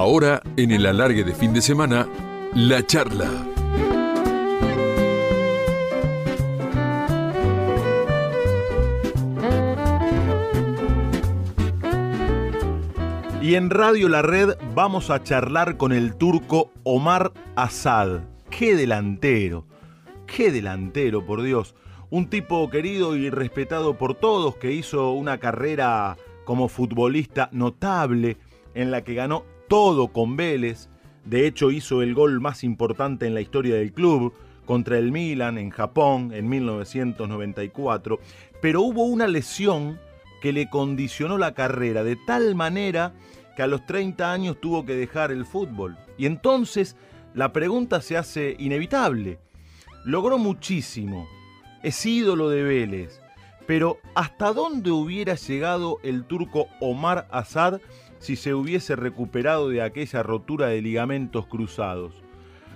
Ahora, 0.00 0.40
en 0.56 0.70
el 0.70 0.86
alargue 0.86 1.24
de 1.24 1.34
fin 1.34 1.52
de 1.52 1.60
semana, 1.60 2.08
la 2.54 2.86
charla. 2.86 3.28
Y 13.42 13.56
en 13.56 13.68
Radio 13.68 14.08
La 14.08 14.22
Red 14.22 14.56
vamos 14.74 15.10
a 15.10 15.22
charlar 15.22 15.76
con 15.76 15.92
el 15.92 16.14
turco 16.14 16.72
Omar 16.82 17.34
Asad. 17.54 18.22
¡Qué 18.48 18.74
delantero! 18.74 19.66
¡Qué 20.26 20.50
delantero, 20.50 21.26
por 21.26 21.42
Dios! 21.42 21.74
Un 22.08 22.30
tipo 22.30 22.70
querido 22.70 23.16
y 23.16 23.28
respetado 23.28 23.98
por 23.98 24.14
todos 24.14 24.56
que 24.56 24.72
hizo 24.72 25.12
una 25.12 25.36
carrera 25.36 26.16
como 26.46 26.70
futbolista 26.70 27.50
notable 27.52 28.38
en 28.72 28.90
la 28.90 29.04
que 29.04 29.12
ganó 29.12 29.44
todo 29.70 30.08
con 30.08 30.36
Vélez. 30.36 30.88
De 31.24 31.46
hecho, 31.46 31.70
hizo 31.70 32.02
el 32.02 32.12
gol 32.12 32.40
más 32.40 32.64
importante 32.64 33.28
en 33.28 33.34
la 33.34 33.40
historia 33.40 33.76
del 33.76 33.92
club 33.92 34.34
contra 34.66 34.98
el 34.98 35.12
Milan 35.12 35.58
en 35.58 35.70
Japón 35.70 36.32
en 36.34 36.48
1994. 36.48 38.18
Pero 38.60 38.82
hubo 38.82 39.04
una 39.04 39.28
lesión 39.28 40.00
que 40.42 40.52
le 40.52 40.68
condicionó 40.68 41.38
la 41.38 41.54
carrera 41.54 42.02
de 42.02 42.16
tal 42.16 42.56
manera 42.56 43.14
que 43.54 43.62
a 43.62 43.68
los 43.68 43.86
30 43.86 44.32
años 44.32 44.60
tuvo 44.60 44.84
que 44.84 44.96
dejar 44.96 45.30
el 45.30 45.46
fútbol. 45.46 45.96
Y 46.18 46.26
entonces 46.26 46.96
la 47.32 47.52
pregunta 47.52 48.00
se 48.00 48.16
hace 48.16 48.56
inevitable. 48.58 49.38
Logró 50.04 50.36
muchísimo, 50.36 51.28
es 51.84 52.04
ídolo 52.04 52.48
de 52.48 52.64
Vélez, 52.64 53.20
pero 53.68 53.98
¿hasta 54.16 54.52
dónde 54.52 54.90
hubiera 54.90 55.36
llegado 55.36 55.98
el 56.02 56.24
turco 56.24 56.66
Omar 56.80 57.28
Asad 57.30 57.80
si 58.20 58.36
se 58.36 58.54
hubiese 58.54 58.94
recuperado 58.94 59.68
de 59.68 59.82
aquella 59.82 60.22
rotura 60.22 60.68
de 60.68 60.80
ligamentos 60.80 61.46
cruzados. 61.46 62.14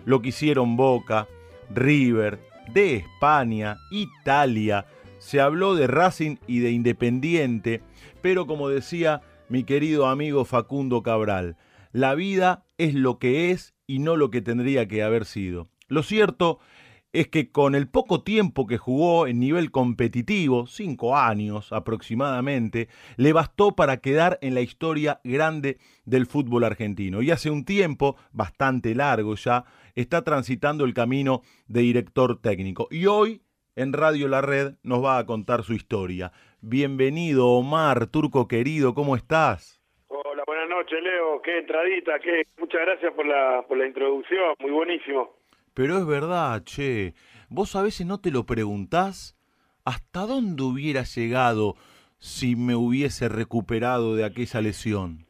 Lo 0.05 0.20
que 0.20 0.31
hicieron 0.31 0.77
Boca, 0.77 1.28
River, 1.73 2.41
de 2.73 2.97
España, 2.97 3.77
Italia, 3.91 4.86
se 5.19 5.41
habló 5.41 5.75
de 5.75 5.86
Racing 5.86 6.36
y 6.47 6.59
de 6.59 6.73
Independiente, 6.73 7.83
pero 8.20 8.47
como 8.47 8.69
decía 8.69 9.23
mi 9.48 9.64
querido 9.64 10.06
amigo 10.06 10.45
Facundo 10.45 11.03
Cabral, 11.03 11.56
la 11.92 12.14
vida 12.14 12.64
es 12.79 12.95
lo 12.95 13.19
que 13.19 13.51
es 13.51 13.75
y 13.86 14.01
no 14.01 14.17
lo 14.17 14.31
que 14.31 14.42
tendría 14.42 14.89
que 14.89 15.03
haber 15.03 15.27
sido. 15.27 15.69
Lo 15.89 16.03
cierto 16.03 16.58
es 16.58 16.73
que 17.23 17.53
con 17.53 17.77
el 17.77 17.89
poco 17.89 18.23
tiempo 18.23 18.67
que 18.67 18.77
jugó 18.77 19.29
en 19.29 19.39
nivel 19.39 19.70
competitivo, 19.70 20.67
cinco 20.67 21.17
años 21.17 21.73
aproximadamente, 21.73 22.89
le 23.17 23.33
bastó 23.33 23.77
para 23.77 23.98
quedar 23.98 24.39
en 24.43 24.55
la 24.55 24.61
historia 24.61 25.20
grande 25.23 25.79
del 26.05 26.27
fútbol 26.27 26.65
argentino. 26.65 27.23
Y 27.23 27.31
hace 27.31 27.51
un 27.51 27.65
tiempo, 27.65 28.17
bastante 28.33 28.95
largo 28.97 29.37
ya, 29.37 29.65
está 29.95 30.23
transitando 30.25 30.85
el 30.85 30.92
camino 30.92 31.42
de 31.69 31.83
director 31.83 32.41
técnico. 32.41 32.89
Y 32.91 33.07
hoy, 33.07 33.42
en 33.77 33.92
Radio 33.92 34.27
La 34.27 34.41
Red, 34.41 34.75
nos 34.83 35.05
va 35.05 35.19
a 35.19 35.27
contar 35.27 35.62
su 35.62 35.73
historia. 35.73 36.33
Bienvenido, 36.61 37.47
Omar, 37.48 38.09
turco 38.09 38.48
querido, 38.48 38.92
¿cómo 38.95 39.15
estás? 39.15 39.81
Hola, 40.09 40.42
buenas 40.47 40.69
noches, 40.69 41.01
Leo. 41.01 41.41
Qué 41.42 41.59
entradita, 41.59 42.19
qué... 42.19 42.42
muchas 42.59 42.81
gracias 42.81 43.12
por 43.15 43.25
la, 43.25 43.65
por 43.69 43.79
la 43.79 43.87
introducción, 43.87 44.55
muy 44.59 44.73
buenísimo. 44.73 45.44
Pero 45.75 45.98
es 45.98 46.06
verdad, 46.06 46.62
che. 46.64 47.14
Vos 47.50 47.75
a 47.77 47.83
veces 47.83 48.06
no 48.06 48.20
te 48.20 48.30
lo 48.30 48.44
preguntás 48.44 49.36
hasta 49.84 50.20
dónde 50.20 50.62
hubiera 50.62 51.03
llegado 51.03 51.75
si 52.19 52.56
me 52.56 52.75
hubiese 52.75 53.28
recuperado 53.28 54.17
de 54.17 54.25
aquella 54.25 54.61
lesión. 54.61 55.27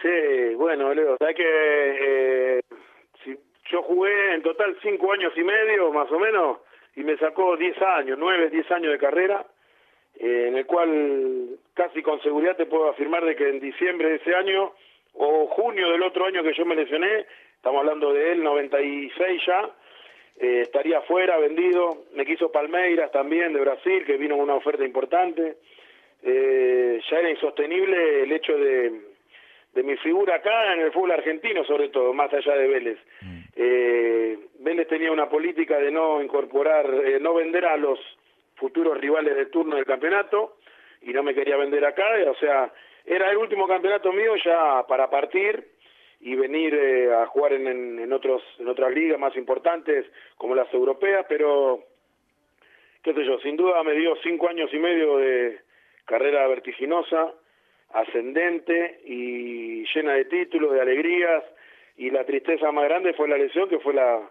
Sí, 0.00 0.54
bueno, 0.54 0.94
Leo, 0.94 1.16
sabes 1.18 1.36
que 1.36 1.42
eh, 1.44 2.60
si 3.22 3.36
yo 3.70 3.82
jugué 3.82 4.34
en 4.34 4.42
total 4.42 4.76
cinco 4.82 5.12
años 5.12 5.32
y 5.36 5.44
medio, 5.44 5.92
más 5.92 6.10
o 6.10 6.18
menos, 6.18 6.58
y 6.96 7.02
me 7.02 7.16
sacó 7.18 7.56
diez 7.56 7.76
años, 7.82 8.16
nueve, 8.18 8.48
diez 8.50 8.70
años 8.70 8.92
de 8.92 8.98
carrera, 8.98 9.44
eh, 10.18 10.46
en 10.48 10.56
el 10.56 10.64
cual 10.64 11.58
casi 11.74 12.02
con 12.02 12.20
seguridad 12.22 12.56
te 12.56 12.66
puedo 12.66 12.88
afirmar 12.88 13.24
de 13.24 13.36
que 13.36 13.48
en 13.48 13.60
diciembre 13.60 14.08
de 14.08 14.16
ese 14.16 14.34
año 14.34 14.72
o 15.14 15.46
junio 15.48 15.90
del 15.90 16.02
otro 16.02 16.24
año 16.24 16.42
que 16.42 16.54
yo 16.54 16.64
me 16.64 16.76
lesioné, 16.76 17.26
estamos 17.56 17.80
hablando 17.80 18.12
de 18.12 18.32
él, 18.32 18.42
96 18.42 19.42
ya, 19.46 19.70
eh, 20.36 20.60
estaría 20.62 21.00
fuera, 21.02 21.38
vendido. 21.38 22.04
Me 22.14 22.24
quiso 22.26 22.52
Palmeiras 22.52 23.10
también 23.10 23.52
de 23.52 23.60
Brasil, 23.60 24.04
que 24.04 24.16
vino 24.16 24.36
con 24.36 24.44
una 24.44 24.54
oferta 24.54 24.84
importante. 24.84 25.56
Eh, 26.22 27.00
ya 27.10 27.18
era 27.18 27.30
insostenible 27.30 28.22
el 28.24 28.32
hecho 28.32 28.56
de, 28.56 28.92
de 29.74 29.82
mi 29.82 29.96
figura 29.98 30.36
acá 30.36 30.74
en 30.74 30.80
el 30.80 30.92
fútbol 30.92 31.12
argentino, 31.12 31.64
sobre 31.64 31.88
todo, 31.88 32.12
más 32.12 32.32
allá 32.32 32.54
de 32.56 32.66
Vélez. 32.66 32.98
Mm. 33.20 33.38
Eh, 33.56 34.38
Vélez 34.60 34.88
tenía 34.88 35.12
una 35.12 35.28
política 35.28 35.78
de 35.78 35.90
no 35.90 36.22
incorporar, 36.22 36.86
eh, 37.04 37.18
no 37.20 37.34
vender 37.34 37.64
a 37.64 37.76
los 37.76 37.98
futuros 38.56 38.98
rivales 38.98 39.36
de 39.36 39.46
turno 39.46 39.76
del 39.76 39.84
campeonato 39.84 40.56
y 41.02 41.12
no 41.12 41.22
me 41.22 41.34
quería 41.34 41.56
vender 41.56 41.84
acá, 41.84 42.06
o 42.28 42.34
sea, 42.36 42.72
era 43.06 43.30
el 43.30 43.36
último 43.36 43.68
campeonato 43.68 44.12
mío 44.12 44.34
ya 44.44 44.84
para 44.88 45.08
partir 45.08 45.64
y 46.20 46.34
venir 46.34 46.74
eh, 46.74 47.14
a 47.14 47.26
jugar 47.26 47.52
en, 47.52 47.98
en, 47.98 48.12
otros 48.12 48.42
en 48.58 48.68
otras 48.68 48.92
ligas 48.92 49.18
más 49.18 49.36
importantes 49.36 50.06
como 50.36 50.54
las 50.54 50.72
europeas 50.74 51.24
pero 51.28 51.84
qué 53.02 53.14
sé 53.14 53.24
yo 53.24 53.38
sin 53.40 53.56
duda 53.56 53.82
me 53.84 53.94
dio 53.94 54.16
cinco 54.22 54.48
años 54.48 54.72
y 54.72 54.78
medio 54.78 55.18
de 55.18 55.60
carrera 56.04 56.46
vertiginosa 56.48 57.32
ascendente 57.92 59.00
y 59.04 59.84
llena 59.94 60.14
de 60.14 60.24
títulos 60.24 60.72
de 60.72 60.80
alegrías 60.80 61.44
y 61.96 62.10
la 62.10 62.24
tristeza 62.24 62.70
más 62.72 62.84
grande 62.84 63.14
fue 63.14 63.28
la 63.28 63.38
lesión 63.38 63.68
que 63.68 63.78
fue 63.78 63.94
la 63.94 64.30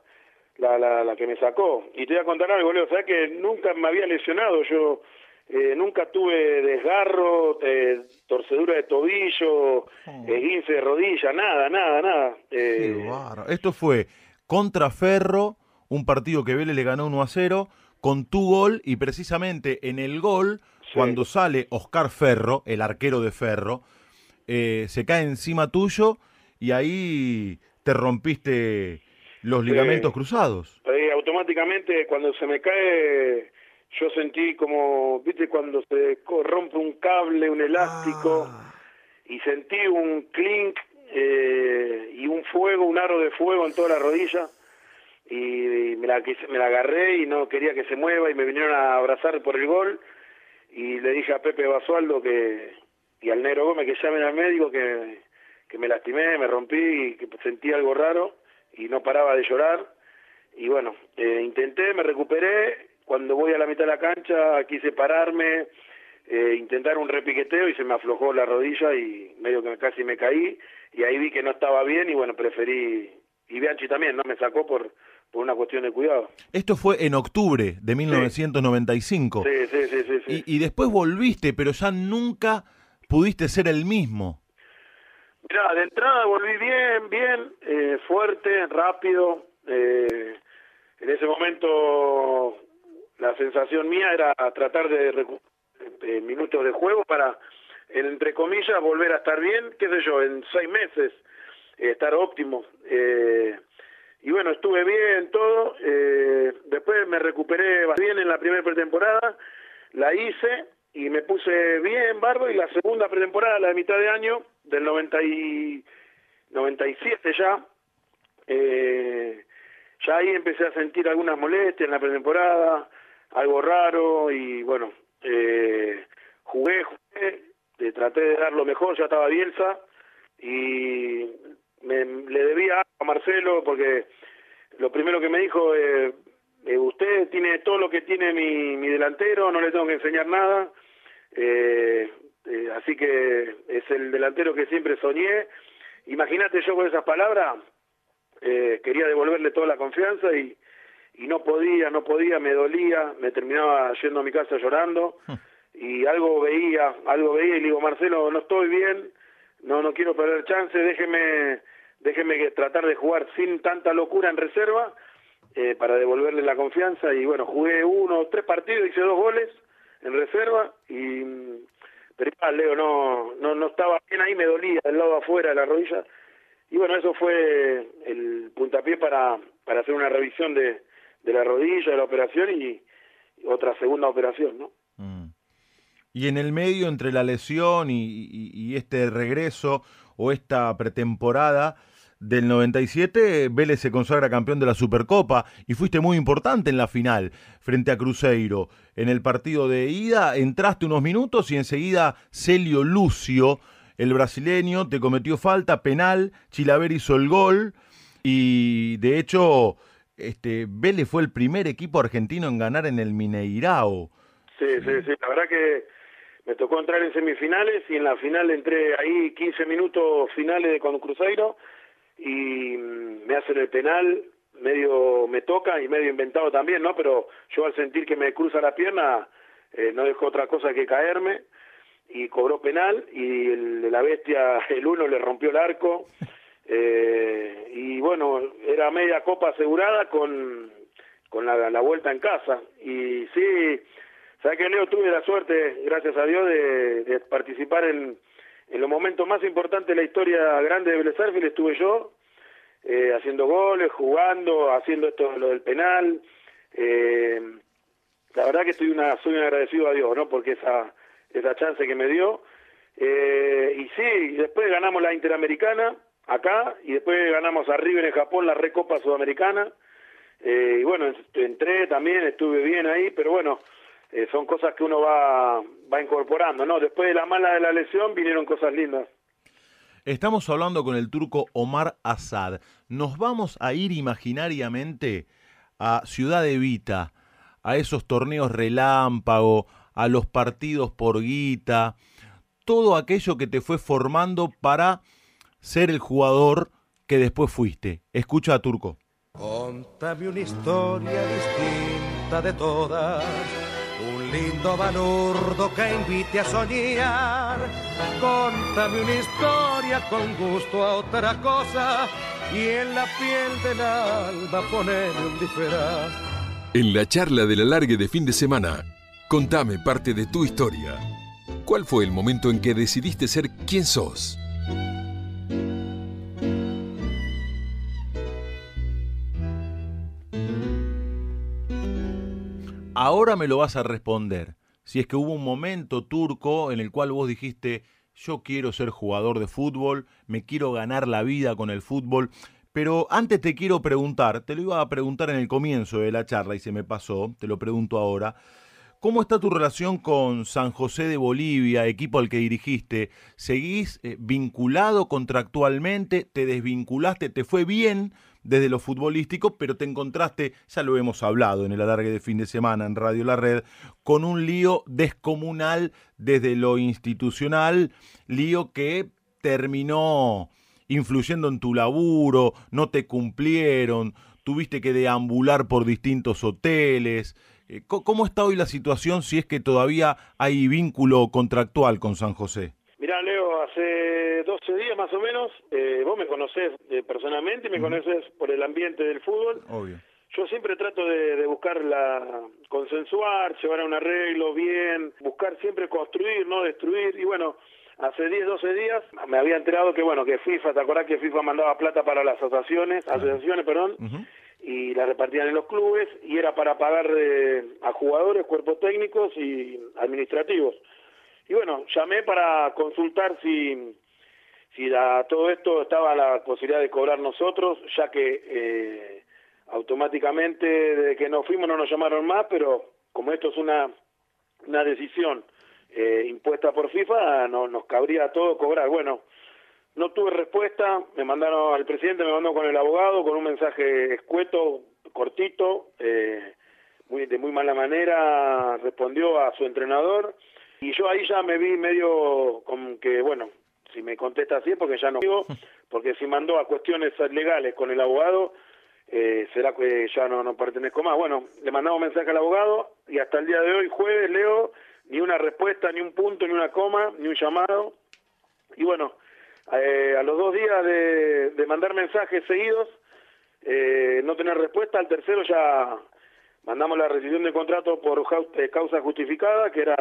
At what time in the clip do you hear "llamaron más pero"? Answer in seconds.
421.89-422.83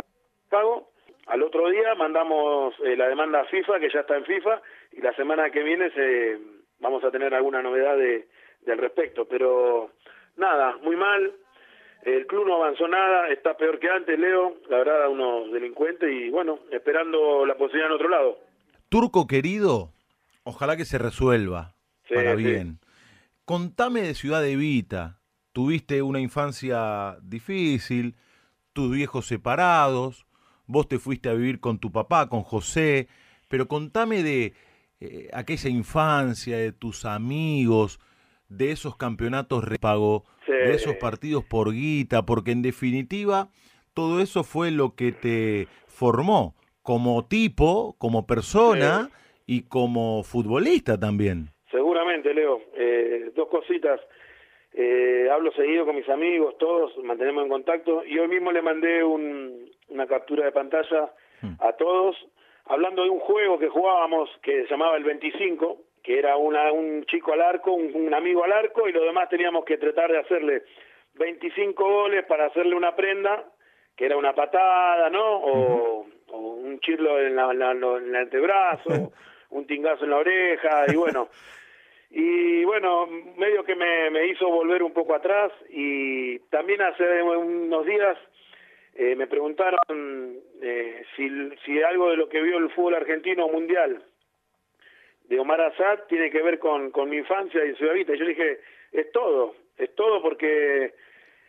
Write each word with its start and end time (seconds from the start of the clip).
pago. 0.49 0.91
Al 1.27 1.43
otro 1.43 1.69
día 1.71 1.95
mandamos 1.97 2.75
la 2.79 3.09
demanda 3.09 3.41
a 3.41 3.45
FIFA, 3.47 3.81
que 3.81 3.91
ya 3.91 4.01
está 4.01 4.17
en 4.17 4.25
FIFA, 4.25 4.63
y 4.93 5.01
la 5.01 5.13
semana 5.15 5.51
que 5.51 5.63
viene 5.63 5.91
se, 5.91 6.39
vamos 6.79 7.03
a 7.05 7.11
tener 7.11 7.35
alguna 7.35 7.63
novedad 7.63 7.97
de, 7.97 8.29
del 8.63 8.79
respecto. 8.79 9.27
Pero 9.27 9.91
nada, 10.37 10.77
muy 10.83 10.97
mal. 10.97 11.33
El 12.03 12.27
club 12.27 12.47
no 12.47 12.57
avanzó 12.57 12.87
nada, 12.87 13.29
está 13.31 13.57
peor 13.57 13.81
que 13.81 13.91
antes, 13.91 14.17
Leo, 14.17 14.59
la 14.69 14.79
verdad, 14.79 15.09
unos 15.09 15.51
delincuentes, 15.51 16.09
y 16.09 16.31
bueno, 16.31 16.61
esperando 16.71 17.45
la 17.45 17.57
posibilidad 17.57 17.89
en 17.89 17.95
otro 17.95 18.09
lado. 18.09 18.39
Turco 18.89 19.27
querido, 19.27 19.91
ojalá 20.45 20.77
que 20.77 20.85
se 20.85 20.99
resuelva 20.99 21.75
para 22.09 22.37
bien. 22.37 22.79
Contame 23.45 24.03
de 24.03 24.15
Ciudad 24.15 24.43
de 24.43 24.55
Vita. 24.55 25.19
Tuviste 25.53 26.03
una 26.03 26.21
infancia 26.21 27.17
difícil, 27.23 28.15
tus 28.73 28.93
viejos 28.93 29.27
separados, 29.27 30.26
vos 30.67 30.89
te 30.89 30.99
fuiste 30.99 31.29
a 31.29 31.35
vivir 31.35 31.61
con 31.61 31.79
tu 31.79 31.91
papá, 31.93 32.29
con 32.29 32.43
José, 32.43 33.09
pero 33.49 33.69
contame 33.69 34.23
de 34.23 34.55
eh, 35.01 35.29
aquella 35.33 35.71
infancia, 35.71 36.57
de 36.57 36.73
tus 36.73 37.05
amigos, 37.05 38.01
de 38.49 38.71
esos 38.71 38.97
campeonatos 38.97 39.65
repago, 39.65 40.25
de 40.47 40.73
esos 40.73 40.95
partidos 40.97 41.45
por 41.45 41.73
guita, 41.73 42.25
porque 42.25 42.53
en 42.53 42.63
definitiva 42.63 43.49
todo 43.95 44.21
eso 44.21 44.45
fue 44.45 44.71
lo 44.71 44.95
que 44.95 45.13
te 45.13 45.69
formó 45.87 46.55
como 46.83 47.27
tipo, 47.27 47.97
como 47.99 48.27
persona 48.27 49.11
y 49.47 49.63
como 49.63 50.23
futbolista 50.23 50.99
también. 50.99 51.51
Seguramente, 51.71 52.33
Leo. 52.33 52.61
Eh, 52.77 53.33
dos 53.35 53.49
cositas. 53.49 54.01
Eh, 54.79 55.29
hablo 55.33 55.51
seguido 55.53 55.87
con 55.87 55.97
mis 55.97 56.09
amigos, 56.09 56.57
todos, 56.59 56.97
mantenemos 57.03 57.45
en 57.45 57.49
contacto 57.49 58.05
y 58.05 58.19
hoy 58.19 58.29
mismo 58.29 58.53
le 58.53 58.61
mandé 58.61 59.03
una 59.03 60.07
captura 60.07 60.45
de 60.45 60.53
pantalla 60.53 61.11
hmm. 61.41 61.55
a 61.61 61.73
todos 61.73 62.15
hablando 62.67 63.03
de 63.03 63.11
un 63.11 63.21
juego 63.21 63.59
que 63.59 63.69
jugábamos 63.69 64.29
que 64.43 64.65
se 64.65 64.69
llamaba 64.69 64.97
el 64.97 65.05
25, 65.05 65.79
que 66.03 66.19
era 66.19 66.37
una, 66.37 66.73
un 66.73 67.05
chico 67.07 67.33
al 67.33 67.43
arco, 67.43 67.73
un, 67.73 68.13
amigo 68.15 68.45
al 68.45 68.53
arco 68.53 68.89
y 68.89 68.93
los 68.93 69.05
demás 69.05 69.29
teníamos 69.29 69.65
que 69.65 69.79
tratar 69.79 70.11
de 70.11 70.19
hacerle 70.19 70.63
25 71.15 71.83
goles 71.83 72.25
para 72.27 72.47
hacerle 72.47 72.75
una 72.75 72.95
prenda, 72.95 73.45
que 73.97 74.07
era 74.07 74.17
una 74.17 74.35
patada, 74.35 75.09
¿no? 75.11 75.37
O, 75.39 76.07
un 76.33 76.81
chirlo 76.81 77.19
en, 77.21 77.37
la, 77.37 77.51
en, 77.51 77.83
el 77.83 78.17
antebrazo, 78.17 79.13
un 79.51 79.67
tingazo 79.67 80.05
en 80.05 80.11
la 80.11 80.19
oreja, 80.19 80.85
y 80.89 80.97
bueno. 80.97 81.29
Y 82.11 82.65
bueno, 82.65 83.07
medio 83.37 83.65
que 83.65 83.75
me, 83.75 84.11
me 84.11 84.27
hizo 84.27 84.49
volver 84.49 84.83
un 84.83 84.93
poco 84.93 85.15
atrás 85.15 85.53
y 85.71 86.39
también 86.51 86.81
hace 86.83 87.23
unos 87.23 87.85
días 87.85 88.17
eh, 88.95 89.15
me 89.17 89.27
preguntaron 89.27 89.79
eh, 90.63 91.05
si, 91.17 91.29
si 91.65 91.83
algo 91.83 92.11
de 92.11 92.17
lo 92.17 92.29
que 92.29 92.41
vio 92.41 92.59
el 92.59 92.71
fútbol 92.71 92.95
argentino 92.95 93.49
mundial 93.49 94.03
de 95.29 95.39
Omar 95.39 95.61
Azad 95.61 96.05
tiene 96.09 96.31
que 96.31 96.43
ver 96.43 96.59
con, 96.59 96.91
con 96.91 97.11
mi 97.11 97.17
infancia 97.17 97.65
y 97.65 97.75
Ciudad 97.75 97.95
Vita. 97.95 98.15
Y 98.15 98.19
yo 98.19 98.25
dije, 98.25 98.61
es 98.93 99.11
todo, 99.13 99.55
es 99.77 99.95
todo 99.95 100.23
porque, 100.23 100.95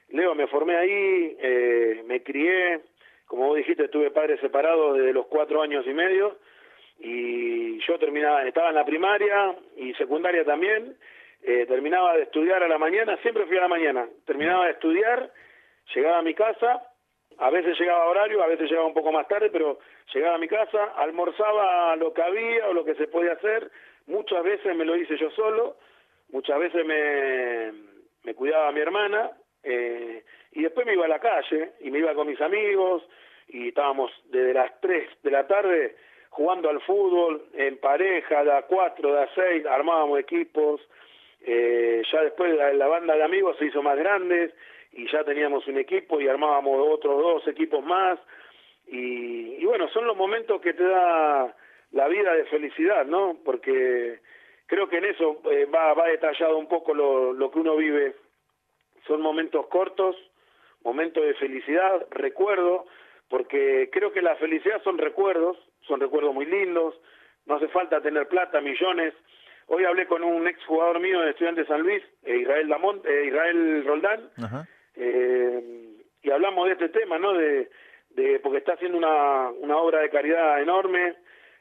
Leo, 0.10 0.36
me 0.36 0.48
formé 0.48 0.76
ahí, 0.76 1.38
eh, 1.40 2.04
me 2.06 2.24
crié, 2.24 2.82
como 3.26 3.48
vos 3.48 3.58
dijiste, 3.58 3.88
tuve 3.90 4.12
padres 4.12 4.40
separados 4.40 4.98
desde 4.98 5.14
los 5.14 5.28
cuatro 5.28 5.62
años 5.62 5.86
y 5.88 5.94
medio 5.94 6.38
y 7.00 7.80
yo 7.80 8.00
terminaba, 8.00 8.46
estaba 8.46 8.70
en 8.70 8.76
la 8.76 8.86
primaria 8.86 9.56
y 9.76 9.94
secundaria 9.94 10.44
también, 10.44 10.98
eh, 11.44 11.66
terminaba 11.68 12.16
de 12.16 12.24
estudiar 12.24 12.64
a 12.64 12.68
la 12.68 12.78
mañana, 12.78 13.18
siempre 13.18 13.46
fui 13.46 13.58
a 13.58 13.62
la 13.62 13.68
mañana, 13.68 14.08
terminaba 14.26 14.66
de 14.66 14.72
estudiar, 14.72 15.32
llegaba 15.94 16.20
a 16.20 16.24
mi 16.24 16.34
casa, 16.34 16.82
a 17.38 17.50
veces 17.52 17.80
llegaba 17.80 18.04
a 18.04 18.08
horario, 18.08 18.42
a 18.42 18.48
veces 18.48 18.70
llegaba 18.70 18.88
un 18.88 18.94
poco 18.94 19.12
más 19.12 19.28
tarde, 19.28 19.50
pero 19.52 19.80
llegaba 20.14 20.36
a 20.36 20.40
mi 20.40 20.48
casa, 20.48 20.94
almorzaba 20.98 21.96
lo 21.96 22.14
que 22.14 22.24
había 22.24 22.68
o 22.70 22.74
lo 22.74 22.84
que 22.84 22.96
se 22.96 23.08
podía 23.08 23.34
hacer, 23.34 23.70
muchas 24.08 24.44
veces 24.44 24.76
me 24.76 24.86
lo 24.86 24.96
hice 24.96 25.18
yo 25.18 25.30
solo, 25.32 25.78
muchas 26.30 26.60
veces 26.60 26.86
me, 26.86 27.72
me 28.24 28.34
cuidaba 28.34 28.72
mi 28.72 28.82
hermana, 28.82 29.32
eh, 29.64 30.24
y 30.54 30.64
después 30.64 30.86
me 30.86 30.94
iba 30.94 31.06
a 31.06 31.10
la 31.10 31.20
calle 31.20 31.74
y 31.82 31.92
me 31.92 32.00
iba 32.00 32.14
con 32.16 32.28
mis 32.28 32.40
amigos 32.42 33.04
y 33.48 33.70
estábamos 33.70 34.12
desde 34.26 34.54
las 34.54 34.80
3 34.82 35.10
de 35.24 35.32
la 35.32 35.46
tarde 35.46 35.96
jugando 36.38 36.70
al 36.70 36.80
fútbol 36.82 37.48
en 37.56 37.80
pareja, 37.80 38.44
de 38.44 38.52
a 38.52 38.62
4, 38.62 39.12
de 39.12 39.24
a 39.24 39.28
6, 39.34 39.66
armábamos 39.66 40.20
equipos, 40.20 40.80
eh, 41.42 42.04
ya 42.12 42.22
después 42.22 42.56
la, 42.56 42.86
banda 42.86 43.16
de 43.16 43.24
amigos 43.24 43.58
se 43.58 43.66
hizo 43.66 43.82
más 43.82 43.98
grande 43.98 44.54
y 44.92 45.12
ya 45.12 45.24
teníamos 45.24 45.66
un 45.68 45.80
equipo 45.80 46.22
y 46.22 46.28
armábamos 46.28 46.80
otros 46.92 47.20
dos 47.20 47.48
equipos 47.48 47.84
más 47.84 48.20
y, 48.86 49.56
y 49.56 49.66
bueno, 49.66 49.90
son 49.90 50.06
los 50.06 50.16
momentos 50.16 50.62
que 50.62 50.74
te 50.74 50.84
da 50.84 51.56
la 51.92 52.08
vida 52.08 52.32
de 52.36 52.46
felicidad, 52.46 53.08
¿no? 53.08 53.38
Porque 53.44 54.20
creo 54.68 54.88
que 54.88 54.98
en 54.98 55.06
eso 55.06 55.42
eh, 55.50 55.66
va, 55.66 55.96
va 55.96 56.08
detallado 56.08 56.60
un 56.60 56.68
poco 56.68 56.94
lo, 56.94 57.34
lo 57.34 57.50
que 57.50 57.60
uno 57.60 57.76
vive. 57.76 58.14
Son 59.08 59.22
momentos 59.22 59.66
cortos, 59.68 60.16
momentos 60.84 61.26
de 61.26 61.34
felicidad, 61.34 62.06
recuerdo, 62.12 62.86
porque 63.28 63.90
creo 63.92 64.12
que 64.12 64.22
la 64.22 64.36
felicidad 64.36 64.84
son 64.84 65.00
recuerdos, 65.00 65.58
son 65.88 66.00
recuerdos 66.00 66.34
muy 66.34 66.46
lindos, 66.46 66.96
no 67.46 67.56
hace 67.56 67.68
falta 67.70 68.02
tener 68.02 68.28
plata, 68.28 68.62
millones. 68.62 69.14
Hoy 69.68 69.84
hablé 69.86 70.08
con 70.08 70.24
un 70.24 70.48
ex 70.48 70.64
jugador 70.66 71.00
mío 71.00 71.22
de 71.22 71.32
Estudiante 71.32 71.62
de 71.62 71.68
San 71.68 71.82
Luis, 71.82 72.04
eh, 72.24 72.38
Israel 72.38 72.68
Damont, 72.68 73.06
eh, 73.06 73.26
Israel 73.26 73.86
Roldán, 73.86 74.30
eh, 74.96 75.94
y 76.22 76.32
hablamos 76.32 76.68
de 76.68 76.74
este 76.74 76.90
tema, 76.90 77.18
¿no? 77.18 77.34
De, 77.34 77.70
de 78.12 78.40
porque 78.40 78.60
está 78.60 78.74
haciendo 78.74 78.98
una, 78.98 79.50
una 79.50 79.78
obra 79.78 80.00
de 80.00 80.10
caridad 80.10 80.62
enorme, 80.62 81.16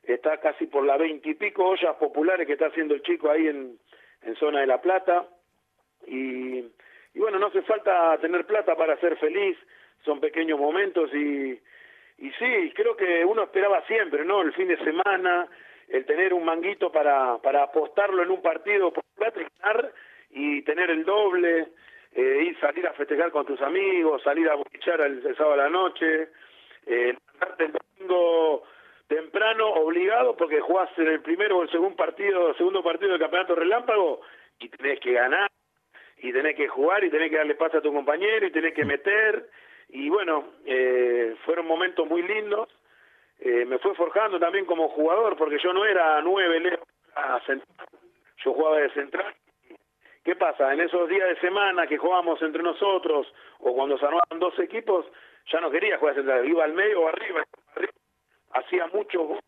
está 0.04 0.38
casi 0.38 0.66
por 0.66 0.84
las 0.84 0.98
veinte 0.98 1.30
y 1.30 1.34
pico 1.34 1.66
ollas 1.66 1.96
populares 1.96 2.46
que 2.46 2.52
está 2.52 2.66
haciendo 2.66 2.94
el 2.94 3.02
chico 3.02 3.30
ahí 3.30 3.48
en, 3.48 3.78
en 4.22 4.36
zona 4.36 4.60
de 4.60 4.66
La 4.66 4.80
Plata, 4.80 5.26
y 6.06 6.64
y 7.16 7.18
bueno, 7.18 7.38
no 7.38 7.46
hace 7.46 7.62
falta 7.62 8.18
tener 8.18 8.44
plata 8.44 8.76
para 8.76 9.00
ser 9.00 9.16
feliz, 9.16 9.56
son 10.04 10.20
pequeños 10.20 10.58
momentos 10.58 11.10
y, 11.14 11.58
y 12.18 12.30
sí, 12.32 12.72
creo 12.74 12.96
que 12.96 13.24
uno 13.24 13.42
esperaba 13.42 13.82
siempre, 13.86 14.24
¿no? 14.24 14.42
El 14.42 14.52
fin 14.54 14.68
de 14.68 14.78
semana, 14.78 15.48
el 15.88 16.04
tener 16.06 16.32
un 16.32 16.44
manguito 16.44 16.90
para, 16.90 17.38
para 17.38 17.64
apostarlo 17.64 18.22
en 18.22 18.30
un 18.30 18.40
partido 18.40 18.92
por 18.92 19.04
plata 19.14 19.40
y 20.30 20.62
tener 20.62 20.90
el 20.90 21.04
doble, 21.04 21.68
eh, 22.14 22.44
ir 22.46 22.58
salir 22.60 22.86
a 22.86 22.94
festejar 22.94 23.30
con 23.30 23.44
tus 23.44 23.60
amigos, 23.60 24.22
salir 24.22 24.48
a 24.48 24.54
bochar 24.54 25.00
el, 25.02 25.22
sábado 25.36 25.54
a 25.54 25.64
la 25.64 25.68
noche, 25.68 26.28
eh, 26.86 27.14
el 27.58 27.72
domingo 27.72 28.62
temprano 29.06 29.68
obligado 29.68 30.36
porque 30.36 30.60
jugás 30.60 30.90
en 30.98 31.08
el 31.08 31.20
primero 31.20 31.58
o 31.58 31.62
el 31.62 31.70
segundo 31.70 31.96
partido, 31.96 32.54
segundo 32.54 32.82
partido 32.82 33.12
del 33.12 33.20
campeonato 33.20 33.54
relámpago 33.54 34.20
y 34.58 34.68
tenés 34.68 34.98
que 35.00 35.12
ganar 35.12 35.50
y 36.18 36.32
tenés 36.32 36.56
que 36.56 36.66
jugar 36.66 37.04
y 37.04 37.10
tenés 37.10 37.30
que 37.30 37.36
darle 37.36 37.54
paz 37.54 37.74
a 37.74 37.82
tu 37.82 37.92
compañero 37.92 38.46
y 38.46 38.50
tenés 38.50 38.74
que 38.74 38.84
meter 38.84 39.48
y 39.88 40.08
bueno, 40.08 40.44
eh, 40.64 41.36
fueron 41.44 41.66
momentos 41.66 42.06
muy 42.08 42.22
lindos. 42.22 42.68
Eh, 43.38 43.64
me 43.66 43.78
fue 43.78 43.94
forjando 43.94 44.38
también 44.38 44.64
como 44.64 44.88
jugador 44.88 45.36
porque 45.36 45.58
yo 45.62 45.72
no 45.72 45.84
era 45.84 46.20
nueve, 46.22 46.78
yo 48.44 48.52
jugaba 48.52 48.78
de 48.78 48.90
central. 48.90 49.34
¿Qué 50.24 50.34
pasa? 50.34 50.72
En 50.72 50.80
esos 50.80 51.08
días 51.08 51.28
de 51.28 51.40
semana 51.40 51.86
que 51.86 51.98
jugábamos 51.98 52.40
entre 52.42 52.62
nosotros 52.62 53.32
o 53.60 53.74
cuando 53.74 53.96
se 53.98 54.06
armaban 54.06 54.40
dos 54.40 54.58
equipos, 54.58 55.06
ya 55.52 55.60
no 55.60 55.70
quería 55.70 55.98
jugar 55.98 56.16
central, 56.16 56.48
iba 56.48 56.64
al 56.64 56.72
medio 56.72 57.02
o 57.02 57.08
arriba, 57.08 57.44
arriba 57.74 57.92
hacía 58.54 58.86
mucho 58.88 59.38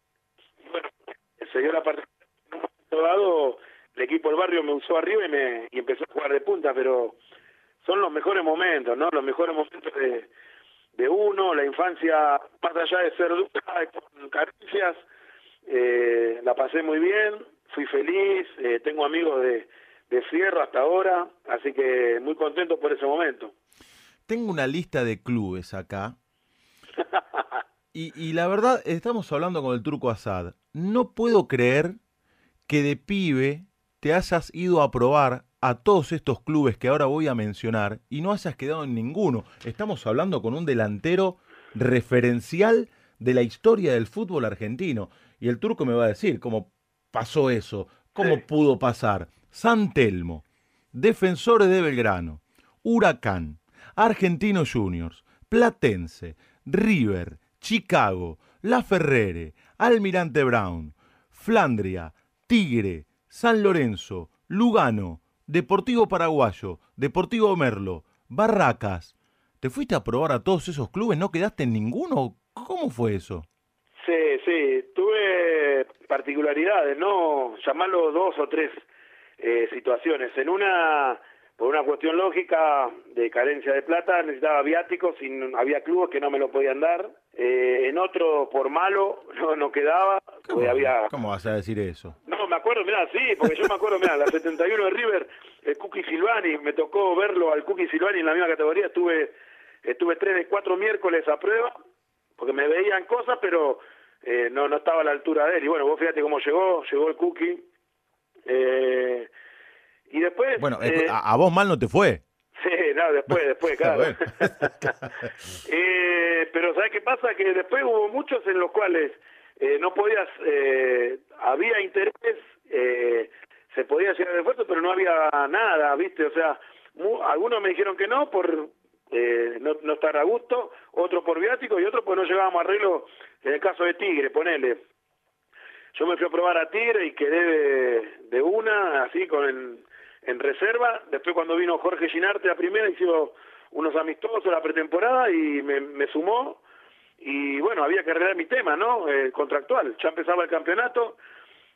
bueno, 0.70 0.88
se 1.52 1.58
dio 1.60 1.72
la 1.72 1.82
partida. 1.82 2.06
En 2.50 2.54
un 2.54 2.60
momento 2.62 3.02
dado, 3.02 3.58
el 3.96 4.02
equipo 4.02 4.28
del 4.28 4.38
barrio 4.38 4.62
me 4.62 4.74
usó 4.74 4.98
arriba 4.98 5.24
y, 5.24 5.28
me, 5.28 5.68
y 5.70 5.78
empezó 5.78 6.04
a 6.04 6.12
jugar 6.12 6.32
de 6.32 6.40
punta, 6.40 6.72
pero 6.74 7.14
son 7.88 8.02
los 8.02 8.12
mejores 8.12 8.44
momentos, 8.44 8.98
¿no? 8.98 9.08
Los 9.10 9.24
mejores 9.24 9.56
momentos 9.56 9.94
de, 9.94 10.28
de 10.98 11.08
uno, 11.08 11.54
la 11.54 11.64
infancia, 11.64 12.38
más 12.62 12.76
allá 12.76 12.98
de 12.98 13.16
ser 13.16 13.30
dura, 13.30 13.90
con 13.90 14.28
carencias, 14.28 14.94
eh, 15.66 16.38
la 16.44 16.54
pasé 16.54 16.82
muy 16.82 16.98
bien, 16.98 17.36
fui 17.74 17.86
feliz, 17.86 18.46
eh, 18.58 18.80
tengo 18.84 19.06
amigos 19.06 19.40
de, 19.40 19.66
de 20.10 20.22
Fierro 20.24 20.62
hasta 20.62 20.80
ahora, 20.80 21.28
así 21.48 21.72
que 21.72 22.20
muy 22.20 22.34
contento 22.34 22.78
por 22.78 22.92
ese 22.92 23.06
momento. 23.06 23.54
Tengo 24.26 24.50
una 24.50 24.66
lista 24.66 25.02
de 25.02 25.22
clubes 25.22 25.72
acá. 25.72 26.18
y, 27.94 28.12
y 28.22 28.34
la 28.34 28.48
verdad, 28.48 28.82
estamos 28.84 29.32
hablando 29.32 29.62
con 29.62 29.74
el 29.74 29.82
turco 29.82 30.10
Asad. 30.10 30.56
No 30.74 31.14
puedo 31.14 31.48
creer 31.48 31.94
que 32.66 32.82
de 32.82 32.96
pibe 32.96 33.64
te 34.00 34.12
hayas 34.12 34.54
ido 34.54 34.82
a 34.82 34.90
probar 34.90 35.47
a 35.60 35.74
todos 35.76 36.12
estos 36.12 36.40
clubes 36.42 36.76
que 36.76 36.88
ahora 36.88 37.06
voy 37.06 37.26
a 37.26 37.34
mencionar 37.34 38.00
y 38.08 38.20
no 38.20 38.32
hayas 38.32 38.56
quedado 38.56 38.84
en 38.84 38.94
ninguno. 38.94 39.44
Estamos 39.64 40.06
hablando 40.06 40.40
con 40.42 40.54
un 40.54 40.64
delantero 40.64 41.38
referencial 41.74 42.88
de 43.18 43.34
la 43.34 43.42
historia 43.42 43.92
del 43.94 44.06
fútbol 44.06 44.44
argentino. 44.44 45.10
Y 45.40 45.48
el 45.48 45.58
turco 45.58 45.84
me 45.84 45.94
va 45.94 46.04
a 46.04 46.08
decir 46.08 46.38
cómo 46.40 46.70
pasó 47.10 47.50
eso, 47.50 47.88
cómo 48.12 48.34
Sí. 48.36 48.42
pudo 48.46 48.78
pasar. 48.78 49.28
San 49.50 49.92
Telmo, 49.92 50.44
Defensores 50.92 51.68
de 51.68 51.82
Belgrano, 51.82 52.40
Huracán, 52.82 53.58
Argentino 53.96 54.64
Juniors, 54.70 55.24
Platense, 55.48 56.36
River, 56.64 57.38
Chicago, 57.60 58.38
La 58.62 58.82
Ferrere, 58.82 59.54
Almirante 59.76 60.42
Brown, 60.44 60.94
Flandria, 61.30 62.14
Tigre, 62.46 63.06
San 63.28 63.62
Lorenzo, 63.62 64.30
Lugano, 64.48 65.20
Deportivo 65.48 66.08
Paraguayo, 66.08 66.78
Deportivo 66.98 67.56
Merlo, 67.56 68.04
Barracas. 68.28 69.16
¿Te 69.60 69.70
fuiste 69.70 69.94
a 69.94 70.04
probar 70.04 70.30
a 70.32 70.44
todos 70.44 70.68
esos 70.68 70.90
clubes? 70.90 71.16
¿No 71.16 71.30
quedaste 71.30 71.62
en 71.62 71.72
ninguno? 71.72 72.34
¿Cómo 72.52 72.90
fue 72.90 73.14
eso? 73.14 73.44
Sí, 74.04 74.12
sí, 74.44 74.84
tuve 74.94 75.86
particularidades, 76.06 76.98
¿no? 76.98 77.56
Llamarlo 77.66 78.12
dos 78.12 78.38
o 78.38 78.46
tres 78.50 78.70
eh, 79.38 79.66
situaciones. 79.72 80.36
En 80.36 80.50
una, 80.50 81.18
por 81.56 81.68
una 81.68 81.82
cuestión 81.82 82.18
lógica 82.18 82.90
de 83.14 83.30
carencia 83.30 83.72
de 83.72 83.80
plata, 83.80 84.20
necesitaba 84.22 84.60
viáticos 84.60 85.16
y 85.22 85.30
había 85.56 85.82
clubes 85.82 86.10
que 86.10 86.20
no 86.20 86.30
me 86.30 86.38
lo 86.38 86.50
podían 86.50 86.80
dar. 86.80 87.08
Eh, 87.40 87.88
en 87.88 87.96
otro, 87.98 88.48
por 88.50 88.68
malo, 88.68 89.22
no, 89.36 89.54
no 89.54 89.70
quedaba. 89.70 90.20
porque 90.48 90.68
había... 90.68 91.06
¿Cómo 91.08 91.28
vas 91.30 91.46
a 91.46 91.54
decir 91.54 91.78
eso? 91.78 92.16
No, 92.26 92.48
me 92.48 92.56
acuerdo, 92.56 92.84
mirá, 92.84 93.08
sí, 93.12 93.36
porque 93.38 93.54
yo 93.54 93.68
me 93.68 93.76
acuerdo, 93.76 94.00
mirá, 94.00 94.16
la 94.16 94.26
71 94.26 94.84
de 94.84 94.90
River, 94.90 95.28
el 95.62 95.78
Cookie 95.78 96.02
Silvani, 96.02 96.58
me 96.58 96.72
tocó 96.72 97.14
verlo 97.14 97.52
al 97.52 97.64
Cookie 97.64 97.86
Silvani 97.88 98.18
en 98.18 98.26
la 98.26 98.32
misma 98.32 98.48
categoría, 98.48 98.86
estuve 98.86 99.30
estuve 99.84 100.16
tres 100.16 100.34
de 100.34 100.48
cuatro 100.48 100.76
miércoles 100.76 101.26
a 101.28 101.38
prueba, 101.38 101.72
porque 102.36 102.52
me 102.52 102.66
veían 102.66 103.04
cosas, 103.04 103.38
pero 103.40 103.78
eh, 104.22 104.48
no 104.50 104.68
no 104.68 104.78
estaba 104.78 105.02
a 105.02 105.04
la 105.04 105.12
altura 105.12 105.46
de 105.46 105.58
él. 105.58 105.64
Y 105.64 105.68
bueno, 105.68 105.86
vos 105.86 105.98
fíjate 106.00 106.20
cómo 106.20 106.40
llegó, 106.40 106.82
llegó 106.90 107.08
el 107.08 107.16
Cookie. 107.16 107.64
Eh, 108.46 109.28
y 110.10 110.20
después... 110.20 110.60
Bueno, 110.60 110.78
eh, 110.82 111.06
a, 111.08 111.32
a 111.32 111.36
vos 111.36 111.52
mal 111.52 111.68
no 111.68 111.78
te 111.78 111.86
fue. 111.86 112.22
Sí, 112.62 112.70
no, 112.94 113.12
después, 113.12 113.46
después, 113.46 113.76
claro. 113.78 114.02
Eh, 115.70 116.48
pero 116.52 116.74
¿sabes 116.74 116.90
qué 116.92 117.00
pasa? 117.00 117.34
Que 117.34 117.52
después 117.52 117.82
hubo 117.84 118.08
muchos 118.08 118.46
en 118.46 118.58
los 118.58 118.70
cuales 118.72 119.12
eh, 119.60 119.78
no 119.80 119.92
podías, 119.94 120.28
eh, 120.44 121.18
había 121.40 121.80
interés, 121.80 122.12
eh, 122.70 123.30
se 123.74 123.84
podía 123.84 124.12
llegar 124.12 124.32
de 124.34 124.38
esfuerzo, 124.40 124.66
pero 124.66 124.80
no 124.80 124.92
había 124.92 125.28
nada, 125.48 125.94
¿viste? 125.96 126.24
O 126.24 126.30
sea, 126.32 126.58
mu- 126.94 127.22
algunos 127.22 127.60
me 127.60 127.70
dijeron 127.70 127.96
que 127.96 128.06
no 128.08 128.30
por 128.30 128.68
eh, 129.10 129.58
no, 129.60 129.76
no 129.82 129.92
estar 129.94 130.16
a 130.16 130.22
gusto, 130.22 130.70
otros 130.92 131.24
por 131.24 131.38
viático 131.40 131.78
y 131.80 131.84
otros 131.84 132.04
pues 132.04 132.16
no 132.16 132.24
llegábamos 132.24 132.60
a 132.60 132.64
arreglo, 132.64 133.06
en 133.42 133.54
el 133.54 133.60
caso 133.60 133.84
de 133.84 133.94
Tigre, 133.94 134.30
ponele. 134.30 134.78
Yo 135.94 136.06
me 136.06 136.16
fui 136.16 136.26
a 136.26 136.30
probar 136.30 136.56
a 136.58 136.70
Tigre 136.70 137.06
y 137.06 137.12
quedé 137.14 137.42
de, 137.44 138.08
de 138.30 138.42
una, 138.42 139.04
así 139.04 139.26
con 139.26 139.44
el, 139.44 139.78
en 140.22 140.38
reserva. 140.38 141.02
Después 141.10 141.34
cuando 141.34 141.56
vino 141.56 141.78
Jorge 141.78 142.08
Ginarte 142.08 142.50
a 142.50 142.56
primera, 142.56 142.88
hicimos 142.88 143.30
unos 143.70 143.94
amistosos 143.96 144.46
la 144.46 144.62
pretemporada 144.62 145.30
y 145.30 145.62
me, 145.62 145.80
me 145.80 146.06
sumó. 146.08 146.62
Y 147.18 147.60
bueno, 147.60 147.82
había 147.82 148.04
que 148.04 148.10
arreglar 148.10 148.36
mi 148.36 148.46
tema, 148.46 148.76
¿no? 148.76 149.08
Eh, 149.08 149.32
contractual. 149.32 149.96
Ya 150.02 150.10
empezaba 150.10 150.44
el 150.44 150.50
campeonato 150.50 151.16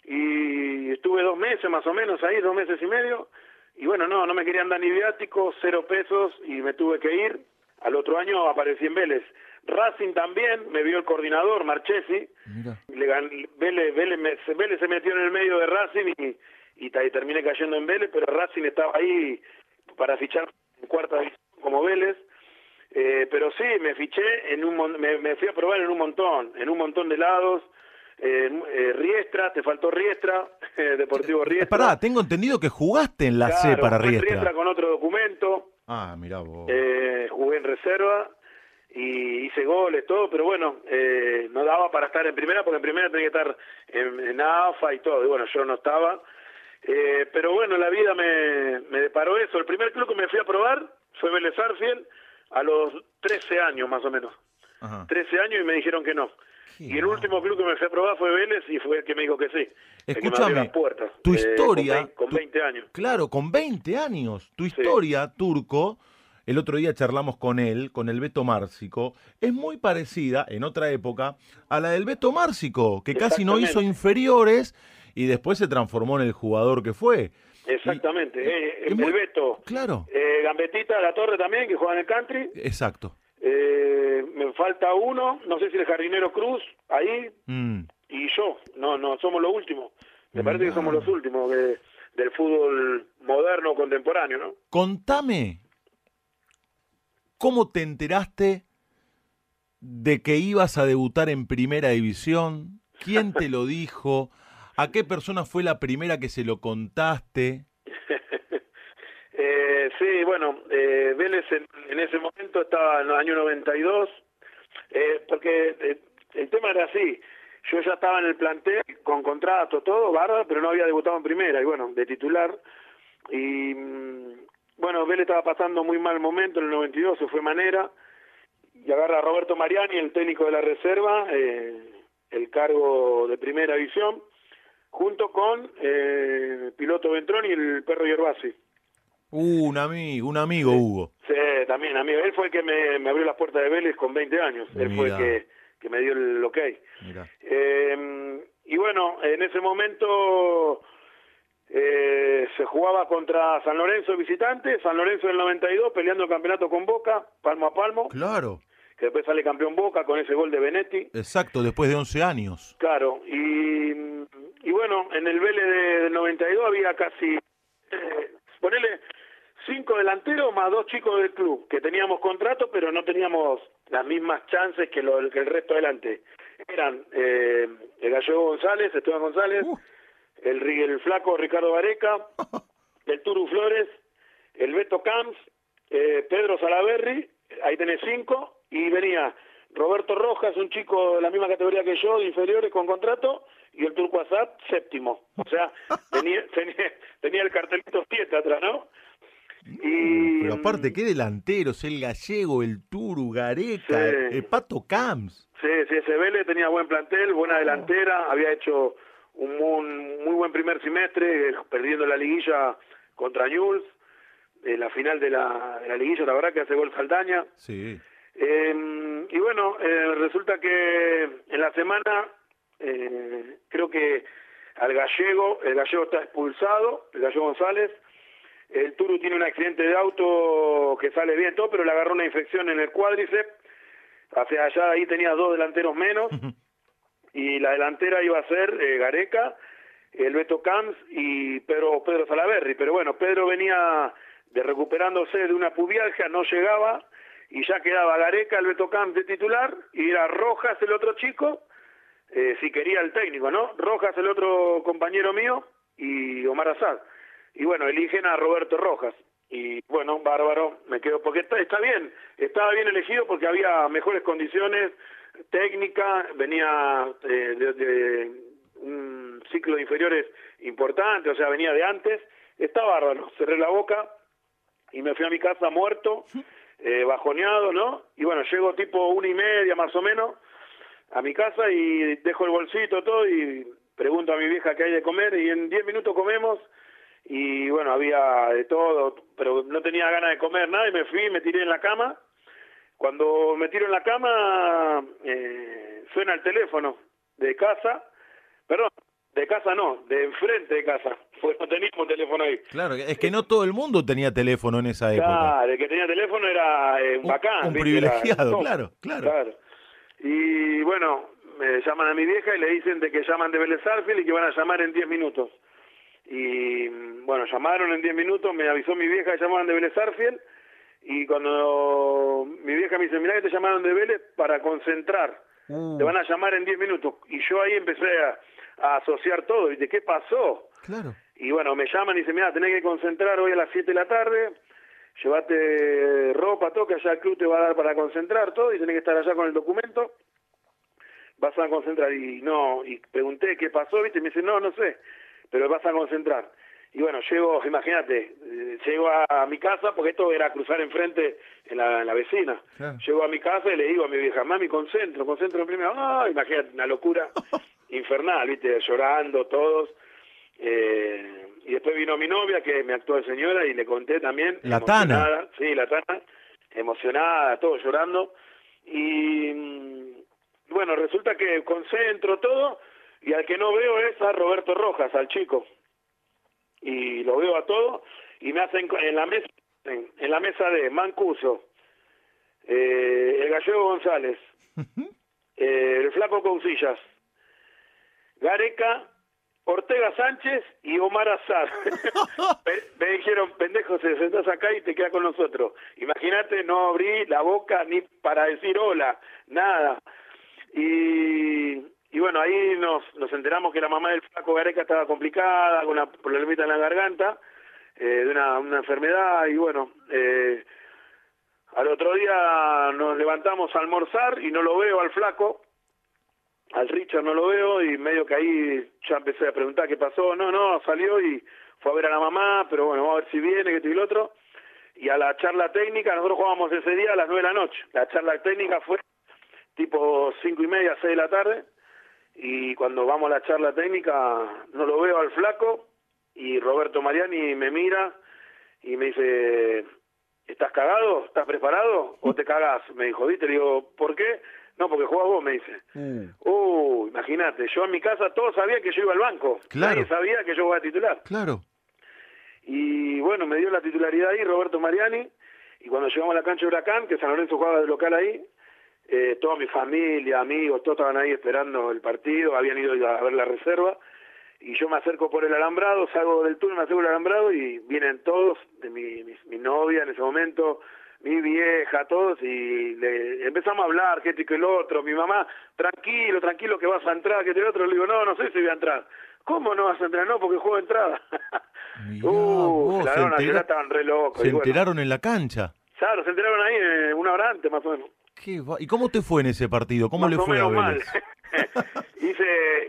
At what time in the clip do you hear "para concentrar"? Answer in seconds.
324.37-325.41, 337.77-338.55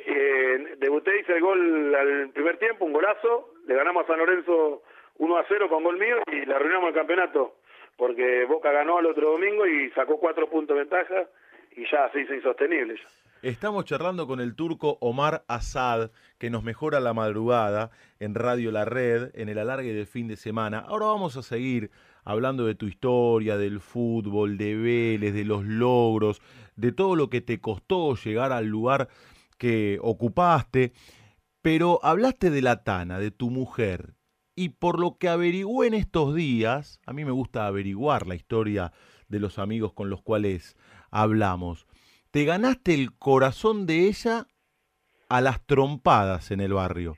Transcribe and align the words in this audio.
eh, 0.06 0.76
debuté, 0.78 1.20
hice 1.20 1.34
el 1.34 1.42
gol 1.42 1.96
al 1.96 2.30
primer 2.30 2.58
tiempo, 2.58 2.86
un 2.86 2.94
golazo. 2.94 3.54
Le 3.68 3.76
ganamos 3.76 4.04
a 4.04 4.08
San 4.08 4.18
Lorenzo 4.20 4.84
1 5.18 5.38
a 5.38 5.46
0 5.48 5.70
con 5.70 5.84
gol 5.84 5.98
mío 5.98 6.18
y 6.32 6.46
le 6.46 6.54
arruinamos 6.56 6.90
el 6.90 6.96
campeonato. 6.96 7.56
Porque 7.98 8.46
Boca 8.46 8.72
ganó 8.72 8.98
al 8.98 9.06
otro 9.06 9.32
domingo 9.32 9.66
y 9.66 9.90
sacó 9.92 10.20
cuatro 10.20 10.50
puntos 10.50 10.76
de 10.76 10.84
ventaja 10.84 11.28
y 11.76 11.84
ya 11.90 12.10
se 12.12 12.22
hizo 12.22 12.34
insostenible. 12.34 12.96
Estamos 13.44 13.84
charlando 13.84 14.26
con 14.26 14.40
el 14.40 14.56
turco 14.56 14.98
Omar 15.02 15.44
Asad, 15.50 16.12
que 16.38 16.50
nos 16.50 16.64
mejora 16.64 17.02
la 17.02 17.14
madrugada 17.14 17.92
en 18.20 18.36
Radio 18.36 18.72
La 18.72 18.86
Red, 18.86 19.32
en 19.34 19.50
el 19.50 19.58
alargue 19.58 19.94
del 19.94 20.08
fin 20.08 20.30
de 20.30 20.38
semana. 20.38 20.80
Ahora 20.80 21.08
vamos 21.08 21.36
a 21.36 21.44
seguir 21.44 21.92
hablando 22.24 22.66
de 22.66 22.76
tu 22.76 22.86
historia, 22.86 23.58
del 23.58 23.82
fútbol, 23.82 24.58
de 24.58 24.76
Vélez, 24.76 25.34
de 25.34 25.44
los 25.44 25.66
logros, 25.66 26.42
de 26.78 26.94
todo 26.94 27.18
lo 27.18 27.30
que 27.30 27.42
te 27.42 27.60
costó 27.60 28.16
llegar 28.16 28.54
al 28.54 28.68
lugar 28.68 29.10
que 29.58 30.00
ocupaste. 30.02 30.94
Pero 31.62 32.00
hablaste 32.02 32.50
de 32.50 32.62
la 32.62 32.84
Tana, 32.84 33.20
de 33.20 33.32
tu 33.32 33.50
mujer. 33.50 34.14
Y 34.56 34.70
por 34.70 35.00
lo 35.00 35.18
que 35.20 35.30
averigué 35.30 35.88
en 35.88 35.94
estos 35.94 36.36
días, 36.36 37.00
a 37.06 37.14
mí 37.14 37.26
me 37.26 37.32
gusta 37.32 37.66
averiguar 37.66 38.28
la 38.28 38.36
historia 38.36 38.92
de 39.28 39.40
los 39.40 39.58
amigos 39.58 39.94
con 39.94 40.10
los 40.10 40.22
cuales 40.22 40.78
hablamos 41.12 41.88
te 42.34 42.46
ganaste 42.46 42.96
el 42.96 43.16
corazón 43.20 43.86
de 43.86 44.08
ella 44.08 44.48
a 45.30 45.40
las 45.40 45.64
trompadas 45.68 46.50
en 46.50 46.62
el 46.62 46.74
barrio. 46.74 47.16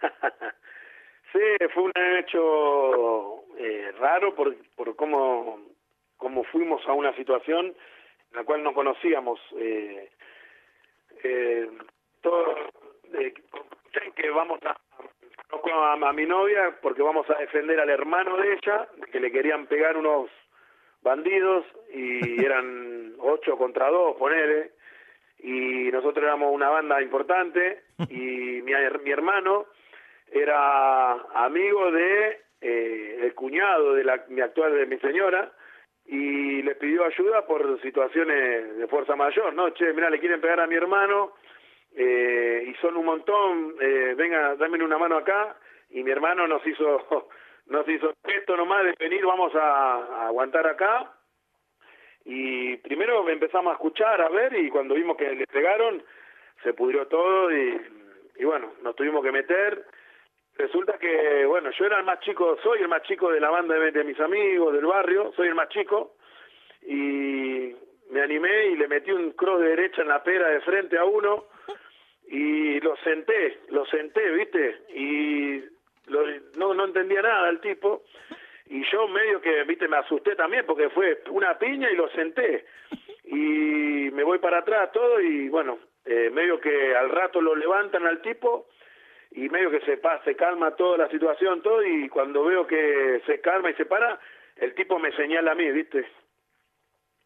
Sí, 1.32 1.66
fue 1.74 1.82
un 1.82 1.92
hecho 2.18 3.44
eh, 3.58 3.92
raro 3.98 4.34
por, 4.34 4.56
cómo, 4.96 5.60
cómo 6.16 6.44
fuimos 6.44 6.80
a 6.86 6.94
una 6.94 7.14
situación 7.14 7.66
en 7.66 8.36
la 8.36 8.44
cual 8.44 8.62
no 8.62 8.72
conocíamos. 8.72 9.38
Eh, 9.58 10.08
eh, 11.24 11.68
todo, 12.22 12.56
eh, 13.18 13.34
que 14.14 14.30
vamos 14.30 14.60
a, 14.62 14.80
conozco 15.48 15.72
a, 15.72 15.92
a 15.94 16.12
mi 16.12 16.26
novia 16.26 16.76
porque 16.80 17.02
vamos 17.02 17.28
a 17.30 17.38
defender 17.38 17.78
al 17.80 17.90
hermano 17.90 18.36
de 18.36 18.54
ella, 18.54 18.88
que 19.10 19.20
le 19.20 19.30
querían 19.30 19.66
pegar 19.66 19.96
unos 19.96 20.30
bandidos 21.02 21.64
y 21.92 22.44
eran 22.44 23.14
ocho 23.18 23.56
contra 23.56 23.88
dos, 23.90 24.16
ponele, 24.16 24.72
y 25.38 25.90
nosotros 25.92 26.24
éramos 26.24 26.52
una 26.52 26.70
banda 26.70 27.00
importante 27.02 27.82
y 28.08 28.62
mi, 28.62 28.72
mi 29.04 29.10
hermano 29.10 29.66
era 30.30 31.12
amigo 31.44 31.90
de 31.92 32.40
eh, 32.60 33.18
el 33.22 33.34
cuñado 33.34 33.94
de 33.94 34.04
la 34.04 34.24
mi 34.28 34.40
actual 34.40 34.74
de 34.74 34.86
mi 34.86 34.98
señora 34.98 35.52
y 36.06 36.62
le 36.62 36.74
pidió 36.76 37.04
ayuda 37.04 37.46
por 37.46 37.80
situaciones 37.82 38.78
de 38.78 38.86
fuerza 38.88 39.14
mayor, 39.16 39.52
¿no? 39.54 39.70
Che, 39.70 39.92
mira, 39.92 40.08
le 40.08 40.20
quieren 40.20 40.40
pegar 40.40 40.60
a 40.60 40.66
mi 40.66 40.74
hermano 40.76 41.32
eh, 41.96 42.64
y 42.68 42.74
son 42.74 42.96
un 42.96 43.06
montón, 43.06 43.74
eh, 43.80 44.14
venga, 44.16 44.54
dame 44.56 44.84
una 44.84 44.98
mano 44.98 45.16
acá. 45.16 45.56
Y 45.90 46.02
mi 46.02 46.10
hermano 46.10 46.46
nos 46.46 46.64
hizo 46.66 47.28
nos 47.66 47.88
hizo 47.88 48.12
esto 48.24 48.56
nomás 48.56 48.84
de 48.84 48.94
venir, 48.98 49.24
vamos 49.24 49.52
a, 49.54 50.26
aguantar 50.26 50.66
acá. 50.66 51.10
Y 52.24 52.76
primero 52.78 53.28
empezamos 53.28 53.70
a 53.70 53.74
escuchar, 53.74 54.20
a 54.20 54.28
ver, 54.28 54.54
y 54.54 54.68
cuando 54.68 54.94
vimos 54.94 55.16
que 55.16 55.32
le 55.32 55.46
pegaron, 55.46 56.02
se 56.62 56.74
pudrió 56.74 57.06
todo 57.06 57.50
y, 57.50 57.80
y 58.36 58.44
bueno, 58.44 58.72
nos 58.82 58.94
tuvimos 58.94 59.24
que 59.24 59.32
meter. 59.32 59.86
Resulta 60.58 60.98
que, 60.98 61.44
bueno, 61.46 61.70
yo 61.70 61.84
era 61.84 61.98
el 61.98 62.04
más 62.04 62.20
chico, 62.20 62.58
soy 62.62 62.80
el 62.80 62.88
más 62.88 63.02
chico 63.02 63.30
de 63.30 63.40
la 63.40 63.50
banda 63.50 63.78
de, 63.78 63.92
de 63.92 64.04
mis 64.04 64.18
amigos 64.20 64.72
del 64.72 64.86
barrio, 64.86 65.32
soy 65.36 65.48
el 65.48 65.54
más 65.54 65.68
chico, 65.68 66.16
y 66.82 67.74
me 68.10 68.22
animé 68.22 68.66
y 68.68 68.76
le 68.76 68.88
metí 68.88 69.12
un 69.12 69.32
cross 69.32 69.60
de 69.60 69.68
derecha 69.68 70.02
en 70.02 70.08
la 70.08 70.22
pera 70.22 70.48
de 70.48 70.60
frente 70.62 70.98
a 70.98 71.04
uno, 71.04 71.44
y 72.28 72.80
lo 72.80 72.96
senté, 72.98 73.58
lo 73.68 73.84
senté, 73.86 74.30
¿viste? 74.32 74.78
Y 74.94 75.60
lo- 76.06 76.26
no, 76.56 76.74
no 76.74 76.84
entendía 76.84 77.22
nada 77.22 77.48
el 77.50 77.60
tipo, 77.60 78.02
y 78.68 78.82
yo 78.90 79.06
medio 79.08 79.40
que, 79.40 79.62
viste, 79.64 79.86
me 79.88 79.96
asusté 79.98 80.34
también 80.34 80.64
porque 80.66 80.88
fue 80.90 81.22
una 81.30 81.58
piña 81.58 81.90
y 81.90 81.96
lo 81.96 82.08
senté. 82.10 82.64
Y 83.24 84.10
me 84.12 84.22
voy 84.24 84.38
para 84.38 84.58
atrás 84.58 84.90
todo 84.92 85.20
y 85.20 85.48
bueno, 85.48 85.78
eh, 86.04 86.30
medio 86.32 86.60
que 86.60 86.94
al 86.96 87.10
rato 87.10 87.40
lo 87.40 87.54
levantan 87.54 88.06
al 88.06 88.20
tipo 88.22 88.66
y 89.32 89.48
medio 89.48 89.70
que 89.70 89.80
se, 89.80 89.96
pa- 89.98 90.22
se 90.24 90.34
calma 90.36 90.74
toda 90.76 90.98
la 90.98 91.08
situación, 91.10 91.62
todo, 91.62 91.84
y 91.84 92.08
cuando 92.08 92.44
veo 92.44 92.66
que 92.66 93.20
se 93.26 93.40
calma 93.40 93.70
y 93.70 93.74
se 93.74 93.84
para, 93.84 94.18
el 94.56 94.74
tipo 94.74 94.98
me 94.98 95.12
señala 95.12 95.52
a 95.52 95.54
mí, 95.54 95.70
viste. 95.70 96.06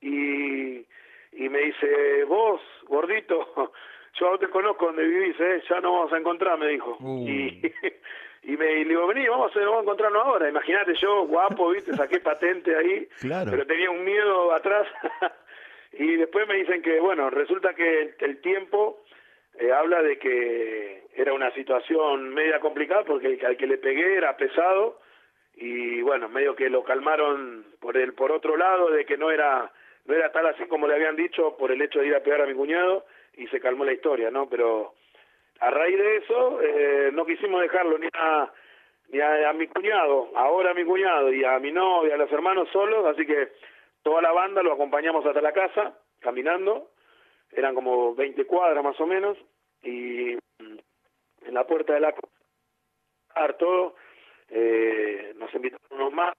Y, 0.00 0.86
y 1.32 1.48
me 1.48 1.58
dice, 1.60 2.24
vos, 2.24 2.60
gordito, 2.84 3.72
yo 4.14 4.26
a 4.26 4.30
vos 4.30 4.40
te 4.40 4.48
conozco 4.48 4.86
donde 4.86 5.04
vivís, 5.04 5.38
¿eh? 5.40 5.62
ya 5.68 5.80
no 5.80 5.92
vamos 5.92 6.12
a 6.12 6.18
encontrar, 6.18 6.58
me 6.58 6.68
dijo. 6.68 6.96
Uh. 7.00 7.28
Y, 7.28 7.72
y 8.42 8.56
me 8.56 8.72
y 8.72 8.84
le 8.84 8.90
digo, 8.90 9.06
vení, 9.06 9.26
vamos 9.28 9.54
a, 9.56 9.60
vamos 9.60 9.78
a 9.78 9.82
encontrarnos 9.82 10.24
ahora. 10.24 10.48
Imagínate, 10.48 10.94
yo, 10.94 11.26
guapo, 11.26 11.70
viste, 11.70 11.92
saqué 11.94 12.20
patente 12.20 12.74
ahí, 12.76 13.06
Claro. 13.20 13.50
pero 13.50 13.66
tenía 13.66 13.90
un 13.90 14.04
miedo 14.04 14.52
atrás. 14.52 14.86
y 15.92 16.16
después 16.16 16.46
me 16.48 16.56
dicen 16.56 16.82
que, 16.82 17.00
bueno, 17.00 17.30
resulta 17.30 17.74
que 17.74 18.14
el 18.18 18.40
tiempo 18.40 19.02
eh, 19.58 19.72
habla 19.72 20.02
de 20.02 20.18
que 20.18 21.02
era 21.14 21.32
una 21.32 21.50
situación 21.52 22.30
media 22.32 22.60
complicada 22.60 23.04
porque 23.04 23.26
el, 23.26 23.44
al 23.46 23.56
que 23.56 23.66
le 23.66 23.78
pegué 23.78 24.16
era 24.16 24.36
pesado 24.36 25.00
y 25.56 26.00
bueno, 26.02 26.28
medio 26.28 26.54
que 26.56 26.70
lo 26.70 26.84
calmaron 26.84 27.66
por 27.80 27.96
el 27.96 28.14
por 28.14 28.32
otro 28.32 28.56
lado 28.56 28.90
de 28.90 29.04
que 29.04 29.18
no 29.18 29.30
era 29.30 29.70
no 30.06 30.14
era 30.14 30.32
tal 30.32 30.46
así 30.46 30.64
como 30.66 30.86
le 30.86 30.94
habían 30.94 31.16
dicho 31.16 31.56
por 31.58 31.72
el 31.72 31.82
hecho 31.82 31.98
de 32.00 32.06
ir 32.06 32.14
a 32.14 32.22
pegar 32.22 32.40
a 32.40 32.46
mi 32.46 32.54
cuñado 32.54 33.04
y 33.40 33.46
se 33.48 33.58
calmó 33.58 33.84
la 33.84 33.92
historia, 33.92 34.30
¿no? 34.30 34.48
Pero 34.48 34.94
a 35.60 35.70
raíz 35.70 35.98
de 35.98 36.16
eso 36.16 36.60
eh, 36.62 37.10
no 37.12 37.24
quisimos 37.24 37.62
dejarlo 37.62 37.98
ni 37.98 38.08
a 38.12 38.52
ni 39.12 39.20
a, 39.20 39.52
mi 39.54 39.66
cuñado, 39.66 40.30
ahora 40.36 40.70
a 40.70 40.74
mi 40.74 40.84
cuñado 40.84 41.32
y 41.32 41.42
a 41.42 41.58
mi 41.58 41.72
novia, 41.72 42.14
a 42.14 42.18
los 42.18 42.30
hermanos 42.30 42.68
solos, 42.72 43.04
así 43.06 43.26
que 43.26 43.48
toda 44.04 44.22
la 44.22 44.30
banda 44.30 44.62
lo 44.62 44.72
acompañamos 44.72 45.26
hasta 45.26 45.40
la 45.40 45.52
casa 45.52 45.98
caminando, 46.20 46.90
eran 47.50 47.74
como 47.74 48.14
20 48.14 48.46
cuadras 48.46 48.84
más 48.84 49.00
o 49.00 49.06
menos 49.06 49.36
y 49.82 50.36
mm, 50.60 50.78
en 51.46 51.54
la 51.54 51.66
puerta 51.66 51.94
de 51.94 52.00
la 52.00 52.12
casa 52.12 52.28
todo 53.58 53.96
eh, 54.48 55.32
nos 55.36 55.52
invitaron 55.54 55.86
unos 55.90 56.12
más 56.12 56.34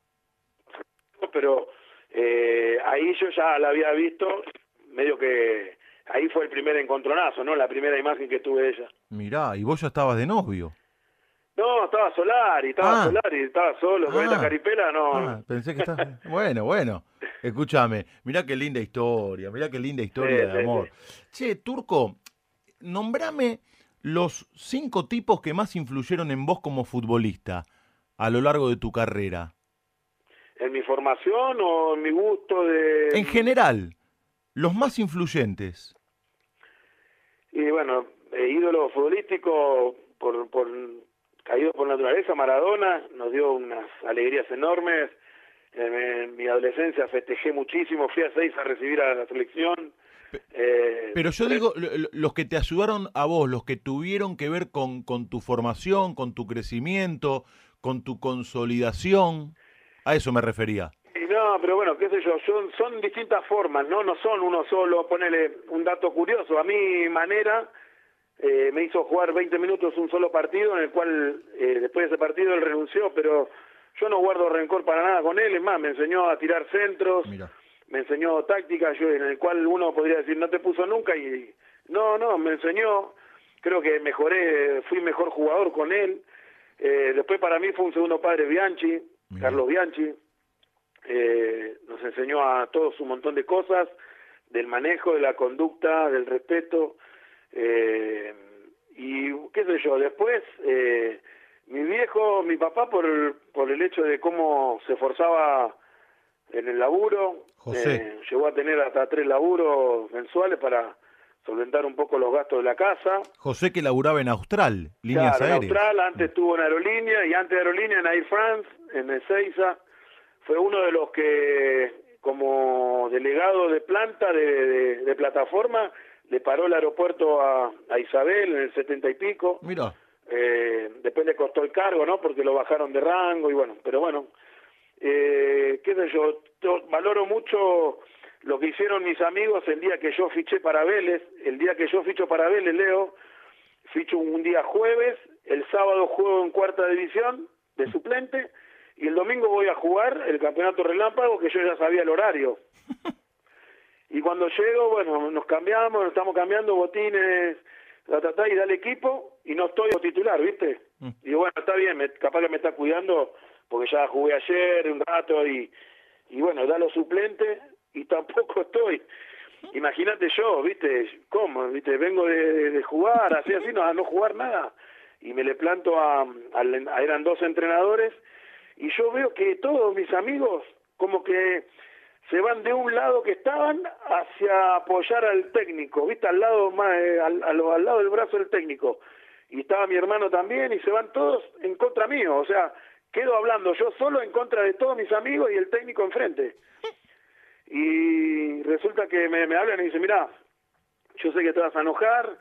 pero 1.33 1.67
eh, 2.09 2.77
ahí 2.85 3.13
yo 3.19 3.29
ya 3.29 3.59
la 3.59 3.69
había 3.69 3.91
visto 3.91 4.43
medio 4.91 5.17
que 5.17 5.77
ahí 6.07 6.27
fue 6.29 6.43
el 6.45 6.49
primer 6.49 6.75
encontronazo 6.77 7.43
no 7.43 7.55
la 7.55 7.67
primera 7.67 7.97
imagen 7.97 8.27
que 8.29 8.39
tuve 8.39 8.63
de 8.63 8.69
ella 8.69 8.87
Mirá, 9.09 9.55
y 9.55 9.63
vos 9.63 9.79
ya 9.81 9.87
estabas 9.87 10.17
de 10.17 10.25
novio. 10.25 10.73
no 11.57 11.85
estaba 11.85 12.13
Solari 12.15 12.69
estaba 12.69 13.01
Ah. 13.01 13.05
Solari 13.05 13.43
estaba 13.43 13.79
solo 13.79 14.07
con 14.07 14.19
Ah. 14.19 14.23
esta 14.25 14.41
caripela 14.41 14.91
no 14.91 15.13
Ah, 15.17 15.41
pensé 15.47 15.73
que 15.75 15.79
estabas... 15.81 16.07
bueno, 16.25 16.65
bueno. 16.65 17.03
Escúchame, 17.43 18.05
mirá 18.23 18.45
qué 18.45 18.55
linda 18.55 18.79
historia, 18.79 19.49
mirá 19.51 19.69
qué 19.69 19.79
linda 19.79 20.03
historia 20.03 20.37
Sí, 20.37 20.45
de 20.45 20.51
sí, 20.51 20.57
amor. 20.59 20.89
Che, 21.31 21.55
Turco, 21.55 22.17
nombrame 22.79 23.59
los 24.03 24.47
cinco 24.55 25.07
tipos 25.07 25.41
que 25.41 25.53
más 25.53 25.75
influyeron 25.75 26.31
en 26.31 26.45
vos 26.45 26.59
como 26.61 26.83
futbolista 26.85 27.63
a 28.17 28.29
lo 28.29 28.41
largo 28.41 28.69
de 28.69 28.75
tu 28.77 28.91
carrera. 28.91 29.53
en 30.57 30.71
mi 30.71 30.81
formación 30.83 31.57
o 31.59 31.95
en 31.95 32.01
mi 32.03 32.11
gusto 32.11 32.63
de 32.63 33.09
En 33.17 33.25
general, 33.25 33.95
los 34.53 34.73
más 34.73 34.99
influyentes. 34.99 35.95
Y 37.51 37.69
bueno, 37.69 38.05
eh, 38.31 38.49
ídolo 38.49 38.89
futbolístico 38.89 39.95
por, 40.17 40.49
por 40.49 40.67
caído 41.43 41.71
por 41.73 41.87
naturaleza, 41.87 42.35
Maradona, 42.35 43.03
nos 43.15 43.31
dio 43.31 43.53
unas 43.53 43.85
alegrías 44.07 44.49
enormes. 44.51 45.09
En, 45.73 45.93
en 45.93 46.35
mi 46.35 46.47
adolescencia 46.47 47.07
festejé 47.07 47.53
muchísimo, 47.53 48.09
fui 48.09 48.23
a 48.23 48.33
seis 48.33 48.53
a 48.57 48.63
recibir 48.63 48.99
a 49.01 49.15
la 49.15 49.25
selección. 49.25 49.93
Pe- 50.31 50.41
Pero 51.13 51.31
yo 51.31 51.45
digo, 51.47 51.73
los 52.11 52.33
que 52.33 52.45
te 52.45 52.57
ayudaron 52.57 53.07
a 53.13 53.25
vos, 53.25 53.49
los 53.49 53.63
que 53.65 53.77
tuvieron 53.77 54.37
que 54.37 54.49
ver 54.49 54.71
con, 54.71 55.03
con 55.03 55.29
tu 55.29 55.39
formación, 55.41 56.13
con 56.15 56.33
tu 56.33 56.45
crecimiento, 56.47 57.45
con 57.81 58.03
tu 58.03 58.19
consolidación, 58.19 59.55
a 60.05 60.15
eso 60.15 60.31
me 60.31 60.41
refería. 60.41 60.91
No, 61.51 61.59
pero 61.59 61.75
bueno, 61.75 61.97
qué 61.97 62.07
sé 62.07 62.21
yo, 62.21 62.39
son, 62.45 62.71
son 62.77 63.01
distintas 63.01 63.45
formas, 63.45 63.85
¿no? 63.89 64.03
No 64.03 64.15
son 64.15 64.39
uno 64.39 64.63
solo, 64.69 65.05
ponele 65.05 65.57
un 65.67 65.83
dato 65.83 66.13
curioso. 66.13 66.57
A 66.57 66.63
mi 66.63 67.09
manera 67.09 67.69
eh, 68.39 68.69
me 68.71 68.85
hizo 68.85 69.03
jugar 69.03 69.33
20 69.33 69.59
minutos 69.59 69.97
un 69.97 70.09
solo 70.09 70.31
partido, 70.31 70.77
en 70.77 70.83
el 70.83 70.91
cual 70.91 71.41
eh, 71.59 71.79
después 71.81 72.05
de 72.05 72.15
ese 72.15 72.17
partido 72.17 72.53
él 72.53 72.61
renunció, 72.61 73.11
pero 73.13 73.49
yo 73.99 74.07
no 74.07 74.19
guardo 74.19 74.47
rencor 74.47 74.85
para 74.85 75.03
nada 75.03 75.21
con 75.21 75.39
él, 75.39 75.53
es 75.53 75.61
más, 75.61 75.77
me 75.77 75.89
enseñó 75.89 76.29
a 76.29 76.39
tirar 76.39 76.65
centros, 76.71 77.25
me 77.27 77.99
enseñó 77.99 78.45
tácticas, 78.45 78.97
yo, 78.97 79.09
en 79.09 79.23
el 79.23 79.37
cual 79.37 79.67
uno 79.67 79.93
podría 79.93 80.19
decir 80.19 80.37
no 80.37 80.49
te 80.49 80.59
puso 80.59 80.85
nunca 80.85 81.17
y 81.17 81.53
no, 81.89 82.17
no, 82.17 82.37
me 82.37 82.51
enseñó, 82.51 83.13
creo 83.59 83.81
que 83.81 83.99
mejoré, 83.99 84.83
fui 84.83 85.01
mejor 85.01 85.31
jugador 85.31 85.73
con 85.73 85.91
él. 85.91 86.21
Eh, 86.79 87.11
después 87.13 87.41
para 87.41 87.59
mí 87.59 87.73
fue 87.73 87.87
un 87.87 87.93
segundo 87.93 88.21
padre 88.21 88.45
Bianchi, 88.45 89.01
Carlos 89.41 89.67
Bianchi, 89.67 90.13
eh, 91.05 91.77
nos 91.87 92.03
enseñó 92.03 92.43
a 92.43 92.67
todos 92.67 92.99
un 92.99 93.09
montón 93.09 93.35
de 93.35 93.45
cosas, 93.45 93.87
del 94.49 94.67
manejo, 94.67 95.13
de 95.13 95.21
la 95.21 95.35
conducta, 95.35 96.09
del 96.09 96.25
respeto, 96.25 96.97
eh, 97.51 98.33
y 98.95 99.31
qué 99.49 99.65
sé 99.65 99.79
yo, 99.83 99.97
después 99.97 100.43
eh, 100.63 101.19
mi 101.67 101.83
viejo, 101.83 102.43
mi 102.43 102.57
papá 102.57 102.89
por, 102.89 103.05
por 103.53 103.71
el 103.71 103.81
hecho 103.81 104.03
de 104.03 104.19
cómo 104.19 104.79
se 104.85 104.93
esforzaba 104.93 105.75
en 106.51 106.67
el 106.67 106.79
laburo, 106.79 107.45
eh, 107.73 108.19
llegó 108.29 108.47
a 108.47 108.53
tener 108.53 108.79
hasta 108.81 109.07
tres 109.07 109.25
laburos 109.25 110.11
mensuales 110.11 110.59
para 110.59 110.97
solventar 111.45 111.85
un 111.85 111.95
poco 111.95 112.19
los 112.19 112.33
gastos 112.33 112.59
de 112.59 112.63
la 112.63 112.75
casa. 112.75 113.21
José 113.37 113.71
que 113.71 113.81
laburaba 113.81 114.21
en 114.21 114.27
Austral, 114.27 114.91
líneas 115.01 115.37
claro, 115.37 115.55
en 115.55 115.63
Austral, 115.63 115.99
antes 115.99 116.27
estuvo 116.29 116.55
en 116.55 116.61
Aerolínea 116.61 117.25
y 117.25 117.33
antes 117.33 117.51
de 117.51 117.57
Aerolínea 117.57 117.99
en 117.99 118.07
Air 118.07 118.25
France, 118.25 118.69
en 118.93 119.09
Ezeiza 119.09 119.77
fue 120.41 120.57
uno 120.57 120.81
de 120.81 120.91
los 120.91 121.11
que, 121.11 121.91
como 122.19 123.09
delegado 123.11 123.69
de 123.69 123.81
planta, 123.81 124.31
de, 124.31 125.15
plataforma, 125.15 125.91
le 126.29 126.39
paró 126.39 126.65
el 126.65 126.73
aeropuerto 126.73 127.41
a, 127.41 127.71
Isabel 127.99 128.53
en 128.53 128.61
el 128.63 128.73
setenta 128.73 129.09
y 129.09 129.15
pico. 129.15 129.59
Mira. 129.61 129.93
Eh, 130.29 130.89
después 131.03 131.25
le 131.25 131.35
costó 131.35 131.63
el 131.63 131.71
cargo, 131.71 132.05
¿no? 132.05 132.21
Porque 132.21 132.43
lo 132.43 132.53
bajaron 132.53 132.93
de 132.93 133.01
rango 133.01 133.49
y 133.49 133.53
bueno, 133.53 133.75
pero 133.83 133.99
bueno, 133.99 134.27
eh, 135.01 135.81
qué 135.83 135.93
sé 135.93 136.09
yo, 136.09 136.41
valoro 136.89 137.25
mucho 137.25 137.99
lo 138.43 138.59
que 138.59 138.67
hicieron 138.67 139.03
mis 139.03 139.19
amigos 139.21 139.63
el 139.67 139.79
día 139.79 139.97
que 139.97 140.11
yo 140.13 140.29
fiché 140.29 140.59
para 140.59 140.83
Vélez, 140.83 141.21
el 141.43 141.57
día 141.57 141.75
que 141.75 141.87
yo 141.87 142.03
ficho 142.03 142.27
para 142.27 142.47
Vélez, 142.49 142.73
Leo, 142.73 143.15
ficho 143.91 144.17
un 144.17 144.41
día 144.41 144.63
jueves, 144.63 145.17
el 145.45 145.65
sábado 145.69 146.07
juego 146.07 146.45
en 146.45 146.51
cuarta 146.51 146.87
división 146.87 147.47
de 147.77 147.91
suplente, 147.91 148.51
y 149.01 149.07
el 149.07 149.15
domingo 149.15 149.49
voy 149.49 149.67
a 149.67 149.73
jugar 149.73 150.25
el 150.27 150.39
campeonato 150.39 150.83
relámpago 150.83 151.39
que 151.39 151.49
yo 151.49 151.59
ya 151.59 151.75
sabía 151.75 152.03
el 152.03 152.09
horario. 152.09 152.57
Y 154.13 154.19
cuando 154.19 154.49
llego, 154.49 154.89
bueno, 154.89 155.31
nos 155.31 155.45
cambiamos, 155.45 156.01
nos 156.01 156.09
estamos 156.09 156.35
cambiando 156.35 156.75
botines, 156.75 157.55
la 158.07 158.19
tata 158.19 158.49
y 158.49 158.55
da 158.55 158.65
el 158.65 158.71
equipo 158.71 159.37
y 159.45 159.55
no 159.55 159.67
estoy 159.67 159.89
titular, 160.01 160.41
¿viste? 160.41 160.81
Mm. 160.99 161.11
Y 161.23 161.33
bueno, 161.33 161.53
está 161.55 161.73
bien, 161.77 161.95
me, 161.95 162.09
capaz 162.09 162.41
que 162.41 162.49
me 162.49 162.57
está 162.57 162.73
cuidando 162.73 163.33
porque 163.69 163.89
ya 163.89 164.05
jugué 164.09 164.33
ayer 164.33 164.91
un 164.91 164.99
rato 164.99 165.47
y, 165.47 165.71
y 166.29 166.41
bueno, 166.41 166.67
da 166.67 166.77
los 166.77 166.91
suplentes 166.91 167.59
y 167.93 168.03
tampoco 168.15 168.63
estoy. 168.63 169.01
Imagínate 169.75 170.27
yo, 170.35 170.61
¿viste? 170.61 171.21
¿Cómo? 171.29 171.69
¿Viste? 171.69 171.95
Vengo 171.95 172.25
de, 172.25 172.83
jugar, 172.83 173.33
así, 173.33 173.53
así, 173.53 173.71
no, 173.71 173.81
a 173.81 173.93
no 173.93 174.03
jugar 174.03 174.35
nada. 174.35 174.73
Y 175.21 175.33
me 175.33 175.45
le 175.45 175.55
planto 175.55 175.97
a, 175.97 176.23
a 176.23 177.01
eran 177.01 177.23
dos 177.23 177.41
entrenadores 177.41 178.11
y 178.81 178.89
yo 178.97 179.11
veo 179.11 179.31
que 179.35 179.55
todos 179.57 179.93
mis 179.93 180.11
amigos 180.11 180.63
como 180.97 181.23
que 181.23 181.67
se 182.31 182.41
van 182.41 182.63
de 182.63 182.73
un 182.73 182.93
lado 182.95 183.21
que 183.21 183.33
estaban 183.33 183.79
hacia 184.05 184.75
apoyar 184.77 185.23
al 185.23 185.51
técnico, 185.51 186.07
¿viste? 186.07 186.27
Al 186.27 186.39
lado 186.39 186.71
más, 186.71 186.91
eh, 186.97 187.19
al, 187.21 187.43
al, 187.43 187.85
lado 187.85 187.99
del 187.99 188.09
brazo 188.09 188.37
del 188.37 188.49
técnico. 188.49 188.99
Y 189.49 189.61
estaba 189.61 189.85
mi 189.85 189.95
hermano 189.95 190.31
también 190.31 190.73
y 190.73 190.79
se 190.79 190.89
van 190.89 191.11
todos 191.11 191.43
en 191.61 191.75
contra 191.75 192.07
mío, 192.07 192.37
o 192.37 192.45
sea, 192.45 192.73
quedo 193.11 193.35
hablando 193.35 193.73
yo 193.75 193.91
solo 193.99 194.19
en 194.21 194.31
contra 194.31 194.63
de 194.63 194.73
todos 194.73 194.97
mis 194.97 195.11
amigos 195.11 195.51
y 195.51 195.57
el 195.57 195.69
técnico 195.69 196.03
enfrente. 196.03 196.55
Y 197.67 198.63
resulta 198.63 199.07
que 199.07 199.29
me, 199.29 199.45
me 199.45 199.57
hablan 199.57 199.79
y 199.79 199.85
dicen, 199.85 200.01
mira, 200.01 200.27
yo 201.17 201.31
sé 201.33 201.43
que 201.43 201.53
te 201.53 201.59
vas 201.59 201.75
a 201.75 201.81
enojar, 201.81 202.35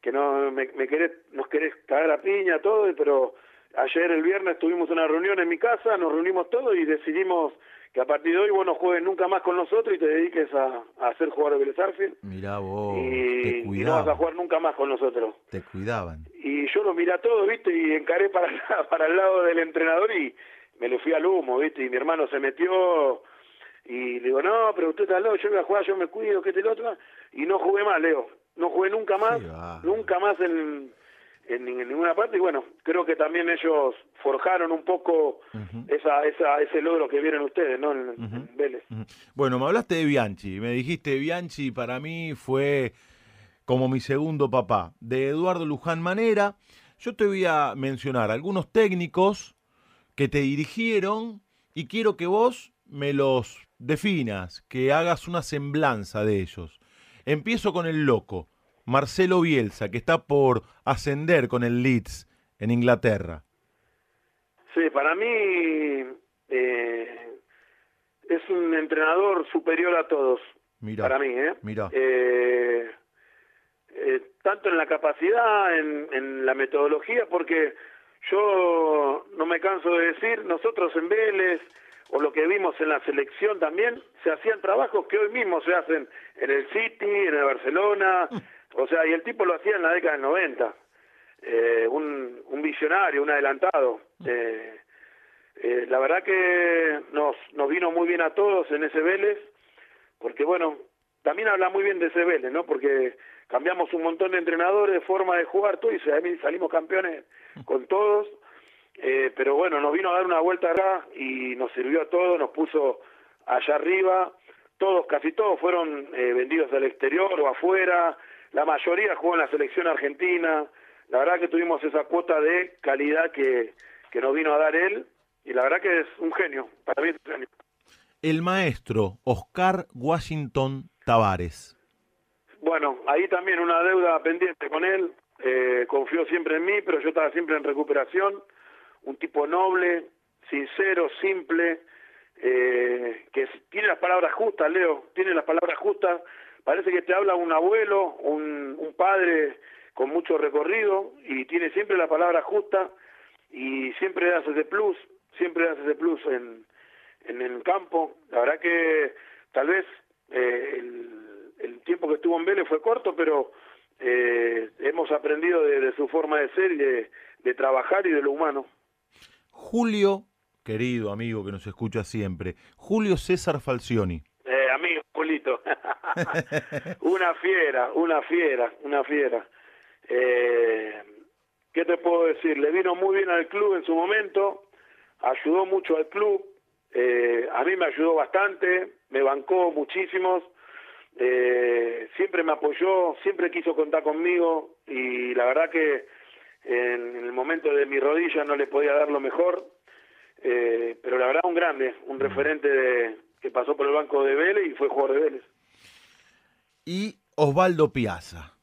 que 0.00 0.10
no 0.10 0.50
me, 0.50 0.68
me 0.74 0.88
querés, 0.88 1.12
nos 1.32 1.48
querés 1.48 1.74
cagar 1.84 2.10
a 2.12 2.22
piña, 2.22 2.60
todo, 2.60 2.90
pero 2.96 3.34
Ayer, 3.76 4.10
el 4.10 4.22
viernes, 4.22 4.58
tuvimos 4.58 4.90
una 4.90 5.06
reunión 5.06 5.38
en 5.38 5.48
mi 5.48 5.58
casa, 5.58 5.96
nos 5.96 6.12
reunimos 6.12 6.50
todos 6.50 6.76
y 6.76 6.84
decidimos 6.84 7.54
que 7.92 8.00
a 8.00 8.04
partir 8.06 8.32
de 8.32 8.38
hoy 8.38 8.50
vos 8.50 8.64
no 8.64 8.74
juegues 8.74 9.02
nunca 9.02 9.28
más 9.28 9.42
con 9.42 9.56
nosotros 9.56 9.94
y 9.94 9.98
te 9.98 10.06
dediques 10.06 10.52
a, 10.54 10.82
a 11.00 11.08
hacer 11.08 11.28
jugador 11.30 11.58
de 11.58 11.64
Vélez 11.66 12.12
Mirá 12.22 12.58
vos, 12.58 12.96
y, 12.96 13.62
no 13.64 13.92
vas 13.92 14.08
a 14.08 14.16
jugar 14.16 14.34
nunca 14.34 14.58
más 14.60 14.74
con 14.74 14.88
nosotros. 14.88 15.34
Te 15.50 15.62
cuidaban. 15.62 16.24
Y 16.34 16.66
yo 16.72 16.82
lo 16.82 16.94
miré 16.94 17.12
a 17.12 17.20
todos, 17.20 17.46
¿viste? 17.48 17.74
Y 17.74 17.92
encaré 17.92 18.30
para, 18.30 18.48
para 18.90 19.06
el 19.06 19.16
lado 19.16 19.42
del 19.42 19.58
entrenador 19.58 20.10
y 20.12 20.34
me 20.80 20.88
le 20.88 20.98
fui 21.00 21.12
al 21.12 21.26
humo, 21.26 21.58
¿viste? 21.58 21.84
Y 21.84 21.90
mi 21.90 21.96
hermano 21.96 22.26
se 22.28 22.38
metió 22.38 23.22
y 23.84 24.20
le 24.20 24.26
digo, 24.26 24.42
no, 24.42 24.72
pero 24.74 24.90
usted 24.90 25.04
está 25.04 25.20
loco, 25.20 25.36
yo 25.36 25.50
voy 25.50 25.58
a 25.58 25.64
jugar, 25.64 25.84
yo 25.84 25.96
me 25.96 26.06
cuido, 26.06 26.40
que 26.40 26.50
este 26.50 26.62
lo 26.62 26.72
otro. 26.72 26.96
Y 27.32 27.46
no 27.46 27.58
jugué 27.58 27.84
más, 27.84 28.00
Leo. 28.00 28.28
No 28.56 28.68
jugué 28.70 28.90
nunca 28.90 29.16
más, 29.16 29.40
nunca 29.82 30.18
más 30.18 30.38
en 30.40 30.92
en, 31.48 31.64
ninguna 31.64 32.14
parte 32.14 32.36
y 32.36 32.40
bueno, 32.40 32.64
creo 32.82 33.04
que 33.04 33.16
también 33.16 33.48
ellos 33.48 33.94
forjaron 34.22 34.72
un 34.72 34.84
poco 34.84 35.40
esa, 35.88 36.24
esa, 36.24 36.60
ese 36.62 36.80
logro 36.80 37.08
que 37.08 37.20
vieron 37.20 37.42
ustedes, 37.42 37.78
¿no? 37.78 37.92
En, 37.92 38.56
Vélez. 38.56 38.84
Bueno, 39.34 39.58
me 39.58 39.66
hablaste 39.66 39.96
de 39.96 40.04
Bianchi, 40.04 40.60
me 40.60 40.70
dijiste 40.70 41.16
Bianchi 41.16 41.70
para 41.70 42.00
mí 42.00 42.34
fue 42.34 42.92
como 43.64 43.88
mi 43.88 44.00
segundo 44.00 44.50
papá, 44.50 44.92
de 45.00 45.28
Eduardo 45.28 45.64
Luján 45.64 46.00
Manera. 46.02 46.56
Yo 46.98 47.14
te 47.16 47.26
voy 47.26 47.44
a 47.44 47.74
mencionar 47.76 48.30
algunos 48.30 48.70
técnicos 48.70 49.56
que 50.14 50.28
te 50.28 50.40
dirigieron 50.40 51.42
y 51.74 51.86
quiero 51.86 52.16
que 52.16 52.26
vos 52.26 52.72
me 52.86 53.12
los 53.12 53.66
definas, 53.78 54.62
que 54.68 54.92
hagas 54.92 55.26
una 55.26 55.42
semblanza 55.42 56.24
de 56.24 56.40
ellos. 56.40 56.80
Empiezo 57.24 57.72
con 57.72 57.86
el 57.86 58.04
loco. 58.04 58.48
Marcelo 58.84 59.40
Bielsa, 59.40 59.90
que 59.90 59.98
está 59.98 60.26
por 60.26 60.62
ascender 60.84 61.48
con 61.48 61.62
el 61.62 61.82
Leeds 61.82 62.28
en 62.58 62.70
Inglaterra? 62.70 63.42
Sí, 64.74 64.90
para 64.90 65.14
mí 65.14 66.04
eh, 66.48 67.38
es 68.28 68.50
un 68.50 68.74
entrenador 68.74 69.46
superior 69.50 69.96
a 69.96 70.08
todos. 70.08 70.40
Mira, 70.80 71.04
para 71.04 71.18
mí, 71.18 71.28
¿eh? 71.28 71.54
Mira. 71.62 71.88
Eh, 71.92 72.90
eh, 73.94 74.22
tanto 74.42 74.68
en 74.68 74.76
la 74.76 74.86
capacidad, 74.86 75.78
en, 75.78 76.08
en 76.12 76.46
la 76.46 76.54
metodología, 76.54 77.26
porque 77.30 77.74
yo 78.30 79.26
no 79.36 79.46
me 79.46 79.60
canso 79.60 79.90
de 79.90 80.12
decir, 80.12 80.44
nosotros 80.44 80.94
en 80.96 81.08
Vélez, 81.08 81.60
o 82.10 82.20
lo 82.20 82.32
que 82.32 82.46
vimos 82.46 82.74
en 82.80 82.88
la 82.88 83.00
selección 83.04 83.58
también, 83.58 84.02
se 84.22 84.30
hacían 84.30 84.60
trabajos 84.60 85.06
que 85.06 85.18
hoy 85.18 85.30
mismo 85.30 85.60
se 85.62 85.74
hacen 85.74 86.08
en 86.36 86.50
el 86.50 86.68
City, 86.68 87.06
en 87.06 87.34
el 87.34 87.44
Barcelona, 87.44 88.28
O 88.74 88.86
sea, 88.86 89.06
y 89.06 89.12
el 89.12 89.22
tipo 89.22 89.44
lo 89.44 89.54
hacía 89.54 89.76
en 89.76 89.82
la 89.82 89.92
década 89.92 90.12
del 90.12 90.22
90. 90.22 90.74
Eh, 91.42 91.86
un, 91.90 92.40
un 92.46 92.62
visionario, 92.62 93.22
un 93.22 93.30
adelantado. 93.30 94.00
Eh, 94.24 94.78
eh, 95.56 95.86
la 95.88 95.98
verdad 95.98 96.22
que 96.22 97.00
nos, 97.12 97.36
nos 97.52 97.68
vino 97.68 97.90
muy 97.90 98.08
bien 98.08 98.20
a 98.20 98.30
todos 98.30 98.70
en 98.70 98.84
ese 98.84 99.00
Vélez, 99.00 99.38
porque 100.18 100.44
bueno, 100.44 100.78
también 101.22 101.48
habla 101.48 101.68
muy 101.68 101.82
bien 101.82 101.98
de 101.98 102.06
ese 102.06 102.24
Vélez, 102.24 102.50
¿no? 102.52 102.64
Porque 102.64 103.16
cambiamos 103.48 103.92
un 103.92 104.02
montón 104.02 104.32
de 104.32 104.38
entrenadores, 104.38 104.94
de 104.94 105.00
forma 105.02 105.36
de 105.36 105.44
jugar, 105.44 105.78
todo, 105.78 105.92
y 105.92 106.00
salimos 106.38 106.70
campeones 106.70 107.24
con 107.64 107.86
todos. 107.86 108.28
Eh, 108.96 109.32
pero 109.36 109.54
bueno, 109.54 109.80
nos 109.80 109.92
vino 109.92 110.10
a 110.10 110.14
dar 110.14 110.26
una 110.26 110.40
vuelta 110.40 110.70
acá 110.70 111.06
y 111.14 111.56
nos 111.56 111.72
sirvió 111.72 112.02
a 112.02 112.10
todos, 112.10 112.38
nos 112.38 112.50
puso 112.50 113.00
allá 113.46 113.76
arriba. 113.76 114.32
Todos, 114.78 115.06
casi 115.06 115.32
todos 115.32 115.60
fueron 115.60 116.08
eh, 116.12 116.32
vendidos 116.32 116.72
al 116.72 116.84
exterior 116.84 117.40
o 117.40 117.48
afuera, 117.48 118.16
la 118.52 118.64
mayoría 118.64 119.16
jugó 119.16 119.34
en 119.34 119.40
la 119.40 119.50
selección 119.50 119.86
argentina, 119.86 120.66
la 121.08 121.18
verdad 121.18 121.40
que 121.40 121.48
tuvimos 121.48 121.82
esa 121.84 122.04
cuota 122.04 122.40
de 122.40 122.76
calidad 122.80 123.30
que, 123.32 123.74
que 124.10 124.20
nos 124.20 124.34
vino 124.34 124.52
a 124.54 124.58
dar 124.58 124.76
él, 124.76 125.06
y 125.44 125.52
la 125.52 125.62
verdad 125.62 125.80
que 125.80 126.00
es 126.00 126.06
un 126.18 126.32
genio, 126.32 126.68
para 126.84 127.02
mí 127.02 127.08
es 127.10 127.16
un 127.26 127.32
genio. 127.32 127.48
El 128.22 128.42
maestro 128.42 129.18
Oscar 129.24 129.86
Washington 129.94 130.84
Tavares. 131.04 131.76
Bueno, 132.60 132.98
ahí 133.08 133.26
también 133.28 133.58
una 133.58 133.82
deuda 133.82 134.22
pendiente 134.22 134.68
con 134.70 134.84
él, 134.84 135.12
eh, 135.44 135.86
confió 135.88 136.24
siempre 136.26 136.56
en 136.56 136.64
mí, 136.64 136.80
pero 136.82 137.00
yo 137.00 137.08
estaba 137.08 137.30
siempre 137.32 137.56
en 137.56 137.64
recuperación, 137.64 138.42
un 139.02 139.16
tipo 139.16 139.46
noble, 139.46 140.06
sincero, 140.48 141.08
simple, 141.20 141.80
eh, 142.36 143.26
que 143.32 143.48
tiene 143.70 143.88
las 143.88 143.98
palabras 143.98 144.32
justas, 144.34 144.70
Leo, 144.70 145.06
tiene 145.14 145.34
las 145.34 145.44
palabras 145.44 145.76
justas 145.78 146.20
parece 146.64 146.90
que 146.90 147.02
te 147.02 147.14
habla 147.14 147.34
un 147.34 147.52
abuelo, 147.52 148.14
un, 148.16 148.94
padre 148.96 149.58
con 149.94 150.10
mucho 150.10 150.38
recorrido 150.38 151.12
y 151.24 151.44
tiene 151.46 151.70
siempre 151.70 151.96
la 151.96 152.08
palabra 152.08 152.42
justa 152.42 152.90
y 153.50 153.92
siempre 153.94 154.30
das 154.30 154.46
ese 154.46 154.64
plus, 154.64 154.96
siempre 155.38 155.66
das 155.66 155.78
ese 155.78 155.94
plus 155.94 156.20
en, 156.26 156.64
en 157.24 157.42
el 157.42 157.62
campo. 157.62 158.14
La 158.30 158.40
verdad 158.40 158.60
que 158.60 159.14
tal 159.52 159.68
vez 159.68 159.84
eh, 160.30 160.76
el, 160.78 161.52
el, 161.58 161.80
tiempo 161.80 162.08
que 162.08 162.14
estuvo 162.14 162.38
en 162.38 162.44
Vélez 162.44 162.68
fue 162.68 162.80
corto, 162.80 163.16
pero 163.16 163.52
eh, 163.98 164.70
hemos 164.80 165.10
aprendido 165.10 165.62
de, 165.62 165.94
su 165.96 166.06
forma 166.08 166.38
de 166.40 166.48
ser 166.50 166.72
y 166.72 166.76
de, 166.76 167.10
de 167.44 167.54
trabajar 167.54 168.06
y 168.06 168.10
de 168.10 168.22
lo 168.22 168.32
humano. 168.32 168.66
Julio, 169.50 170.24
querido 170.64 171.10
amigo 171.12 171.44
que 171.44 171.52
nos 171.52 171.66
escucha 171.66 172.04
siempre, 172.04 172.56
Julio 172.76 173.16
César 173.16 173.60
Falcioni. 173.60 174.22
Eh, 174.44 174.70
amigo, 174.70 175.02
Julito. 175.12 175.62
una 177.00 177.34
fiera, 177.34 177.92
una 177.94 178.22
fiera, 178.22 178.72
una 178.82 179.04
fiera. 179.04 179.46
Eh, 180.08 181.02
¿Qué 181.72 181.84
te 181.84 181.96
puedo 181.98 182.26
decir? 182.26 182.58
Le 182.58 182.70
vino 182.70 182.94
muy 182.94 183.16
bien 183.16 183.30
al 183.30 183.46
club 183.48 183.76
en 183.76 183.84
su 183.84 183.94
momento, 183.94 184.64
ayudó 185.20 185.64
mucho 185.64 185.96
al 185.96 186.08
club, 186.08 186.44
eh, 186.92 187.48
a 187.50 187.64
mí 187.64 187.76
me 187.76 187.86
ayudó 187.86 188.14
bastante, 188.14 188.92
me 189.08 189.22
bancó 189.22 189.70
muchísimos, 189.72 190.42
eh, 191.16 192.08
siempre 192.16 192.42
me 192.42 192.52
apoyó, 192.52 193.16
siempre 193.22 193.50
quiso 193.50 193.74
contar 193.74 194.02
conmigo 194.02 194.76
y 194.86 195.34
la 195.34 195.46
verdad 195.46 195.70
que 195.70 196.04
en, 196.64 197.24
el 197.24 197.32
momento 197.32 197.72
de 197.72 197.86
mi 197.86 197.98
rodilla 197.98 198.44
no 198.44 198.56
le 198.56 198.66
podía 198.66 198.92
dar 198.92 199.10
lo 199.10 199.20
mejor, 199.20 199.64
eh, 200.42 200.98
pero 201.02 201.18
la 201.18 201.26
verdad 201.26 201.42
un 201.44 201.54
grande, 201.54 201.94
un 202.06 202.20
referente 202.20 202.68
de, 202.68 203.16
que 203.42 203.50
pasó 203.50 203.76
por 203.76 203.86
el 203.86 203.92
banco 203.92 204.24
de 204.24 204.34
Vélez 204.34 204.68
y 204.68 204.74
fue 204.74 204.88
jugador 204.88 205.16
de 205.16 205.20
Vélez. 205.20 205.42
Y 206.86 207.18
Osvaldo 207.34 207.92
Piazza. 207.92 208.56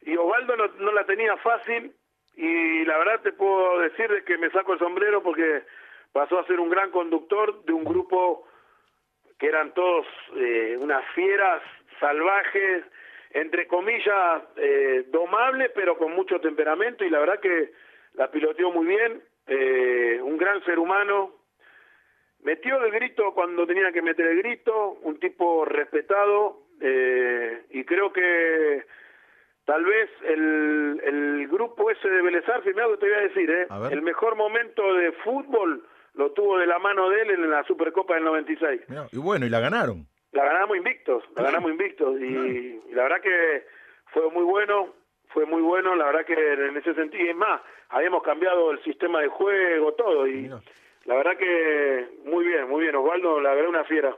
Y 0.00 0.16
Osvaldo 0.16 0.56
no, 0.56 0.66
no 0.78 0.92
la 0.92 1.04
tenía 1.04 1.36
fácil 1.36 1.94
y 2.34 2.84
la 2.86 2.98
verdad 2.98 3.20
te 3.20 3.32
puedo 3.32 3.78
decir 3.80 4.10
de 4.10 4.24
que 4.24 4.38
me 4.38 4.50
saco 4.50 4.72
el 4.72 4.78
sombrero 4.78 5.22
porque 5.22 5.62
pasó 6.12 6.38
a 6.38 6.46
ser 6.46 6.58
un 6.58 6.70
gran 6.70 6.90
conductor 6.90 7.64
de 7.64 7.72
un 7.72 7.84
grupo 7.84 8.48
que 9.38 9.46
eran 9.46 9.74
todos 9.74 10.06
eh, 10.36 10.78
unas 10.80 11.04
fieras 11.14 11.62
salvajes, 12.00 12.84
entre 13.30 13.66
comillas, 13.66 14.42
eh, 14.56 15.04
domables, 15.08 15.70
pero 15.74 15.96
con 15.98 16.12
mucho 16.12 16.40
temperamento, 16.40 17.04
y 17.04 17.10
la 17.10 17.18
verdad 17.18 17.40
que 17.40 17.72
la 18.14 18.30
piloteó 18.30 18.70
muy 18.70 18.86
bien, 18.86 19.22
eh, 19.46 20.20
un 20.22 20.36
gran 20.36 20.62
ser 20.64 20.78
humano, 20.78 21.32
metió 22.42 22.82
el 22.84 22.92
grito 22.92 23.32
cuando 23.32 23.66
tenía 23.66 23.92
que 23.92 24.02
meter 24.02 24.26
el 24.26 24.38
grito, 24.38 24.98
un 25.02 25.18
tipo 25.18 25.64
respetado, 25.64 26.62
eh, 26.80 27.64
y 27.70 27.84
creo 27.84 28.12
que 28.12 28.84
tal 29.64 29.84
vez 29.84 30.10
el, 30.24 31.00
el 31.04 31.48
grupo 31.48 31.90
ese 31.90 32.08
de 32.08 32.22
Belezar, 32.22 32.64
me 32.64 32.72
que 32.72 32.96
te 32.98 33.08
voy 33.08 33.14
a 33.14 33.28
decir, 33.28 33.50
¿eh? 33.50 33.66
el 33.90 34.02
mejor 34.02 34.36
momento 34.36 34.94
de 34.94 35.12
fútbol 35.12 35.84
lo 36.14 36.32
tuvo 36.32 36.58
de 36.58 36.66
la 36.66 36.78
mano 36.78 37.08
de 37.08 37.22
él 37.22 37.30
en 37.30 37.50
la 37.50 37.64
Supercopa 37.64 38.14
del 38.14 38.24
96. 38.24 38.82
y 39.12 39.18
bueno, 39.18 39.46
y 39.46 39.48
la 39.48 39.60
ganaron. 39.60 40.06
La 40.32 40.44
ganamos 40.44 40.76
invictos, 40.76 41.22
la 41.36 41.42
ganamos 41.42 41.70
invictos 41.70 42.18
y, 42.20 42.80
la 42.92 43.04
verdad 43.04 43.20
que 43.20 43.66
fue 44.06 44.30
muy 44.30 44.44
bueno, 44.44 44.94
fue 45.28 45.44
muy 45.46 45.62
bueno, 45.62 45.94
la 45.94 46.06
verdad 46.06 46.24
que 46.24 46.52
en 46.52 46.76
ese 46.76 46.94
sentido, 46.94 47.30
es 47.30 47.36
más, 47.36 47.60
habíamos 47.90 48.22
cambiado 48.22 48.70
el 48.70 48.82
sistema 48.82 49.20
de 49.20 49.28
juego, 49.28 49.92
todo 49.92 50.26
y 50.26 50.50
la 51.04 51.14
verdad 51.14 51.36
que 51.38 52.30
muy 52.30 52.46
bien, 52.46 52.68
muy 52.68 52.82
bien, 52.82 52.94
Osvaldo, 52.96 53.40
la 53.40 53.54
verdad 53.54 53.68
una 53.68 53.84
fiera. 53.84 54.16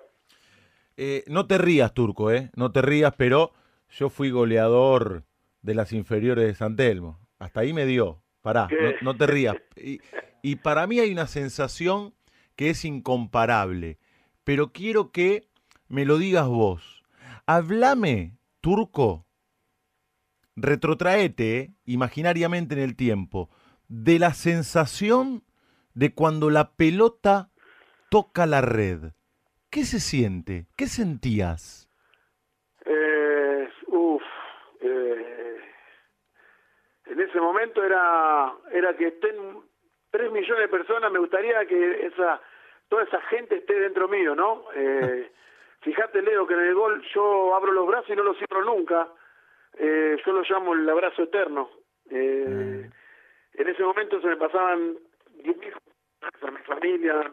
Eh, 0.96 1.24
no 1.26 1.46
te 1.46 1.58
rías, 1.58 1.92
Turco, 1.92 2.30
¿eh? 2.30 2.50
No 2.54 2.72
te 2.72 2.82
rías, 2.82 3.14
pero 3.16 3.52
yo 3.90 4.10
fui 4.10 4.30
goleador 4.30 5.24
de 5.62 5.74
las 5.74 5.92
inferiores 5.92 6.46
de 6.46 6.54
San 6.54 6.76
Telmo. 6.76 7.18
Hasta 7.38 7.60
ahí 7.60 7.72
me 7.72 7.86
dio. 7.86 8.22
Pará, 8.42 8.68
no, 9.00 9.16
te 9.16 9.26
rías. 9.26 9.56
Y, 9.74 10.00
y 10.42 10.56
para 10.56 10.86
mí 10.86 11.00
hay 11.00 11.10
una 11.10 11.26
sensación 11.26 12.12
que 12.56 12.68
es 12.68 12.84
incomparable, 12.84 13.98
pero 14.44 14.70
quiero 14.70 15.12
que 15.12 15.48
me 15.88 16.04
lo 16.04 16.18
digas 16.18 16.46
vos. 16.46 17.02
Háblame, 17.46 18.36
turco, 18.60 19.26
retrotraete 20.56 21.58
eh, 21.58 21.74
imaginariamente 21.84 22.74
en 22.74 22.80
el 22.80 22.96
tiempo, 22.96 23.48
de 23.88 24.18
la 24.18 24.34
sensación 24.34 25.42
de 25.94 26.14
cuando 26.14 26.50
la 26.50 26.72
pelota 26.76 27.50
toca 28.10 28.46
la 28.46 28.60
red. 28.60 29.12
¿Qué 29.70 29.84
se 29.84 30.00
siente? 30.00 30.66
¿Qué 30.76 30.86
sentías? 30.86 31.88
Eh, 32.84 33.68
uf, 33.86 34.22
eh, 34.80 35.56
en 37.06 37.20
ese 37.20 37.40
momento 37.40 37.82
era, 37.82 38.52
era 38.70 38.96
que 38.96 39.08
estén 39.08 39.34
tres 40.10 40.30
millones 40.30 40.60
de 40.60 40.68
personas, 40.68 41.10
me 41.10 41.18
gustaría 41.18 41.66
que 41.66 42.06
esa 42.06 42.40
toda 42.88 43.02
esa 43.04 43.20
gente 43.22 43.56
esté 43.56 43.74
dentro 43.78 44.08
mío, 44.08 44.34
¿no? 44.34 44.66
Eh, 44.74 45.30
fíjate, 45.80 46.22
Leo, 46.22 46.46
que 46.46 46.54
en 46.54 46.60
el 46.60 46.74
gol 46.74 47.02
yo 47.12 47.54
abro 47.54 47.72
los 47.72 47.86
brazos 47.86 48.10
y 48.10 48.16
no 48.16 48.22
los 48.22 48.36
cierro 48.38 48.64
nunca. 48.64 49.08
Eh, 49.76 50.16
yo 50.24 50.32
lo 50.32 50.42
llamo 50.48 50.74
el 50.74 50.88
abrazo 50.88 51.24
eterno. 51.24 51.70
Eh, 52.10 52.46
mm. 52.46 53.60
En 53.60 53.68
ese 53.68 53.82
momento 53.82 54.20
se 54.20 54.28
me 54.28 54.36
pasaban 54.36 54.96
diez 55.42 55.56
hijos, 55.66 55.82
mi 56.42 56.58
familia, 56.64 57.32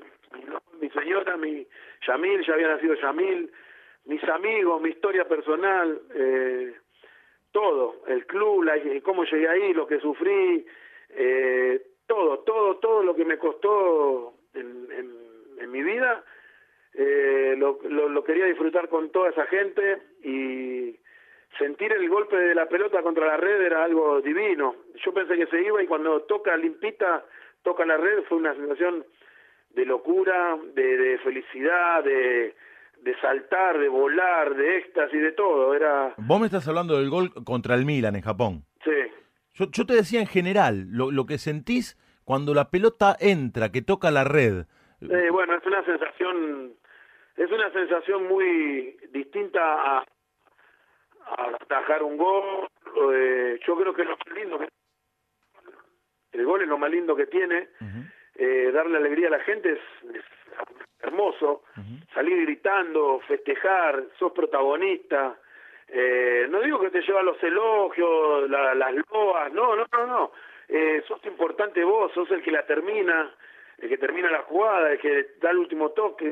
mi, 0.79 0.89
señora, 0.89 1.37
mi 1.37 1.67
Yamil, 2.07 2.45
ya 2.45 2.53
había 2.53 2.67
nacido 2.69 2.95
Yamil, 2.95 3.51
mis 4.05 4.23
amigos, 4.23 4.81
mi 4.81 4.89
historia 4.89 5.27
personal, 5.27 6.01
eh, 6.13 6.75
todo, 7.51 8.01
el 8.07 8.25
club, 8.25 8.63
la, 8.63 8.75
cómo 9.03 9.23
llegué 9.25 9.47
ahí, 9.47 9.73
lo 9.73 9.85
que 9.87 9.99
sufrí, 9.99 10.65
eh, 11.09 11.81
todo, 12.07 12.39
todo, 12.39 12.77
todo 12.77 13.03
lo 13.03 13.15
que 13.15 13.25
me 13.25 13.37
costó 13.37 14.33
en, 14.53 14.87
en, 14.91 15.71
mi 15.71 15.83
vida, 15.83 16.25
eh, 16.93 17.55
lo, 17.57 17.79
lo, 17.83 18.23
quería 18.25 18.45
disfrutar 18.45 18.89
con 18.89 19.09
toda 19.09 19.29
esa 19.29 19.45
gente 19.45 20.01
y 20.21 20.99
sentir 21.57 21.93
el 21.93 22.09
golpe 22.09 22.35
de 22.35 22.53
la 22.53 22.67
pelota 22.67 23.01
contra 23.01 23.25
la 23.25 23.37
red 23.37 23.61
era 23.61 23.85
algo 23.85 24.19
divino. 24.21 24.75
Yo 25.05 25.13
pensé 25.13 25.37
que 25.37 25.45
se 25.47 25.61
iba 25.61 25.81
y 25.81 25.87
cuando 25.87 26.23
toca 26.23 26.57
limpita, 26.57 27.25
toca 27.63 27.85
la 27.85 27.97
red, 27.97 28.23
fue 28.27 28.37
una 28.37 28.53
sensación 28.55 29.05
de 29.71 29.85
locura, 29.85 30.57
de, 30.73 30.97
de 30.97 31.17
felicidad, 31.19 32.03
de, 32.03 32.55
de 33.01 33.19
saltar, 33.19 33.79
de 33.79 33.87
volar, 33.87 34.55
de 34.55 34.77
éxtasis, 34.77 35.21
de 35.21 35.31
todo. 35.31 35.73
Era... 35.73 36.13
Vos 36.17 36.39
me 36.39 36.45
estás 36.45 36.67
hablando 36.67 36.97
del 36.97 37.09
gol 37.09 37.31
contra 37.45 37.75
el 37.75 37.85
Milan 37.85 38.15
en 38.15 38.21
Japón. 38.21 38.63
Sí. 38.83 38.91
Yo, 39.53 39.65
yo 39.71 39.85
te 39.85 39.93
decía 39.93 40.19
en 40.19 40.27
general, 40.27 40.87
lo, 40.91 41.11
lo, 41.11 41.25
que 41.25 41.37
sentís 41.37 41.97
cuando 42.23 42.53
la 42.53 42.69
pelota 42.69 43.15
entra, 43.19 43.71
que 43.71 43.81
toca 43.81 44.11
la 44.11 44.23
red. 44.23 44.65
Eh, 45.01 45.29
bueno, 45.31 45.55
es 45.55 45.65
una 45.65 45.83
sensación, 45.83 46.73
es 47.35 47.51
una 47.51 47.71
sensación 47.71 48.27
muy 48.27 48.97
distinta 49.11 49.61
a, 49.61 49.97
a 49.99 51.55
atajar 51.61 52.03
un 52.03 52.17
gol. 52.17 52.67
Eh, 53.13 53.59
yo 53.65 53.75
creo 53.77 53.93
que 53.93 54.03
lo 54.03 54.11
más 54.11 54.37
lindo 54.37 54.59
que 54.59 54.67
el 56.31 56.45
gol 56.45 56.61
es 56.61 56.67
lo 56.67 56.77
más 56.77 56.91
lindo 56.91 57.15
que 57.15 57.27
tiene. 57.27 57.69
eh, 58.35 58.71
darle 58.73 58.97
alegría 58.97 59.27
a 59.27 59.31
la 59.31 59.39
gente 59.41 59.73
es, 59.73 59.79
hermoso. 61.01 61.63
Salir 62.13 62.41
gritando, 62.45 63.19
festejar, 63.27 64.03
sos 64.19 64.31
protagonista. 64.31 65.37
Eh, 65.87 66.47
no 66.49 66.61
digo 66.61 66.79
que 66.79 66.89
te 66.89 67.01
lleva 67.01 67.21
los 67.21 67.41
elogios, 67.43 68.49
las 68.49 68.93
loas, 69.11 69.51
no, 69.51 69.75
no, 69.75 69.85
no, 69.91 70.05
no. 70.05 70.31
Eh, 70.67 71.03
sos 71.07 71.23
importante 71.25 71.83
vos, 71.83 72.13
sos 72.13 72.29
el 72.31 72.41
que 72.41 72.51
la 72.51 72.65
termina, 72.65 73.29
el 73.77 73.89
que 73.89 73.97
termina 73.97 74.29
la 74.31 74.43
jugada, 74.43 74.93
el 74.93 74.99
que 74.99 75.31
da 75.41 75.51
el 75.51 75.57
último 75.57 75.89
toque. 75.89 76.31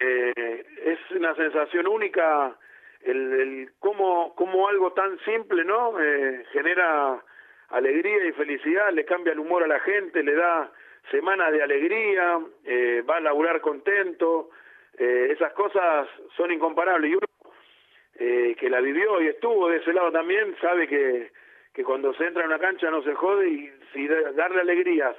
Eh, 0.00 0.64
es 0.84 0.98
una 1.10 1.34
sensación 1.34 1.86
única 1.86 2.56
el, 3.02 3.32
el 3.32 3.70
cómo, 3.78 4.34
cómo 4.34 4.68
algo 4.68 4.92
tan 4.92 5.18
simple, 5.20 5.64
¿no? 5.64 6.00
Eh, 6.00 6.44
genera 6.52 7.22
alegría 7.72 8.24
y 8.26 8.32
felicidad, 8.32 8.92
le 8.92 9.04
cambia 9.04 9.32
el 9.32 9.40
humor 9.40 9.64
a 9.64 9.66
la 9.66 9.80
gente, 9.80 10.22
le 10.22 10.34
da 10.34 10.70
semanas 11.10 11.52
de 11.52 11.62
alegría, 11.62 12.38
eh, 12.64 13.02
va 13.08 13.16
a 13.16 13.20
laburar 13.20 13.60
contento, 13.60 14.50
eh, 14.98 15.28
esas 15.30 15.52
cosas 15.54 16.08
son 16.36 16.52
incomparables. 16.52 17.10
Y 17.10 17.14
uno 17.14 17.26
eh, 18.18 18.54
que 18.58 18.70
la 18.70 18.80
vivió 18.80 19.20
y 19.20 19.28
estuvo 19.28 19.68
de 19.68 19.78
ese 19.78 19.92
lado 19.92 20.12
también, 20.12 20.54
sabe 20.60 20.86
que, 20.86 21.32
que 21.72 21.82
cuando 21.82 22.12
se 22.14 22.26
entra 22.26 22.42
en 22.42 22.48
una 22.48 22.58
cancha 22.58 22.90
no 22.90 23.02
se 23.02 23.14
jode 23.14 23.48
y 23.48 23.72
si 23.92 24.06
darle 24.06 24.60
alegrías 24.60 25.16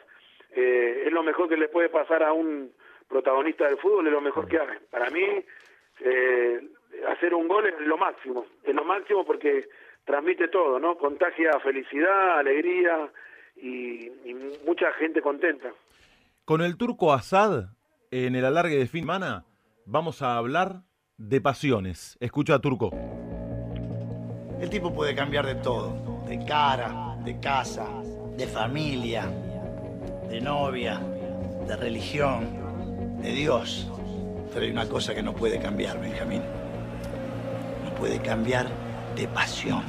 eh, 0.56 1.04
es 1.08 1.12
lo 1.12 1.24
mejor 1.24 1.50
que 1.50 1.58
le 1.58 1.68
puede 1.68 1.90
pasar 1.90 2.24
a 2.24 2.34
un 2.34 2.72
protagonista 3.10 3.68
del 3.68 3.78
fútbol, 3.78 4.08
es 4.08 4.14
lo 4.14 4.22
mejor 4.22 4.48
que 4.48 4.58
hace. 4.58 4.80
Para 4.92 5.10
mí, 5.10 5.44
hacer 7.08 7.34
un 7.34 7.48
gol 7.48 7.66
es 7.66 7.80
lo 7.82 7.98
máximo, 7.98 8.46
es 8.64 8.74
lo 8.74 8.84
máximo 8.84 9.26
porque 9.26 9.68
transmite 10.06 10.48
todo, 10.48 10.80
¿no? 10.80 10.98
Contagia 10.98 11.52
felicidad, 11.64 12.40
alegría 12.40 13.12
y, 13.56 14.08
y 14.26 14.36
mucha 14.66 14.92
gente 14.94 15.22
contenta. 15.22 15.72
Con 16.46 16.62
el 16.62 16.78
turco 16.78 17.14
Assad, 17.14 17.70
en 18.12 18.36
el 18.36 18.46
alargue 18.46 18.78
de 18.78 18.88
fin 18.88 19.02
de 19.02 19.06
semana, 19.06 19.46
vamos 19.86 20.22
a 20.22 20.38
hablar 20.38 20.84
de 21.18 21.42
pasiones. 21.42 22.18
Escucha 22.20 22.56
a 22.56 22.60
Turco. 22.60 22.92
El 24.60 24.70
tipo 24.70 24.94
puede 24.94 25.16
cambiar 25.16 25.46
de 25.46 25.56
todo, 25.56 26.24
de 26.28 26.44
cara, 26.46 27.18
de 27.24 27.40
casa, 27.40 27.88
de 28.38 28.48
familia, 28.48 29.26
de 30.30 30.42
novia, 30.42 31.00
de 31.68 31.76
religión, 31.76 33.22
de 33.22 33.32
Dios. 33.32 33.90
Pero 34.54 34.66
hay 34.66 34.72
una 34.72 34.88
cosa 34.88 35.14
que 35.16 35.24
no 35.24 35.34
puede 35.34 35.60
cambiar, 35.60 36.00
Benjamín. 36.00 36.42
No 37.84 37.96
puede 37.96 38.22
cambiar 38.22 38.68
de 39.16 39.28
pasión. 39.28 39.84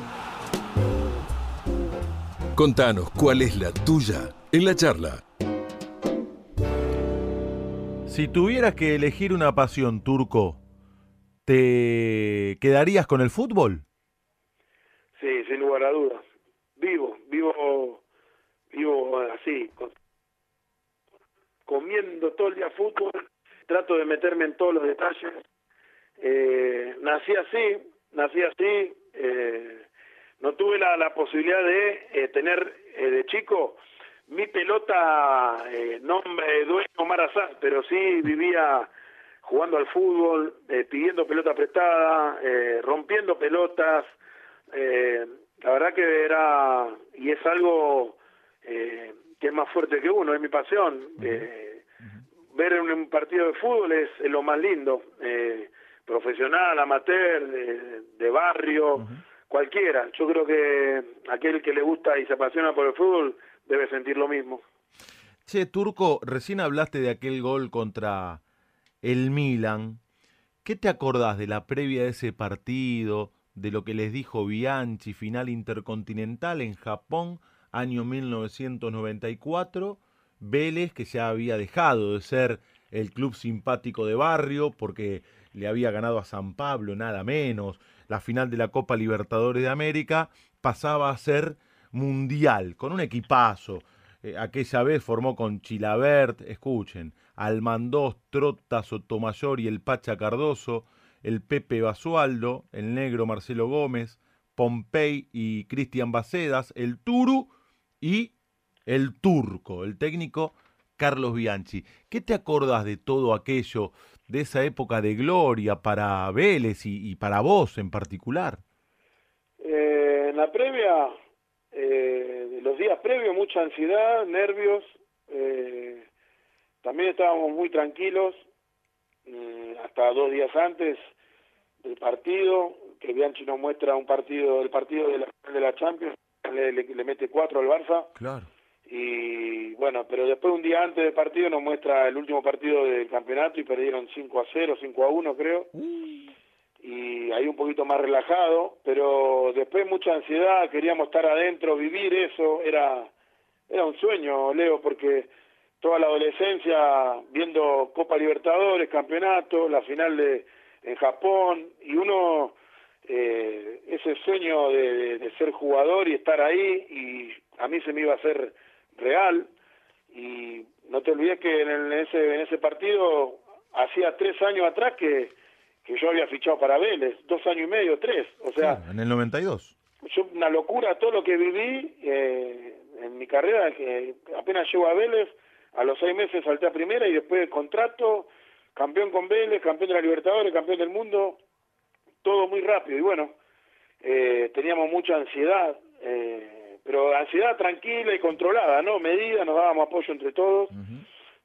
Contanos 2.54 3.10
cuál 3.10 3.42
es 3.42 3.56
la 3.56 3.72
tuya 3.72 4.34
en 4.52 4.64
la 4.64 4.74
charla. 4.74 5.24
Si 8.06 8.28
tuvieras 8.28 8.74
que 8.76 8.94
elegir 8.94 9.32
una 9.32 9.54
pasión, 9.54 10.04
Turco, 10.04 10.56
¿te 11.44 12.58
quedarías 12.60 13.06
con 13.08 13.20
el 13.20 13.30
fútbol? 13.30 13.82
Sí, 15.20 15.44
sin 15.48 15.58
lugar 15.58 15.82
a 15.82 15.90
dudas. 15.90 16.24
Vivo, 16.76 17.16
vivo, 17.28 18.02
vivo 18.72 19.18
así, 19.32 19.70
comiendo 21.64 22.32
todo 22.34 22.48
el 22.48 22.54
día 22.54 22.70
fútbol, 22.70 23.10
trato 23.66 23.96
de 23.96 24.04
meterme 24.04 24.44
en 24.44 24.56
todos 24.56 24.74
los 24.74 24.84
detalles. 24.84 25.32
Eh, 26.18 26.96
nací 27.00 27.32
así, 27.34 27.90
nací 28.12 28.42
así, 28.42 28.92
eh, 29.14 29.86
no 30.40 30.54
tuve 30.54 30.78
la, 30.78 30.96
la 30.96 31.14
posibilidad 31.14 31.62
de 31.62 32.08
eh, 32.12 32.28
tener 32.28 32.74
eh, 32.96 33.10
de 33.10 33.24
chico 33.26 33.76
mi 34.28 34.46
pelota, 34.46 35.64
eh, 35.70 35.98
nombre 36.02 36.64
dueño 36.64 36.86
Omar 36.96 37.20
Azar, 37.20 37.56
pero 37.60 37.82
sí 37.82 38.22
vivía 38.22 38.88
jugando 39.42 39.76
al 39.76 39.86
fútbol, 39.88 40.54
eh, 40.68 40.84
pidiendo 40.84 41.26
pelota 41.26 41.54
prestada, 41.54 42.38
eh, 42.42 42.80
rompiendo 42.82 43.38
pelotas. 43.38 44.06
Eh, 44.72 45.26
la 45.62 45.72
verdad 45.72 45.94
que 45.94 46.24
era, 46.24 46.88
y 47.14 47.30
es 47.30 47.46
algo 47.46 48.16
eh, 48.62 49.12
que 49.38 49.48
es 49.48 49.52
más 49.52 49.68
fuerte 49.72 50.00
que 50.00 50.08
uno, 50.10 50.34
es 50.34 50.40
mi 50.40 50.48
pasión. 50.48 51.08
Ver 52.54 52.80
un, 52.80 52.90
un 52.90 53.10
partido 53.10 53.48
de 53.48 53.54
fútbol 53.54 53.92
es, 53.92 54.08
es 54.20 54.30
lo 54.30 54.42
más 54.42 54.58
lindo. 54.58 55.02
Eh, 55.20 55.68
profesional, 56.04 56.78
amateur, 56.78 57.46
de, 57.46 58.00
de 58.18 58.30
barrio, 58.30 59.06
cualquiera. 59.48 60.10
Yo 60.18 60.26
creo 60.26 60.46
que 60.46 61.02
aquel 61.30 61.62
que 61.62 61.72
le 61.72 61.82
gusta 61.82 62.18
y 62.18 62.26
se 62.26 62.34
apasiona 62.34 62.74
por 62.74 62.86
el 62.86 62.94
fútbol 62.94 63.36
debe 63.66 63.88
sentir 63.88 64.16
lo 64.16 64.28
mismo. 64.28 64.60
Che, 65.46 65.66
Turco, 65.66 66.20
recién 66.22 66.60
hablaste 66.60 67.00
de 67.00 67.10
aquel 67.10 67.42
gol 67.42 67.70
contra 67.70 68.40
el 69.02 69.30
Milan. 69.30 69.98
¿Qué 70.62 70.76
te 70.76 70.88
acordás 70.88 71.36
de 71.36 71.46
la 71.46 71.66
previa 71.66 72.04
de 72.04 72.08
ese 72.08 72.32
partido, 72.32 73.32
de 73.54 73.70
lo 73.70 73.84
que 73.84 73.92
les 73.92 74.12
dijo 74.12 74.46
Bianchi, 74.46 75.12
final 75.12 75.50
intercontinental 75.50 76.62
en 76.62 76.74
Japón, 76.74 77.40
año 77.70 78.04
1994? 78.04 79.98
Vélez, 80.40 80.92
que 80.92 81.04
ya 81.04 81.28
había 81.28 81.58
dejado 81.58 82.14
de 82.14 82.20
ser 82.22 82.60
el 82.90 83.12
club 83.12 83.34
simpático 83.34 84.06
de 84.06 84.14
barrio, 84.14 84.70
porque 84.70 85.22
le 85.54 85.68
había 85.68 85.90
ganado 85.90 86.18
a 86.18 86.24
San 86.24 86.54
Pablo, 86.54 86.94
nada 86.96 87.24
menos. 87.24 87.80
La 88.08 88.20
final 88.20 88.50
de 88.50 88.58
la 88.58 88.68
Copa 88.68 88.96
Libertadores 88.96 89.62
de 89.62 89.68
América 89.68 90.28
pasaba 90.60 91.10
a 91.10 91.16
ser 91.16 91.56
mundial, 91.90 92.76
con 92.76 92.92
un 92.92 93.00
equipazo. 93.00 93.82
Eh, 94.22 94.36
aquella 94.36 94.82
vez 94.82 95.02
formó 95.02 95.36
con 95.36 95.60
Chilabert, 95.60 96.40
escuchen, 96.42 97.14
Almandós, 97.36 98.16
Trota, 98.30 98.82
Sotomayor 98.82 99.60
y 99.60 99.68
el 99.68 99.80
Pacha 99.80 100.16
Cardoso, 100.16 100.84
el 101.22 101.40
Pepe 101.40 101.80
Basualdo, 101.80 102.66
el 102.72 102.94
negro 102.94 103.26
Marcelo 103.26 103.68
Gómez, 103.68 104.18
Pompey 104.54 105.28
y 105.32 105.64
Cristian 105.64 106.12
Bacedas, 106.12 106.72
el 106.76 106.98
Turu 106.98 107.48
y 108.00 108.32
el 108.86 109.14
Turco, 109.14 109.84
el 109.84 109.96
técnico 109.96 110.54
Carlos 110.96 111.34
Bianchi. 111.34 111.84
¿Qué 112.08 112.20
te 112.20 112.34
acordás 112.34 112.84
de 112.84 112.96
todo 112.96 113.34
aquello, 113.34 113.92
de 114.28 114.40
esa 114.40 114.64
época 114.64 115.00
de 115.00 115.14
gloria 115.14 115.76
para 115.76 116.30
Vélez 116.32 116.86
y, 116.86 117.10
y 117.10 117.16
para 117.16 117.40
vos 117.40 117.78
en 117.78 117.90
particular? 117.90 118.58
Eh, 119.58 120.26
en 120.30 120.36
la 120.36 120.50
previa, 120.52 121.08
eh, 121.72 122.60
los 122.62 122.78
días 122.78 122.98
previos, 123.00 123.34
mucha 123.34 123.60
ansiedad, 123.62 124.24
nervios. 124.26 124.84
eh, 125.28 126.04
también 126.82 127.10
estábamos 127.10 127.50
muy 127.50 127.70
tranquilos, 127.70 128.34
mm, 129.26 129.78
hasta 129.84 130.12
dos 130.12 130.30
días 130.30 130.54
antes 130.54 130.98
del 131.82 131.96
partido, 131.96 132.74
que 133.00 133.12
Bianchi 133.14 133.44
nos 133.46 133.58
muestra 133.58 133.94
un 133.96 134.04
partido, 134.06 134.60
el 134.62 134.70
partido 134.70 135.08
de 135.08 135.18
la, 135.18 135.28
de 135.52 135.60
la 135.60 135.74
Champions, 135.74 136.14
le, 136.52 136.72
le- 136.72 136.94
le 136.94 137.04
mete 137.04 137.28
cuatro 137.28 137.60
al 137.60 137.66
Barça. 137.68 138.06
Claro. 138.14 138.46
Y 138.96 139.74
bueno, 139.74 140.06
pero 140.08 140.24
después 140.24 140.54
un 140.54 140.62
día 140.62 140.80
antes 140.84 141.02
del 141.02 141.12
partido 141.12 141.50
nos 141.50 141.60
muestra 141.60 142.06
el 142.06 142.16
último 142.16 142.40
partido 142.42 142.84
del 142.84 143.08
campeonato 143.08 143.58
y 143.58 143.64
perdieron 143.64 144.06
5 144.14 144.40
a 144.40 144.44
0, 144.52 144.76
5 144.80 145.04
a 145.04 145.08
1 145.08 145.36
creo. 145.36 145.66
Y 146.82 147.32
ahí 147.32 147.48
un 147.48 147.56
poquito 147.56 147.84
más 147.84 148.00
relajado, 148.00 148.76
pero 148.84 149.52
después 149.52 149.84
mucha 149.88 150.14
ansiedad, 150.14 150.70
queríamos 150.70 151.06
estar 151.08 151.26
adentro, 151.26 151.74
vivir 151.76 152.14
eso, 152.14 152.60
era, 152.62 153.08
era 153.68 153.84
un 153.84 153.96
sueño, 153.96 154.54
Leo, 154.54 154.80
porque 154.80 155.26
toda 155.80 155.98
la 155.98 156.06
adolescencia 156.06 157.14
viendo 157.30 157.90
Copa 157.94 158.16
Libertadores, 158.16 158.88
campeonato, 158.90 159.68
la 159.68 159.82
final 159.82 160.16
de 160.16 160.44
en 160.84 160.94
Japón, 160.96 161.66
y 161.82 161.96
uno 161.96 162.52
eh, 163.08 163.80
ese 163.88 164.14
sueño 164.24 164.68
de, 164.68 164.92
de- 164.94 165.18
de 165.18 165.30
ser 165.32 165.50
jugador 165.50 166.06
y 166.06 166.14
estar 166.14 166.40
ahí, 166.40 166.86
y 166.90 167.32
a 167.60 167.66
mí 167.66 167.80
se 167.80 167.92
me 167.92 168.02
iba 168.02 168.12
a 168.12 168.16
hacer 168.16 168.52
real, 168.98 169.46
y 170.14 170.64
no 170.88 171.00
te 171.02 171.10
olvides 171.12 171.40
que 171.40 171.62
en, 171.62 171.68
el- 171.68 171.92
en 171.92 171.98
ese, 172.00 172.34
en 172.34 172.40
ese 172.42 172.58
partido 172.58 173.36
hacía 173.74 174.16
tres 174.16 174.40
años 174.42 174.66
atrás 174.66 174.94
que, 174.96 175.30
que 175.84 175.96
yo 175.98 176.10
había 176.10 176.26
fichado 176.28 176.58
para 176.58 176.78
Vélez, 176.78 177.16
dos 177.26 177.44
años 177.46 177.66
y 177.66 177.70
medio, 177.70 177.98
tres, 177.98 178.26
o 178.42 178.52
sea, 178.52 178.80
en 178.90 179.00
el 179.00 179.08
92. 179.08 179.76
yo 180.14 180.28
una 180.34 180.48
locura 180.48 180.98
todo 180.98 181.10
lo 181.10 181.24
que 181.24 181.36
viví 181.36 181.96
eh, 182.02 182.74
en 183.02 183.18
mi 183.18 183.26
carrera 183.26 183.72
que 183.72 184.14
apenas 184.36 184.66
llego 184.72 184.86
a 184.86 184.94
Vélez 184.94 185.28
a 185.74 185.82
los 185.84 185.98
seis 185.98 186.14
meses 186.14 186.44
salté 186.44 186.66
a 186.66 186.72
primera 186.72 187.08
y 187.08 187.12
después 187.14 187.48
contrato 187.50 188.28
campeón 188.74 189.10
con 189.10 189.26
Vélez 189.28 189.60
campeón 189.62 189.88
de 189.88 189.94
la 189.94 190.00
Libertadores 190.02 190.52
campeón 190.52 190.78
del 190.78 190.90
mundo 190.90 191.38
todo 192.22 192.46
muy 192.48 192.60
rápido 192.60 192.98
y 192.98 193.00
bueno 193.00 193.32
eh, 194.02 194.50
teníamos 194.54 194.90
mucha 194.90 195.16
ansiedad 195.16 195.76
eh, 196.02 196.53
pero 196.84 197.16
ansiedad 197.16 197.56
tranquila 197.56 198.14
y 198.14 198.18
controlada 198.20 198.82
no 198.82 198.98
medida 199.00 199.44
nos 199.44 199.56
dábamos 199.56 199.88
apoyo 199.88 200.12
entre 200.12 200.32
todos 200.32 200.68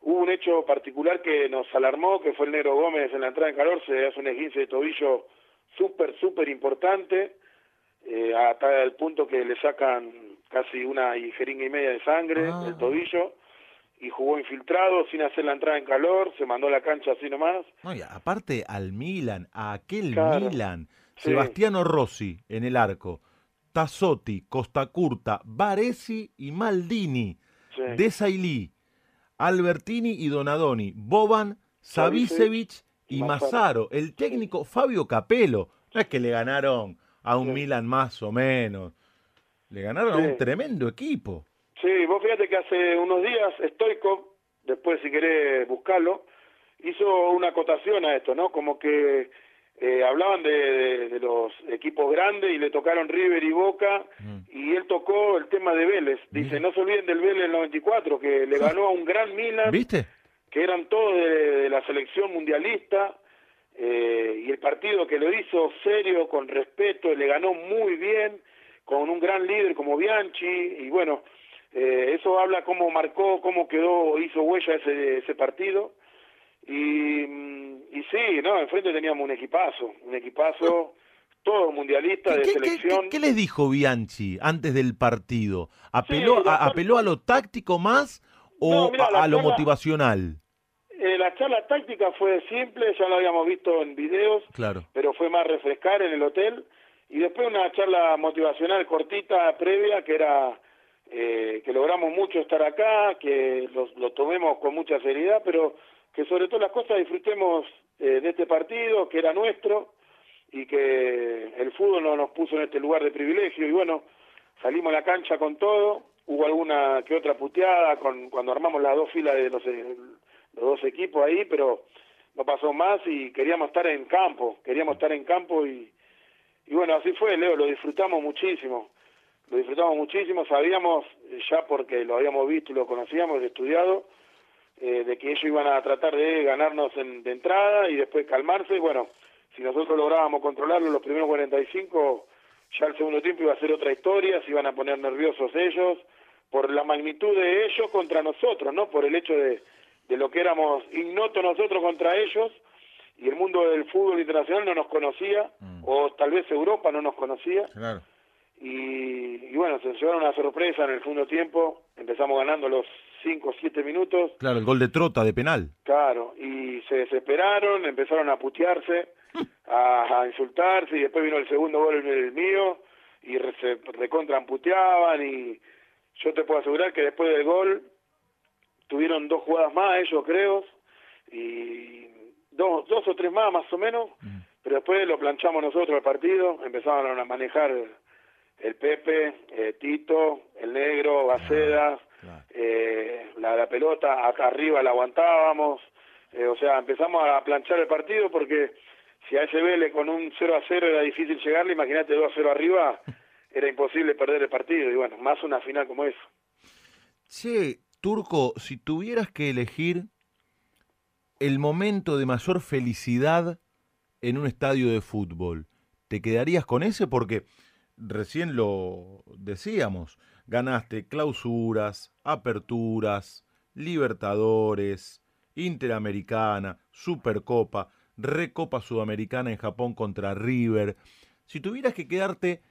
hubo 0.01 0.19
un 0.19 0.29
hecho 0.29 0.63
particular 0.65 1.21
que 1.21 1.49
nos 1.49 1.65
alarmó 1.73 2.19
que 2.21 2.33
fue 2.33 2.45
el 2.45 2.51
negro 2.51 2.75
Gómez 2.75 3.11
en 3.13 3.21
la 3.21 3.27
entrada 3.27 3.49
en 3.49 3.55
calor 3.55 3.81
se 3.85 4.07
hace 4.07 4.19
un 4.19 4.27
esguince 4.27 4.59
de 4.59 4.67
tobillo 4.67 5.25
súper 5.77 6.15
súper 6.19 6.49
importante 6.49 7.37
eh, 8.05 8.33
hasta 8.35 8.83
el 8.83 8.93
punto 8.93 9.27
que 9.27 9.43
le 9.43 9.55
sacan 9.59 10.11
casi 10.49 10.83
una 10.83 11.13
jeringa 11.37 11.65
y 11.65 11.69
media 11.69 11.89
de 11.91 12.03
sangre 12.03 12.47
Ah. 12.51 12.63
del 12.65 12.77
tobillo 12.77 13.33
y 14.01 14.09
jugó 14.09 14.39
infiltrado 14.39 15.05
sin 15.11 15.21
hacer 15.21 15.43
la 15.43 15.51
entrada 15.51 15.77
en 15.77 15.83
calor, 15.83 16.31
se 16.37 16.45
mandó 16.45 16.67
a 16.67 16.71
la 16.71 16.79
cancha 16.79 17.11
así 17.11 17.29
nomás. 17.29 17.65
No, 17.83 17.93
y 17.93 17.99
aparte 18.01 18.63
al 18.65 18.93
Milan, 18.93 19.47
a 19.51 19.73
aquel 19.73 20.13
Claro. 20.13 20.49
Milan, 20.49 20.87
Sí. 21.17 21.31
Sebastiano 21.31 21.83
Rossi 21.83 22.37
en 22.47 22.63
el 22.63 22.77
arco, 22.77 23.19
Tassotti, 23.83 24.43
Costa 24.49 24.87
Curta, 24.87 25.39
Baresi 25.45 26.29
y 26.37 26.51
Maldini, 26.51 27.37
Sí. 27.75 27.81
Desailly, 27.95 28.71
Albertini 29.37 30.11
y 30.11 30.27
Donadoni, 30.27 30.91
Boban, 30.97 31.57
Savicevic 31.79 32.71
y 33.07 33.23
Mazzaro. 33.23 33.87
el 33.91 34.15
técnico 34.15 34.65
Fabio 34.65 35.07
Capello. 35.07 35.69
No 35.93 36.01
es 36.01 36.07
que 36.07 36.19
le 36.19 36.29
ganaron 36.31 36.97
a 37.23 37.37
un 37.37 37.47
Sí. 37.47 37.53
Milan 37.53 37.87
más 37.87 38.21
o 38.21 38.33
menos, 38.33 38.91
le 39.69 39.81
ganaron 39.81 40.11
a 40.13 40.17
un 40.17 40.35
tremendo 40.35 40.89
equipo. 40.89 41.45
Sí, 41.81 42.05
vos 42.05 42.21
fíjate 42.21 42.49
que 42.49 42.57
hace 42.57 42.97
unos 42.97 43.21
días 43.23 43.53
Stoikov, 43.75 44.25
después 44.65 44.99
si 45.01 45.09
querés 45.09 45.65
buscarlo, 45.69 46.25
hizo 46.83 47.29
una 47.29 47.47
acotación 47.49 48.03
a 48.03 48.17
esto, 48.17 48.35
¿no? 48.35 48.51
Como 48.51 48.77
que 48.77 49.29
eh, 49.81 50.03
hablaban 50.03 50.43
de, 50.43 50.49
de- 50.51 51.09
de 51.09 51.19
los 51.19 51.53
equipos 51.69 52.11
grandes 52.11 52.51
y 52.51 52.57
le 52.57 52.69
tocaron 52.69 53.07
River 53.07 53.43
y 53.43 53.51
Boca 53.51 54.03
y 54.51 54.75
él 54.75 54.85
tocó 54.87 55.37
el 55.37 55.47
tema 55.47 55.73
de 55.73 55.85
Vélez. 55.85 56.19
Dice, 56.31 56.59
no 56.59 56.73
se 56.73 56.81
olviden 56.81 57.05
del 57.05 57.19
Vélez 57.19 57.43
del 57.43 57.51
94, 57.51 58.19
que 58.19 58.45
le 58.45 58.57
ganó 58.59 58.85
a 58.87 58.91
un 58.91 59.05
gran 59.05 59.35
Milan. 59.35 59.71
¿Viste? 59.71 60.05
que 60.51 60.63
eran 60.63 60.85
todos 60.85 61.13
de, 61.13 61.29
de 61.61 61.69
la 61.69 61.85
selección 61.85 62.33
mundialista, 62.33 63.15
eh, 63.77 64.43
y 64.47 64.49
el 64.51 64.57
partido 64.57 65.05
que 65.05 65.19
lo 65.19 65.31
hizo 65.31 65.71
serio, 65.83 66.27
con 66.27 66.47
respeto, 66.47 67.13
le 67.13 67.27
ganó 67.27 67.53
muy 67.53 67.95
bien, 67.97 68.41
con 68.83 69.09
un 69.11 69.19
gran 69.19 69.45
líder 69.45 69.75
como 69.75 69.95
Bianchi, 69.95 70.47
y 70.47 70.89
bueno, 70.89 71.21
eh, 71.71 72.15
eso 72.19 72.39
habla 72.39 72.63
cómo 72.63 72.89
marcó, 72.89 73.39
cómo 73.41 73.67
quedó, 73.67 74.17
hizo 74.17 74.41
huella 74.41 74.73
ese, 74.73 75.19
ese 75.19 75.35
partido, 75.35 75.93
Y, 76.69 77.25
mm, 77.27 77.81
y 77.91 78.03
sí, 78.11 78.41
no, 78.43 78.59
enfrente 78.59 78.93
teníamos 78.93 79.23
un 79.25 79.31
equipazo, 79.31 79.91
un 80.03 80.15
equipazo, 80.15 80.93
todo 81.43 81.71
mundialista 81.71 82.35
de 82.35 82.41
¿Qué, 82.43 82.53
qué- 82.53 82.59
selección. 82.59 83.01
qué- 83.03 83.09
qué 83.09 83.19
les 83.19 83.35
dijo 83.35 83.69
Bianchi 83.69 84.37
antes 84.41 84.73
del 84.73 84.95
partido? 84.95 85.69
¿Apeló, 85.91 86.47
a, 86.47 86.65
apeló 86.65 86.97
a 86.97 87.01
lo 87.01 87.19
táctico 87.19 87.79
más 87.79 88.21
o 88.59 88.91
No, 88.95 89.03
a, 89.03 89.27
lo 89.27 89.37
charla- 89.37 89.41
motivacional? 89.41 90.35
Eh, 90.89 91.17
la 91.17 91.33
charla 91.35 91.65
táctica 91.65 92.11
fue 92.19 92.41
simple, 92.49 92.93
ya 92.99 93.07
lo 93.07 93.15
habíamos 93.15 93.47
visto 93.47 93.81
en 93.81 93.95
videos, 93.95 94.43
Claro. 94.53 94.83
pero 94.93 95.13
fue 95.13 95.29
más 95.29 95.47
refrescar 95.47 96.01
en 96.01 96.11
el 96.13 96.21
hotel. 96.21 96.65
Y 97.09 97.17
después 97.19 97.47
una 97.47 97.71
charla 97.71 98.17
motivacional 98.17 98.85
cortita 98.85 99.57
previa, 99.57 100.03
que 100.03 100.13
era 100.15 100.59
eh, 101.11 101.63
que 101.65 101.73
logramos 101.73 102.11
mucho 102.13 102.39
estar 102.39 102.61
acá, 102.61 103.17
que 103.19 103.67
lo, 103.73 103.87
lo 103.95 104.11
tomemos 104.11 104.59
con 104.59 104.75
mucha 104.75 104.99
seriedad, 104.99 105.41
pero 105.43 105.75
que 106.19 106.25
sobre 106.25 106.49
todas 106.49 106.63
las 106.63 106.71
cosas 106.71 106.97
disfrutemos 106.97 107.65
eh, 107.97 108.19
de 108.19 108.31
este 108.31 108.45
partido, 108.45 109.07
que 109.07 109.19
era 109.19 109.31
nuestro, 109.31 109.93
y 110.51 110.65
que 110.65 111.53
el 111.57 111.71
fútbol 111.71 112.03
no 112.03 112.17
nos 112.17 112.31
puso 112.31 112.57
en 112.57 112.63
este 112.63 112.77
lugar 112.77 113.01
de 113.01 113.11
privilegio. 113.11 113.65
Y 113.65 113.71
bueno, 113.71 114.03
salimos 114.61 114.91
a 114.91 114.97
la 114.97 115.03
cancha 115.05 115.37
con 115.37 115.55
todo, 115.55 116.03
hubo 116.25 116.45
alguna 116.45 117.03
que 117.07 117.15
otra 117.15 117.35
puteada 117.35 117.95
con, 117.99 118.29
cuando 118.29 118.51
armamos 118.51 118.81
las 118.81 118.97
dos 118.97 119.09
filas 119.11 119.33
de 119.33 119.49
los, 119.49 119.65
eh, 119.65 119.95
los 120.55 120.65
dos 120.65 120.83
equipos 120.83 121.23
ahí, 121.23 121.45
pero 121.45 121.83
no 122.35 122.43
pasó 122.43 122.73
más 122.73 122.99
y 123.05 123.31
queríamos 123.31 123.69
estar 123.69 123.87
en 123.87 124.03
campo, 124.03 124.57
queríamos 124.65 124.95
estar 124.95 125.13
en 125.13 125.23
campo 125.23 125.65
y, 125.65 125.89
y 126.67 126.75
bueno, 126.75 126.95
así 126.95 127.13
fue, 127.13 127.37
Leo, 127.37 127.55
lo 127.55 127.65
disfrutamos 127.65 128.21
muchísimo, 128.21 128.89
lo 129.49 129.55
disfrutamos 129.57 129.95
muchísimo, 129.95 130.45
sabíamos 130.47 131.05
eh, 131.29 131.39
ya 131.49 131.65
porque 131.65 132.03
lo 132.03 132.17
habíamos 132.17 132.45
visto 132.49 132.73
y 132.73 132.75
lo 132.75 132.85
conocíamos, 132.85 133.41
estudiado, 133.41 134.03
eh, 134.81 135.03
de 135.03 135.17
que 135.17 135.31
ellos 135.31 135.43
iban 135.43 135.67
a 135.67 135.81
tratar 135.81 136.15
de 136.15 136.43
ganarnos 136.43 136.95
en, 136.97 137.23
de 137.23 137.31
entrada 137.31 137.89
y 137.89 137.95
después 137.95 138.25
calmarse, 138.27 138.79
bueno, 138.79 139.07
si 139.55 139.61
nosotros 139.61 139.97
lográbamos 139.97 140.41
controlarlo 140.41 140.89
los 140.89 141.01
primeros 141.01 141.27
45, 141.27 142.25
ya 142.79 142.85
el 142.85 142.97
segundo 142.97 143.21
tiempo 143.21 143.43
iba 143.43 143.53
a 143.53 143.59
ser 143.59 143.71
otra 143.73 143.91
historia, 143.91 144.41
se 144.43 144.51
iban 144.51 144.65
a 144.67 144.73
poner 144.73 144.97
nerviosos 144.99 145.51
ellos, 145.55 145.97
por 146.49 146.69
la 146.71 146.83
magnitud 146.83 147.35
de 147.35 147.65
ellos 147.65 147.91
contra 147.91 148.21
nosotros, 148.23 148.73
¿no? 148.73 148.89
Por 148.89 149.05
el 149.05 149.15
hecho 149.15 149.33
de, 149.33 149.61
de 150.07 150.17
lo 150.17 150.29
que 150.31 150.39
éramos 150.39 150.83
ignotos 150.91 151.43
nosotros 151.43 151.81
contra 151.83 152.15
ellos, 152.17 152.51
y 153.17 153.27
el 153.27 153.35
mundo 153.35 153.69
del 153.69 153.85
fútbol 153.85 154.19
internacional 154.19 154.65
no 154.65 154.75
nos 154.75 154.87
conocía, 154.87 155.51
o 155.83 156.11
tal 156.13 156.31
vez 156.31 156.49
Europa 156.49 156.91
no 156.91 157.01
nos 157.01 157.15
conocía, 157.15 157.65
Claro. 157.73 158.01
y, 158.61 159.45
y 159.51 159.55
bueno, 159.55 159.79
se 159.79 159.93
llevaron 159.93 160.21
una 160.23 160.33
sorpresa 160.33 160.85
en 160.85 160.91
el 160.91 160.99
segundo 161.01 161.27
tiempo, 161.27 161.81
empezamos 161.97 162.37
ganando 162.37 162.69
los 162.69 162.85
5 163.23 163.49
o 163.49 163.53
7 163.59 163.83
minutos, 163.83 164.31
Claro, 164.39 164.57
el 164.59 164.65
gol 164.65 164.79
de 164.79 164.87
Trota 164.89 165.23
de 165.23 165.33
penal. 165.33 165.69
claro, 165.83 166.33
y 166.37 166.81
se 166.89 166.95
desesperaron, 166.95 167.85
empezaron 167.85 168.29
a 168.29 168.37
putearse, 168.37 169.09
a, 169.67 170.21
a 170.21 170.27
insultarse, 170.27 170.97
y 170.97 171.01
después 171.01 171.23
vino 171.25 171.37
el 171.37 171.47
segundo 171.47 171.79
gol 171.83 171.95
el 172.07 172.31
mío, 172.31 172.79
y 173.23 173.37
re- 173.37 173.53
se 173.59 173.75
recontraamputeaban, 173.91 175.21
y 175.25 175.59
yo 176.23 176.33
te 176.33 176.43
puedo 176.43 176.59
asegurar 176.61 176.93
que 176.93 177.01
después 177.03 177.29
del 177.29 177.43
gol 177.43 177.83
tuvieron 178.87 179.27
dos 179.27 179.43
jugadas 179.43 179.73
más 179.73 179.99
ellos 179.99 180.23
creo, 180.25 180.63
y 181.31 182.07
dos, 182.51 182.87
dos 182.87 183.07
o 183.07 183.15
tres 183.15 183.31
más 183.31 183.51
más 183.51 183.71
o 183.71 183.77
menos, 183.77 184.09
pero 184.63 184.77
después 184.77 185.07
lo 185.07 185.17
planchamos 185.19 185.61
nosotros 185.61 185.95
el 185.97 186.03
partido, 186.03 186.59
empezaron 186.65 187.19
a 187.19 187.25
manejar 187.25 187.71
el 188.59 188.75
Pepe, 188.75 189.33
eh, 189.51 189.73
Tito, 189.79 190.41
el 190.59 190.73
Negro, 190.73 191.27
Baceda, 191.27 191.97
claro. 192.21 192.43
eh, 192.51 193.31
la, 193.37 193.55
la 193.55 193.67
pelota 193.67 194.27
acá 194.27 194.47
arriba 194.47 194.83
la 194.83 194.91
aguantábamos, 194.91 195.81
eh, 196.33 196.45
o 196.45 196.55
sea, 196.57 196.77
empezamos 196.79 197.23
a 197.27 197.43
planchar 197.43 197.79
el 197.79 197.87
partido 197.87 198.29
porque 198.29 198.71
si 199.27 199.37
a 199.37 199.43
ese 199.43 199.61
Vélez 199.61 199.91
con 199.91 200.09
un 200.09 200.31
0 200.37 200.55
a 200.55 200.61
0 200.67 200.87
era 200.87 201.01
difícil 201.01 201.39
llegarle, 201.43 201.73
imagínate 201.73 202.13
2 202.13 202.31
a 202.31 202.35
0 202.35 202.51
arriba, 202.51 203.01
era 203.51 203.67
imposible 203.67 204.15
perder 204.15 204.43
el 204.43 204.49
partido, 204.49 204.89
y 204.89 204.95
bueno, 204.95 205.17
más 205.17 205.41
una 205.43 205.59
final 205.61 205.87
como 205.87 206.05
eso. 206.05 206.19
Che, 207.27 207.79
Turco, 208.01 208.53
si 208.57 208.77
tuvieras 208.77 209.31
que 209.31 209.49
elegir 209.49 210.05
el 211.39 211.59
momento 211.59 212.17
de 212.17 212.25
mayor 212.25 212.61
felicidad 212.61 213.59
en 214.21 214.37
un 214.37 214.47
estadio 214.47 214.91
de 214.91 215.01
fútbol, 215.01 215.67
¿te 216.07 216.21
quedarías 216.21 216.65
con 216.65 216.83
ese? 216.83 217.07
Porque 217.07 217.43
recién 217.97 218.55
lo 218.55 219.23
decíamos, 219.37 220.17
ganaste 220.49 221.07
clausuras, 221.07 222.11
aperturas, 222.23 223.45
Libertadores, 223.75 225.21
Interamericana, 225.55 226.79
Supercopa, 226.91 227.91
Recopa 228.17 228.81
Sudamericana 228.81 229.51
en 229.51 229.57
Japón 229.57 229.93
contra 229.93 230.33
River. 230.33 230.97
Si 231.45 231.59
tuvieras 231.61 231.93
que 231.93 232.07
quedarte 232.07 232.61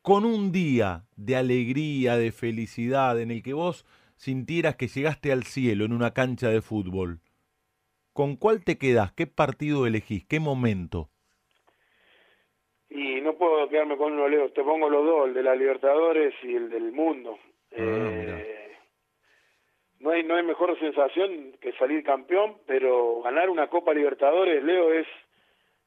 con 0.00 0.24
un 0.24 0.52
día 0.52 1.06
de 1.16 1.36
alegría, 1.36 2.16
de 2.16 2.30
felicidad, 2.30 3.20
en 3.20 3.30
el 3.32 3.42
que 3.42 3.52
vos 3.52 3.84
sintieras 4.16 4.76
que 4.76 4.88
llegaste 4.88 5.32
al 5.32 5.42
cielo 5.42 5.84
en 5.84 5.92
una 5.92 6.12
cancha 6.12 6.48
de 6.48 6.62
fútbol, 6.62 7.20
¿con 8.12 8.36
cuál 8.36 8.64
te 8.64 8.78
quedás? 8.78 9.12
¿Qué 9.12 9.26
partido 9.26 9.86
elegís? 9.86 10.24
¿Qué 10.24 10.38
momento? 10.38 11.10
Y 12.96 13.20
no 13.20 13.34
puedo 13.34 13.68
quedarme 13.68 13.96
con 13.96 14.12
uno, 14.14 14.28
Leo, 14.28 14.50
te 14.52 14.62
pongo 14.62 14.88
los 14.88 15.04
dos, 15.04 15.28
el 15.28 15.34
de 15.34 15.42
la 15.42 15.54
Libertadores 15.54 16.32
y 16.42 16.54
el 16.54 16.70
del 16.70 16.92
mundo. 16.92 17.36
Ah, 17.72 17.76
Eh, 17.78 18.72
no 20.00 20.10
hay 20.10 20.22
no 20.22 20.36
hay 20.36 20.42
mejor 20.44 20.78
sensación 20.78 21.52
que 21.60 21.72
salir 21.74 22.02
campeón, 22.04 22.56
pero 22.66 23.20
ganar 23.22 23.50
una 23.50 23.68
Copa 23.68 23.92
Libertadores, 23.92 24.62
Leo, 24.62 24.92
es 24.92 25.06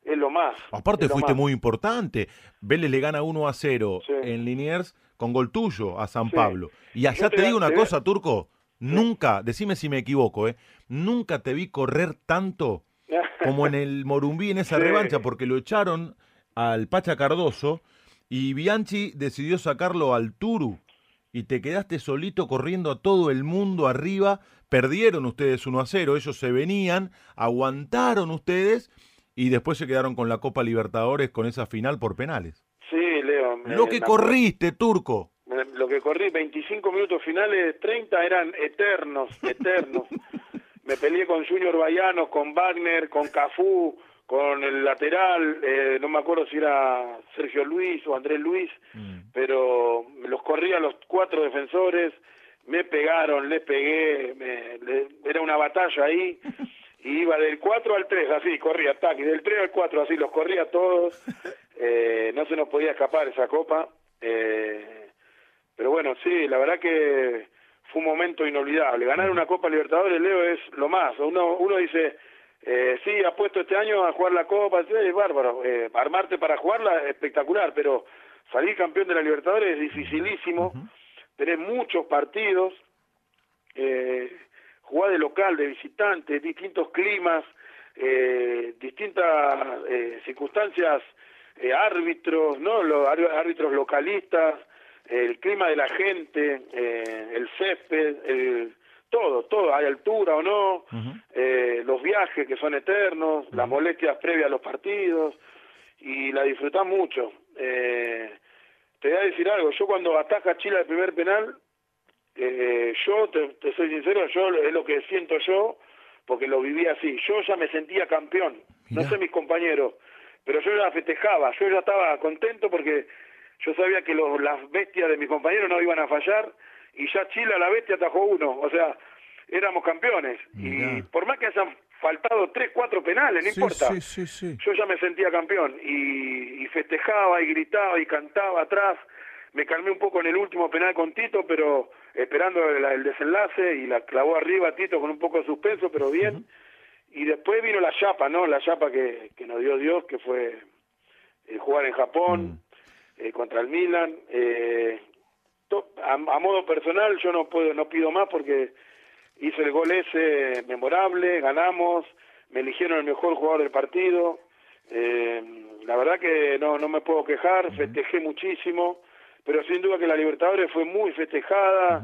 es 0.04 0.18
lo 0.18 0.30
más. 0.30 0.56
Aparte 0.72 1.06
lo 1.06 1.12
fuiste 1.14 1.34
más. 1.34 1.38
muy 1.38 1.52
importante. 1.52 2.30
Vélez 2.62 2.90
le 2.90 3.00
gana 3.00 3.22
1 3.22 3.48
a 3.48 3.54
0 3.54 4.00
Sí. 4.06 4.14
en 4.24 4.46
Liniers 4.46 4.96
con 5.18 5.34
gol 5.34 5.52
tuyo 5.52 6.00
a 6.00 6.08
San 6.08 6.30
Sí. 6.30 6.36
Pablo. 6.36 6.70
Y 6.94 7.06
allá 7.08 7.30
te, 7.30 7.36
te- 7.38 7.42
digo 7.44 7.58
una 7.58 7.70
te- 7.70 7.76
cosa, 7.76 8.02
Turco, 8.04 8.50
nunca, 8.80 9.42
decime 9.44 9.76
si 9.76 9.90
me 9.90 9.98
equivoco, 9.98 10.48
¿eh? 10.48 10.56
nunca 10.88 11.40
te 11.44 11.54
vi 11.54 11.70
correr 11.70 12.14
tanto 12.26 12.84
como 13.44 13.68
en 13.68 13.76
el 13.76 14.06
Morumbí 14.06 14.52
en 14.52 14.60
esa 14.60 14.78
Sí. 14.78 14.82
revancha, 14.84 15.20
porque 15.20 15.46
lo 15.46 15.58
echaron 15.58 16.16
al 16.56 16.88
Pacha 16.88 17.16
Cardoso 17.16 17.82
y 18.30 18.54
Bianchi 18.54 19.12
decidió 19.16 19.58
sacarlo 19.58 20.14
al 20.14 20.34
Turu 20.34 20.80
y 21.32 21.44
te 21.44 21.62
quedaste 21.62 22.00
solito 22.00 22.48
corriendo 22.48 22.92
a 22.92 23.02
todo 23.02 23.32
el 23.32 23.44
mundo 23.44 23.88
arriba. 23.88 24.40
Perdieron 24.70 25.26
ustedes 25.26 25.66
1 25.66 25.80
a 25.80 25.86
0, 25.86 26.16
ellos 26.16 26.38
se 26.38 26.52
venían, 26.52 27.12
aguantaron 27.36 28.30
ustedes 28.32 28.92
y 29.36 29.50
después 29.50 29.78
se 29.78 29.88
quedaron 29.88 30.16
con 30.16 30.30
la 30.30 30.38
Copa 30.40 30.64
Libertadores 30.64 31.30
con 31.32 31.46
esa 31.46 31.66
final 31.66 31.98
por 32.00 32.16
penales. 32.16 32.64
Sí, 32.90 32.98
Leo. 32.98 33.58
me- 33.58 33.76
Lo 33.76 33.88
que 33.88 34.00
me 34.00 34.06
corriste, 34.06 34.72
Turco. 34.74 35.32
Me- 35.46 35.66
Lo 35.78 35.88
que 35.88 36.02
corrí, 36.02 36.30
25 36.30 36.92
minutos 36.92 37.22
finales, 37.24 37.80
30 37.80 38.24
eran 38.24 38.52
eternos, 38.62 39.30
eternos. 39.44 40.04
Me 40.84 40.98
peleé 40.98 41.28
con 41.28 41.46
Junior 41.46 41.78
Baiano, 41.78 42.30
con 42.32 42.54
Wagner, 42.56 43.10
con 43.10 43.28
Cafú, 43.28 43.96
con 44.30 44.64
el 44.64 44.84
lateral, 44.86 45.58
eh, 45.64 45.98
no 46.00 46.08
me 46.08 46.20
acuerdo 46.20 46.46
si 46.46 46.58
era 46.58 47.18
Sergio 47.36 47.66
Luis 47.66 48.06
o 48.06 48.16
Andrés 48.16 48.40
Luis, 48.40 48.70
pero 49.34 50.06
los 50.28 50.44
corrí 50.44 50.72
a 50.72 50.80
los 50.80 50.94
cuatro 51.08 51.42
defensores, 51.42 52.14
me 52.68 52.84
pegaron, 52.84 53.50
les 53.50 53.62
pegué, 53.64 54.36
me- 54.36 54.78
le- 54.86 55.08
era 55.26 55.42
una 55.42 55.58
batalla 55.58 56.04
ahí, 56.06 56.40
y 57.04 57.22
iba 57.22 57.40
del 57.40 57.58
4 57.58 57.96
al 57.96 58.08
3, 58.08 58.30
así, 58.30 58.60
corría, 58.60 58.92
ataque, 58.92 59.24
del 59.26 59.42
3 59.42 59.62
al 59.62 59.72
4, 59.72 60.04
así, 60.04 60.16
los 60.16 60.30
corría 60.30 60.70
todos, 60.70 61.20
eh, 61.80 62.32
no 62.36 62.46
se 62.46 62.56
nos 62.56 62.70
podía 62.70 62.92
escapar 62.92 63.28
esa 63.30 63.48
copa, 63.48 63.90
eh, 64.22 65.10
pero 65.76 65.90
bueno, 65.90 66.14
sí, 66.24 66.48
la 66.48 66.60
verdad 66.60 66.78
que 66.78 67.48
fue 67.92 68.02
un 68.02 68.06
momento 68.10 68.46
inolvidable. 68.46 69.08
Ganar 69.08 69.32
una 69.32 69.48
Copa 69.48 69.70
Libertadores, 69.70 70.22
Leo, 70.22 70.44
es 70.44 70.60
lo 70.74 70.88
más. 70.88 71.18
Uno, 71.18 71.56
uno 71.58 71.78
dice, 71.78 72.18
eh, 72.64 73.00
sí, 73.04 73.24
apuesto 73.24 73.62
este 73.62 73.76
año 73.76 74.06
a 74.06 74.14
jugar 74.14 74.34
la 74.34 74.46
Copa, 74.46 74.82
es 74.82 75.14
bárbaro. 75.14 75.64
Eh, 75.64 75.90
armarte 75.94 76.38
para 76.38 76.58
jugarla, 76.58 77.08
espectacular, 77.10 77.74
pero 77.74 78.06
salir 78.52 78.76
campeón 78.76 79.08
de 79.08 79.16
la 79.16 79.22
Libertadores 79.22 79.76
es 79.76 79.80
dificilísimo. 79.80 80.74
Tenés 81.36 81.58
muchos 81.58 82.06
partidos, 82.08 82.74
eh, 83.76 84.36
jugar 84.82 85.12
de 85.12 85.20
local, 85.20 85.56
de 85.56 85.68
visitante, 85.68 86.40
distintos 86.40 86.90
climas, 86.92 87.46
eh, 87.96 88.74
distintas 88.80 89.86
eh, 89.88 90.22
circunstancias, 90.26 91.02
eh, 91.62 91.74
árbitros, 91.74 92.60
¿no? 92.60 92.84
Los 92.84 93.08
árbitros 93.08 93.38
árbitros 93.38 93.74
localistas, 93.74 94.56
el 95.08 95.40
clima 95.40 95.70
de 95.70 95.76
la 95.76 95.88
gente, 95.90 96.62
eh, 96.72 97.28
el 97.34 97.50
césped, 97.58 98.18
el, 98.26 98.76
todo, 99.10 99.44
todo, 99.44 99.74
hay 99.74 99.86
altura 99.86 100.36
o 100.36 100.44
no, 100.44 100.86
eh, 101.34 101.82
los 101.86 102.02
viajes 102.02 102.48
que 102.48 102.58
son 102.58 102.74
eternos, 102.74 103.46
las 103.54 103.68
molestias 103.68 104.18
previas 104.18 104.48
a 104.48 104.50
los 104.50 104.62
partidos, 104.62 105.36
y 106.00 106.32
la 106.32 106.44
disfrutás 106.44 106.86
mucho. 106.86 107.32
Eh, 107.58 108.32
te 109.00 109.10
voy 109.10 109.18
a 109.18 109.22
decir 109.22 109.50
algo, 109.50 109.72
yo 109.72 109.86
cuando 109.86 110.18
ataca 110.18 110.58
Chile 110.58 110.80
el 110.80 110.86
primer 110.86 111.14
penal, 111.14 111.56
eh, 112.36 112.94
yo 113.06 113.30
te, 113.30 113.50
te 113.56 113.74
soy 113.76 113.90
sincero, 113.90 114.28
yo 114.28 114.50
es 114.50 114.74
lo 114.74 114.86
que 114.86 115.02
siento 115.04 115.38
yo, 115.40 115.78
porque 116.26 116.48
lo 116.48 116.62
viví 116.62 116.86
así. 116.86 117.20
Yo 117.28 117.42
ya 117.42 117.56
me 117.56 117.68
sentía 117.70 118.08
campeón, 118.08 118.62
no 118.92 119.02
sé 119.04 119.18
mis 119.18 119.32
compañeros, 119.32 119.96
pero 120.46 120.62
yo 120.62 120.76
ya 120.76 120.92
festejaba, 120.92 121.52
yo 121.60 121.70
ya 121.70 121.80
estaba 121.80 122.18
contento 122.20 122.70
porque 122.70 123.08
yo 123.66 123.74
sabía 123.74 124.04
que 124.04 124.14
los, 124.14 124.40
las 124.40 124.70
bestias 124.72 125.10
de 125.10 125.18
mis 125.18 125.28
compañeros 125.28 125.70
no 125.70 125.82
iban 125.82 126.00
a 126.00 126.08
fallar 126.08 126.54
y 126.94 127.12
ya 127.14 127.28
Chile 127.30 127.54
a 127.54 127.60
la 127.60 127.70
bestia 127.70 127.96
atajó 127.96 128.24
uno, 128.24 128.60
o 128.60 128.70
sea, 128.70 128.98
éramos 129.48 129.84
campeones. 129.84 130.40
Y 130.56 131.02
por 131.04 131.26
más 131.26 131.40
que 131.40 131.48
hayan 131.48 131.76
faltado 132.00 132.50
tres, 132.52 132.72
cuatro 132.74 133.04
penales, 133.04 133.44
no 133.44 133.50
importa. 133.50 133.90
yo 133.94 134.74
ya 134.74 134.86
me 134.86 134.98
sentía 134.98 135.32
campeón 135.32 135.76
y, 135.82 136.68
festejaba 136.68 137.42
y 137.42 137.48
gritaba 137.48 138.00
y 138.00 138.06
cantaba 138.06 138.62
atrás. 138.62 138.98
Me 139.54 139.66
calmé 139.66 139.90
un 139.90 139.98
poco 139.98 140.20
en 140.20 140.28
el 140.28 140.38
último 140.38 140.70
penal 140.70 140.94
con 140.94 141.14
Tito, 141.14 141.48
pero 141.48 141.90
esperando 142.14 142.64
el, 142.70 143.04
desenlace 143.04 143.76
y 143.78 143.88
la 143.88 144.02
clavó 144.02 144.36
arriba 144.36 144.76
Tito 144.76 145.00
con 145.00 145.10
un 145.10 145.18
poco 145.18 145.40
de 145.40 145.46
suspenso, 145.46 145.92
pero 145.92 146.12
bien. 146.12 146.46
Y 147.12 147.26
después 147.26 147.64
vino 147.64 147.80
la 147.80 147.92
chapa, 148.00 148.30
¿no? 148.30 148.46
La 148.46 148.60
chapa 148.60 148.92
que, 148.92 149.32
que 149.36 149.48
nos 149.48 149.60
dio 149.62 149.78
Dios, 149.78 150.06
que 150.06 150.20
fue 150.20 150.60
eh, 151.48 151.58
jugar 151.58 151.86
en 151.86 151.94
Japón 151.94 152.42
mm. 152.46 152.60
eh, 153.18 153.32
contra 153.32 153.62
el 153.62 153.68
Milan. 153.68 154.16
Eh, 154.30 155.02
a, 156.04 156.14
a, 156.14 156.40
modo 156.40 156.66
personal 156.66 157.18
yo 157.20 157.32
no 157.32 157.50
puedo, 157.50 157.74
no 157.74 157.90
pido 157.90 158.12
más 158.12 158.28
porque 158.30 158.72
hice 159.40 159.62
el 159.62 159.72
gol 159.72 159.92
ese 159.92 160.64
memorable, 160.68 161.42
ganamos, 161.42 162.06
me 162.50 162.62
eligieron 162.62 163.00
el 163.00 163.06
mejor 163.06 163.36
jugador 163.36 163.62
del 163.62 163.72
partido. 163.72 164.40
Eh, 164.92 165.44
la 165.86 165.96
verdad 165.96 166.20
que 166.20 166.58
no, 166.60 166.78
no 166.78 166.88
me 166.88 167.02
puedo 167.02 167.24
quejar, 167.24 167.74
festejé 167.76 168.20
muchísimo, 168.20 169.02
pero 169.46 169.64
sin 169.64 169.82
duda 169.82 169.98
que 169.98 170.08
la 170.08 170.16
Libertadores 170.16 170.72
fue 170.72 170.86
muy 170.86 171.12
festejada. 171.14 172.04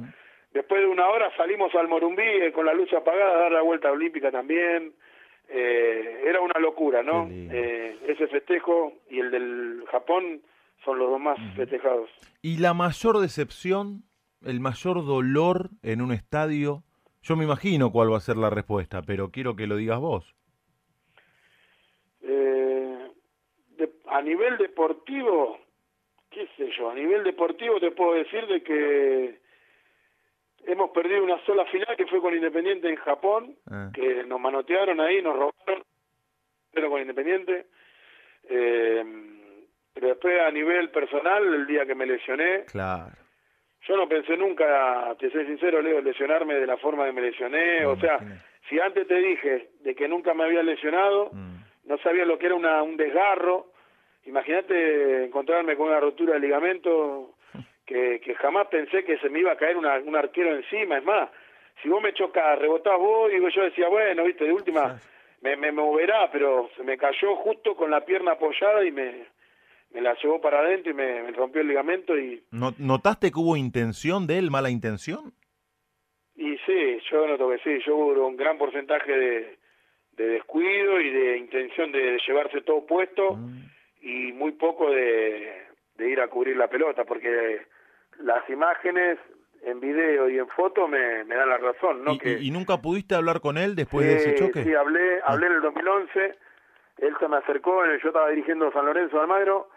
Después 0.53 0.81
de 0.81 0.87
una 0.87 1.07
hora 1.07 1.35
salimos 1.35 1.73
al 1.75 1.87
Morumbí 1.87 2.23
eh, 2.23 2.51
con 2.51 2.65
la 2.65 2.73
luz 2.73 2.91
apagada 2.93 3.35
a 3.35 3.41
dar 3.41 3.51
la 3.51 3.61
vuelta 3.61 3.91
olímpica 3.91 4.31
también. 4.31 4.93
Eh, 5.49 6.23
era 6.25 6.41
una 6.41 6.59
locura, 6.59 7.03
¿no? 7.03 7.27
Eh, 7.29 7.97
ese 8.07 8.27
festejo 8.27 8.93
y 9.09 9.19
el 9.19 9.31
del 9.31 9.83
Japón 9.91 10.41
son 10.85 10.99
los 10.99 11.09
dos 11.09 11.19
más 11.19 11.37
festejados. 11.55 12.09
¿Y 12.41 12.57
la 12.59 12.73
mayor 12.73 13.19
decepción, 13.19 14.03
el 14.43 14.59
mayor 14.59 15.03
dolor 15.05 15.71
en 15.81 16.01
un 16.01 16.13
estadio 16.13 16.83
yo 17.25 17.35
me 17.35 17.43
imagino 17.43 17.91
cuál 17.91 18.13
va 18.13 18.17
a 18.17 18.19
ser 18.19 18.37
la 18.37 18.51
respuesta, 18.51 19.01
pero 19.01 19.31
quiero 19.31 19.55
que 19.55 19.65
lo 19.65 19.77
digas 19.77 19.99
vos. 19.99 20.35
Eh, 22.21 23.11
a 24.05 24.21
nivel 24.21 24.59
deportivo, 24.59 25.57
qué 26.29 26.47
sé 26.55 26.69
yo, 26.77 26.91
a 26.91 26.93
nivel 26.93 27.23
deportivo 27.23 27.79
te 27.79 27.89
puedo 27.89 28.13
decir 28.13 28.45
de 28.45 28.61
que 28.61 29.39
hemos 30.67 30.91
perdido 30.91 31.23
una 31.23 31.43
sola 31.47 31.65
final 31.65 31.97
que 31.97 32.05
fue 32.05 32.21
con 32.21 32.35
Independiente 32.35 32.89
en 32.89 32.97
Japón, 32.97 33.55
ah. 33.71 33.89
que 33.91 34.23
nos 34.23 34.39
manotearon 34.39 34.99
ahí, 34.99 35.19
nos 35.23 35.33
robaron, 35.33 35.83
pero 36.71 36.91
con 36.91 37.01
Independiente. 37.01 37.65
Eh, 38.43 39.03
pero 39.95 40.09
después 40.09 40.39
a 40.39 40.51
nivel 40.51 40.91
personal, 40.91 41.43
el 41.51 41.65
día 41.65 41.87
que 41.87 41.95
me 41.95 42.05
lesioné, 42.05 42.65
claro 42.65 43.25
yo 43.87 43.95
no 43.95 44.07
pensé 44.07 44.35
nunca, 44.35 45.15
te 45.19 45.29
soy 45.29 45.45
sincero, 45.45 45.81
Leo, 45.81 46.01
lesionarme 46.01 46.55
de 46.55 46.65
la 46.65 46.77
forma 46.77 47.05
que 47.05 47.11
me 47.11 47.21
lesioné. 47.21 47.85
o 47.85 47.95
sea, 47.97 48.17
si 48.67 48.79
antes 48.79 49.07
te 49.07 49.15
dije 49.15 49.69
de 49.81 49.95
que 49.95 50.07
nunca 50.07 50.33
me 50.33 50.43
había 50.43 50.63
lesionado, 50.63 51.29
mm. 51.31 51.55
no 51.85 51.97
sabía 51.99 52.25
lo 52.25 52.39
que 52.39 52.47
era 52.47 52.55
una, 52.55 52.81
un 52.81 52.97
desgarro. 52.97 53.67
Imagínate 54.25 55.25
encontrarme 55.25 55.75
con 55.75 55.89
una 55.89 55.99
rotura 55.99 56.33
de 56.33 56.39
ligamento 56.39 57.35
que, 57.85 58.19
que 58.21 58.33
jamás 58.35 58.67
pensé 58.67 59.03
que 59.03 59.19
se 59.19 59.29
me 59.29 59.39
iba 59.39 59.51
a 59.51 59.57
caer 59.57 59.77
una, 59.77 59.99
un 59.99 60.15
arquero 60.15 60.55
encima. 60.55 60.97
Es 60.97 61.03
más, 61.03 61.29
si 61.83 61.89
vos 61.89 62.01
me 62.01 62.13
chocas, 62.13 62.57
rebotás 62.57 62.97
vos, 62.97 63.29
digo, 63.29 63.49
yo 63.49 63.63
decía, 63.63 63.87
bueno, 63.87 64.23
viste, 64.23 64.45
de 64.45 64.53
última 64.53 64.99
me, 65.41 65.55
me 65.57 65.71
moverá, 65.71 66.31
pero 66.31 66.71
se 66.75 66.83
me 66.83 66.97
cayó 66.97 67.35
justo 67.35 67.75
con 67.75 67.91
la 67.91 68.03
pierna 68.03 68.31
apoyada 68.31 68.83
y 68.83 68.91
me, 68.91 69.27
me 69.95 70.01
la 70.01 70.13
llevó 70.21 70.41
para 70.41 70.59
adentro 70.59 70.91
y 70.91 70.93
me, 70.93 71.31
rompió 71.31 71.61
el 71.61 71.69
ligamento 71.69 72.17
y... 72.17 72.43
¿Notaste 72.51 73.31
que 73.31 73.39
hubo 73.39 73.55
intención 73.55 74.27
de 74.27 74.37
él, 74.39 74.51
mala 74.51 74.69
intención? 74.69 75.33
Y 76.35 76.57
sí, 76.65 76.99
yo 77.09 77.25
noto 77.25 77.49
que 77.49 77.59
sí, 77.59 77.81
yo 77.85 77.95
hubo 77.95 78.27
un 78.27 78.35
gran 78.35 78.57
porcentaje 78.57 79.09
de, 79.09 79.57
descuido 80.17 80.99
y 80.99 81.09
de 81.11 81.37
intención 81.37 81.93
de, 81.93 82.19
llevarse 82.27 82.59
todo 82.61 82.85
puesto 82.85 83.35
mm. 83.35 83.61
y 84.01 84.33
muy 84.33 84.51
poco 84.51 84.91
de, 84.91 85.63
ir 85.99 86.19
a 86.19 86.27
cubrir 86.27 86.57
la 86.57 86.67
pelota, 86.67 87.05
porque 87.05 87.61
las 88.19 88.49
imágenes 88.49 89.17
en 89.63 89.79
video 89.79 90.29
y 90.29 90.37
en 90.37 90.49
foto 90.49 90.89
me, 90.89 91.23
dan 91.23 91.49
la 91.49 91.57
razón, 91.57 92.03
¿no? 92.03 92.15
¿Y, 92.15 92.19
que, 92.19 92.37
¿Y, 92.41 92.51
nunca 92.51 92.81
pudiste 92.81 93.15
hablar 93.15 93.39
con 93.39 93.57
él 93.57 93.75
después 93.75 94.05
de 94.05 94.15
ese 94.17 94.35
choque? 94.35 94.61
Sí, 94.61 94.73
hablé, 94.73 95.21
hablé 95.23 95.47
en 95.47 95.53
el 95.53 95.61
2011, 95.61 96.35
él 96.97 97.15
se 97.17 97.27
me 97.29 97.37
acercó, 97.37 97.81
yo 97.85 98.09
estaba 98.09 98.29
dirigiendo 98.29 98.69
San 98.73 98.85
Lorenzo 98.85 99.15
de 99.15 99.21
Almagro, 99.21 99.69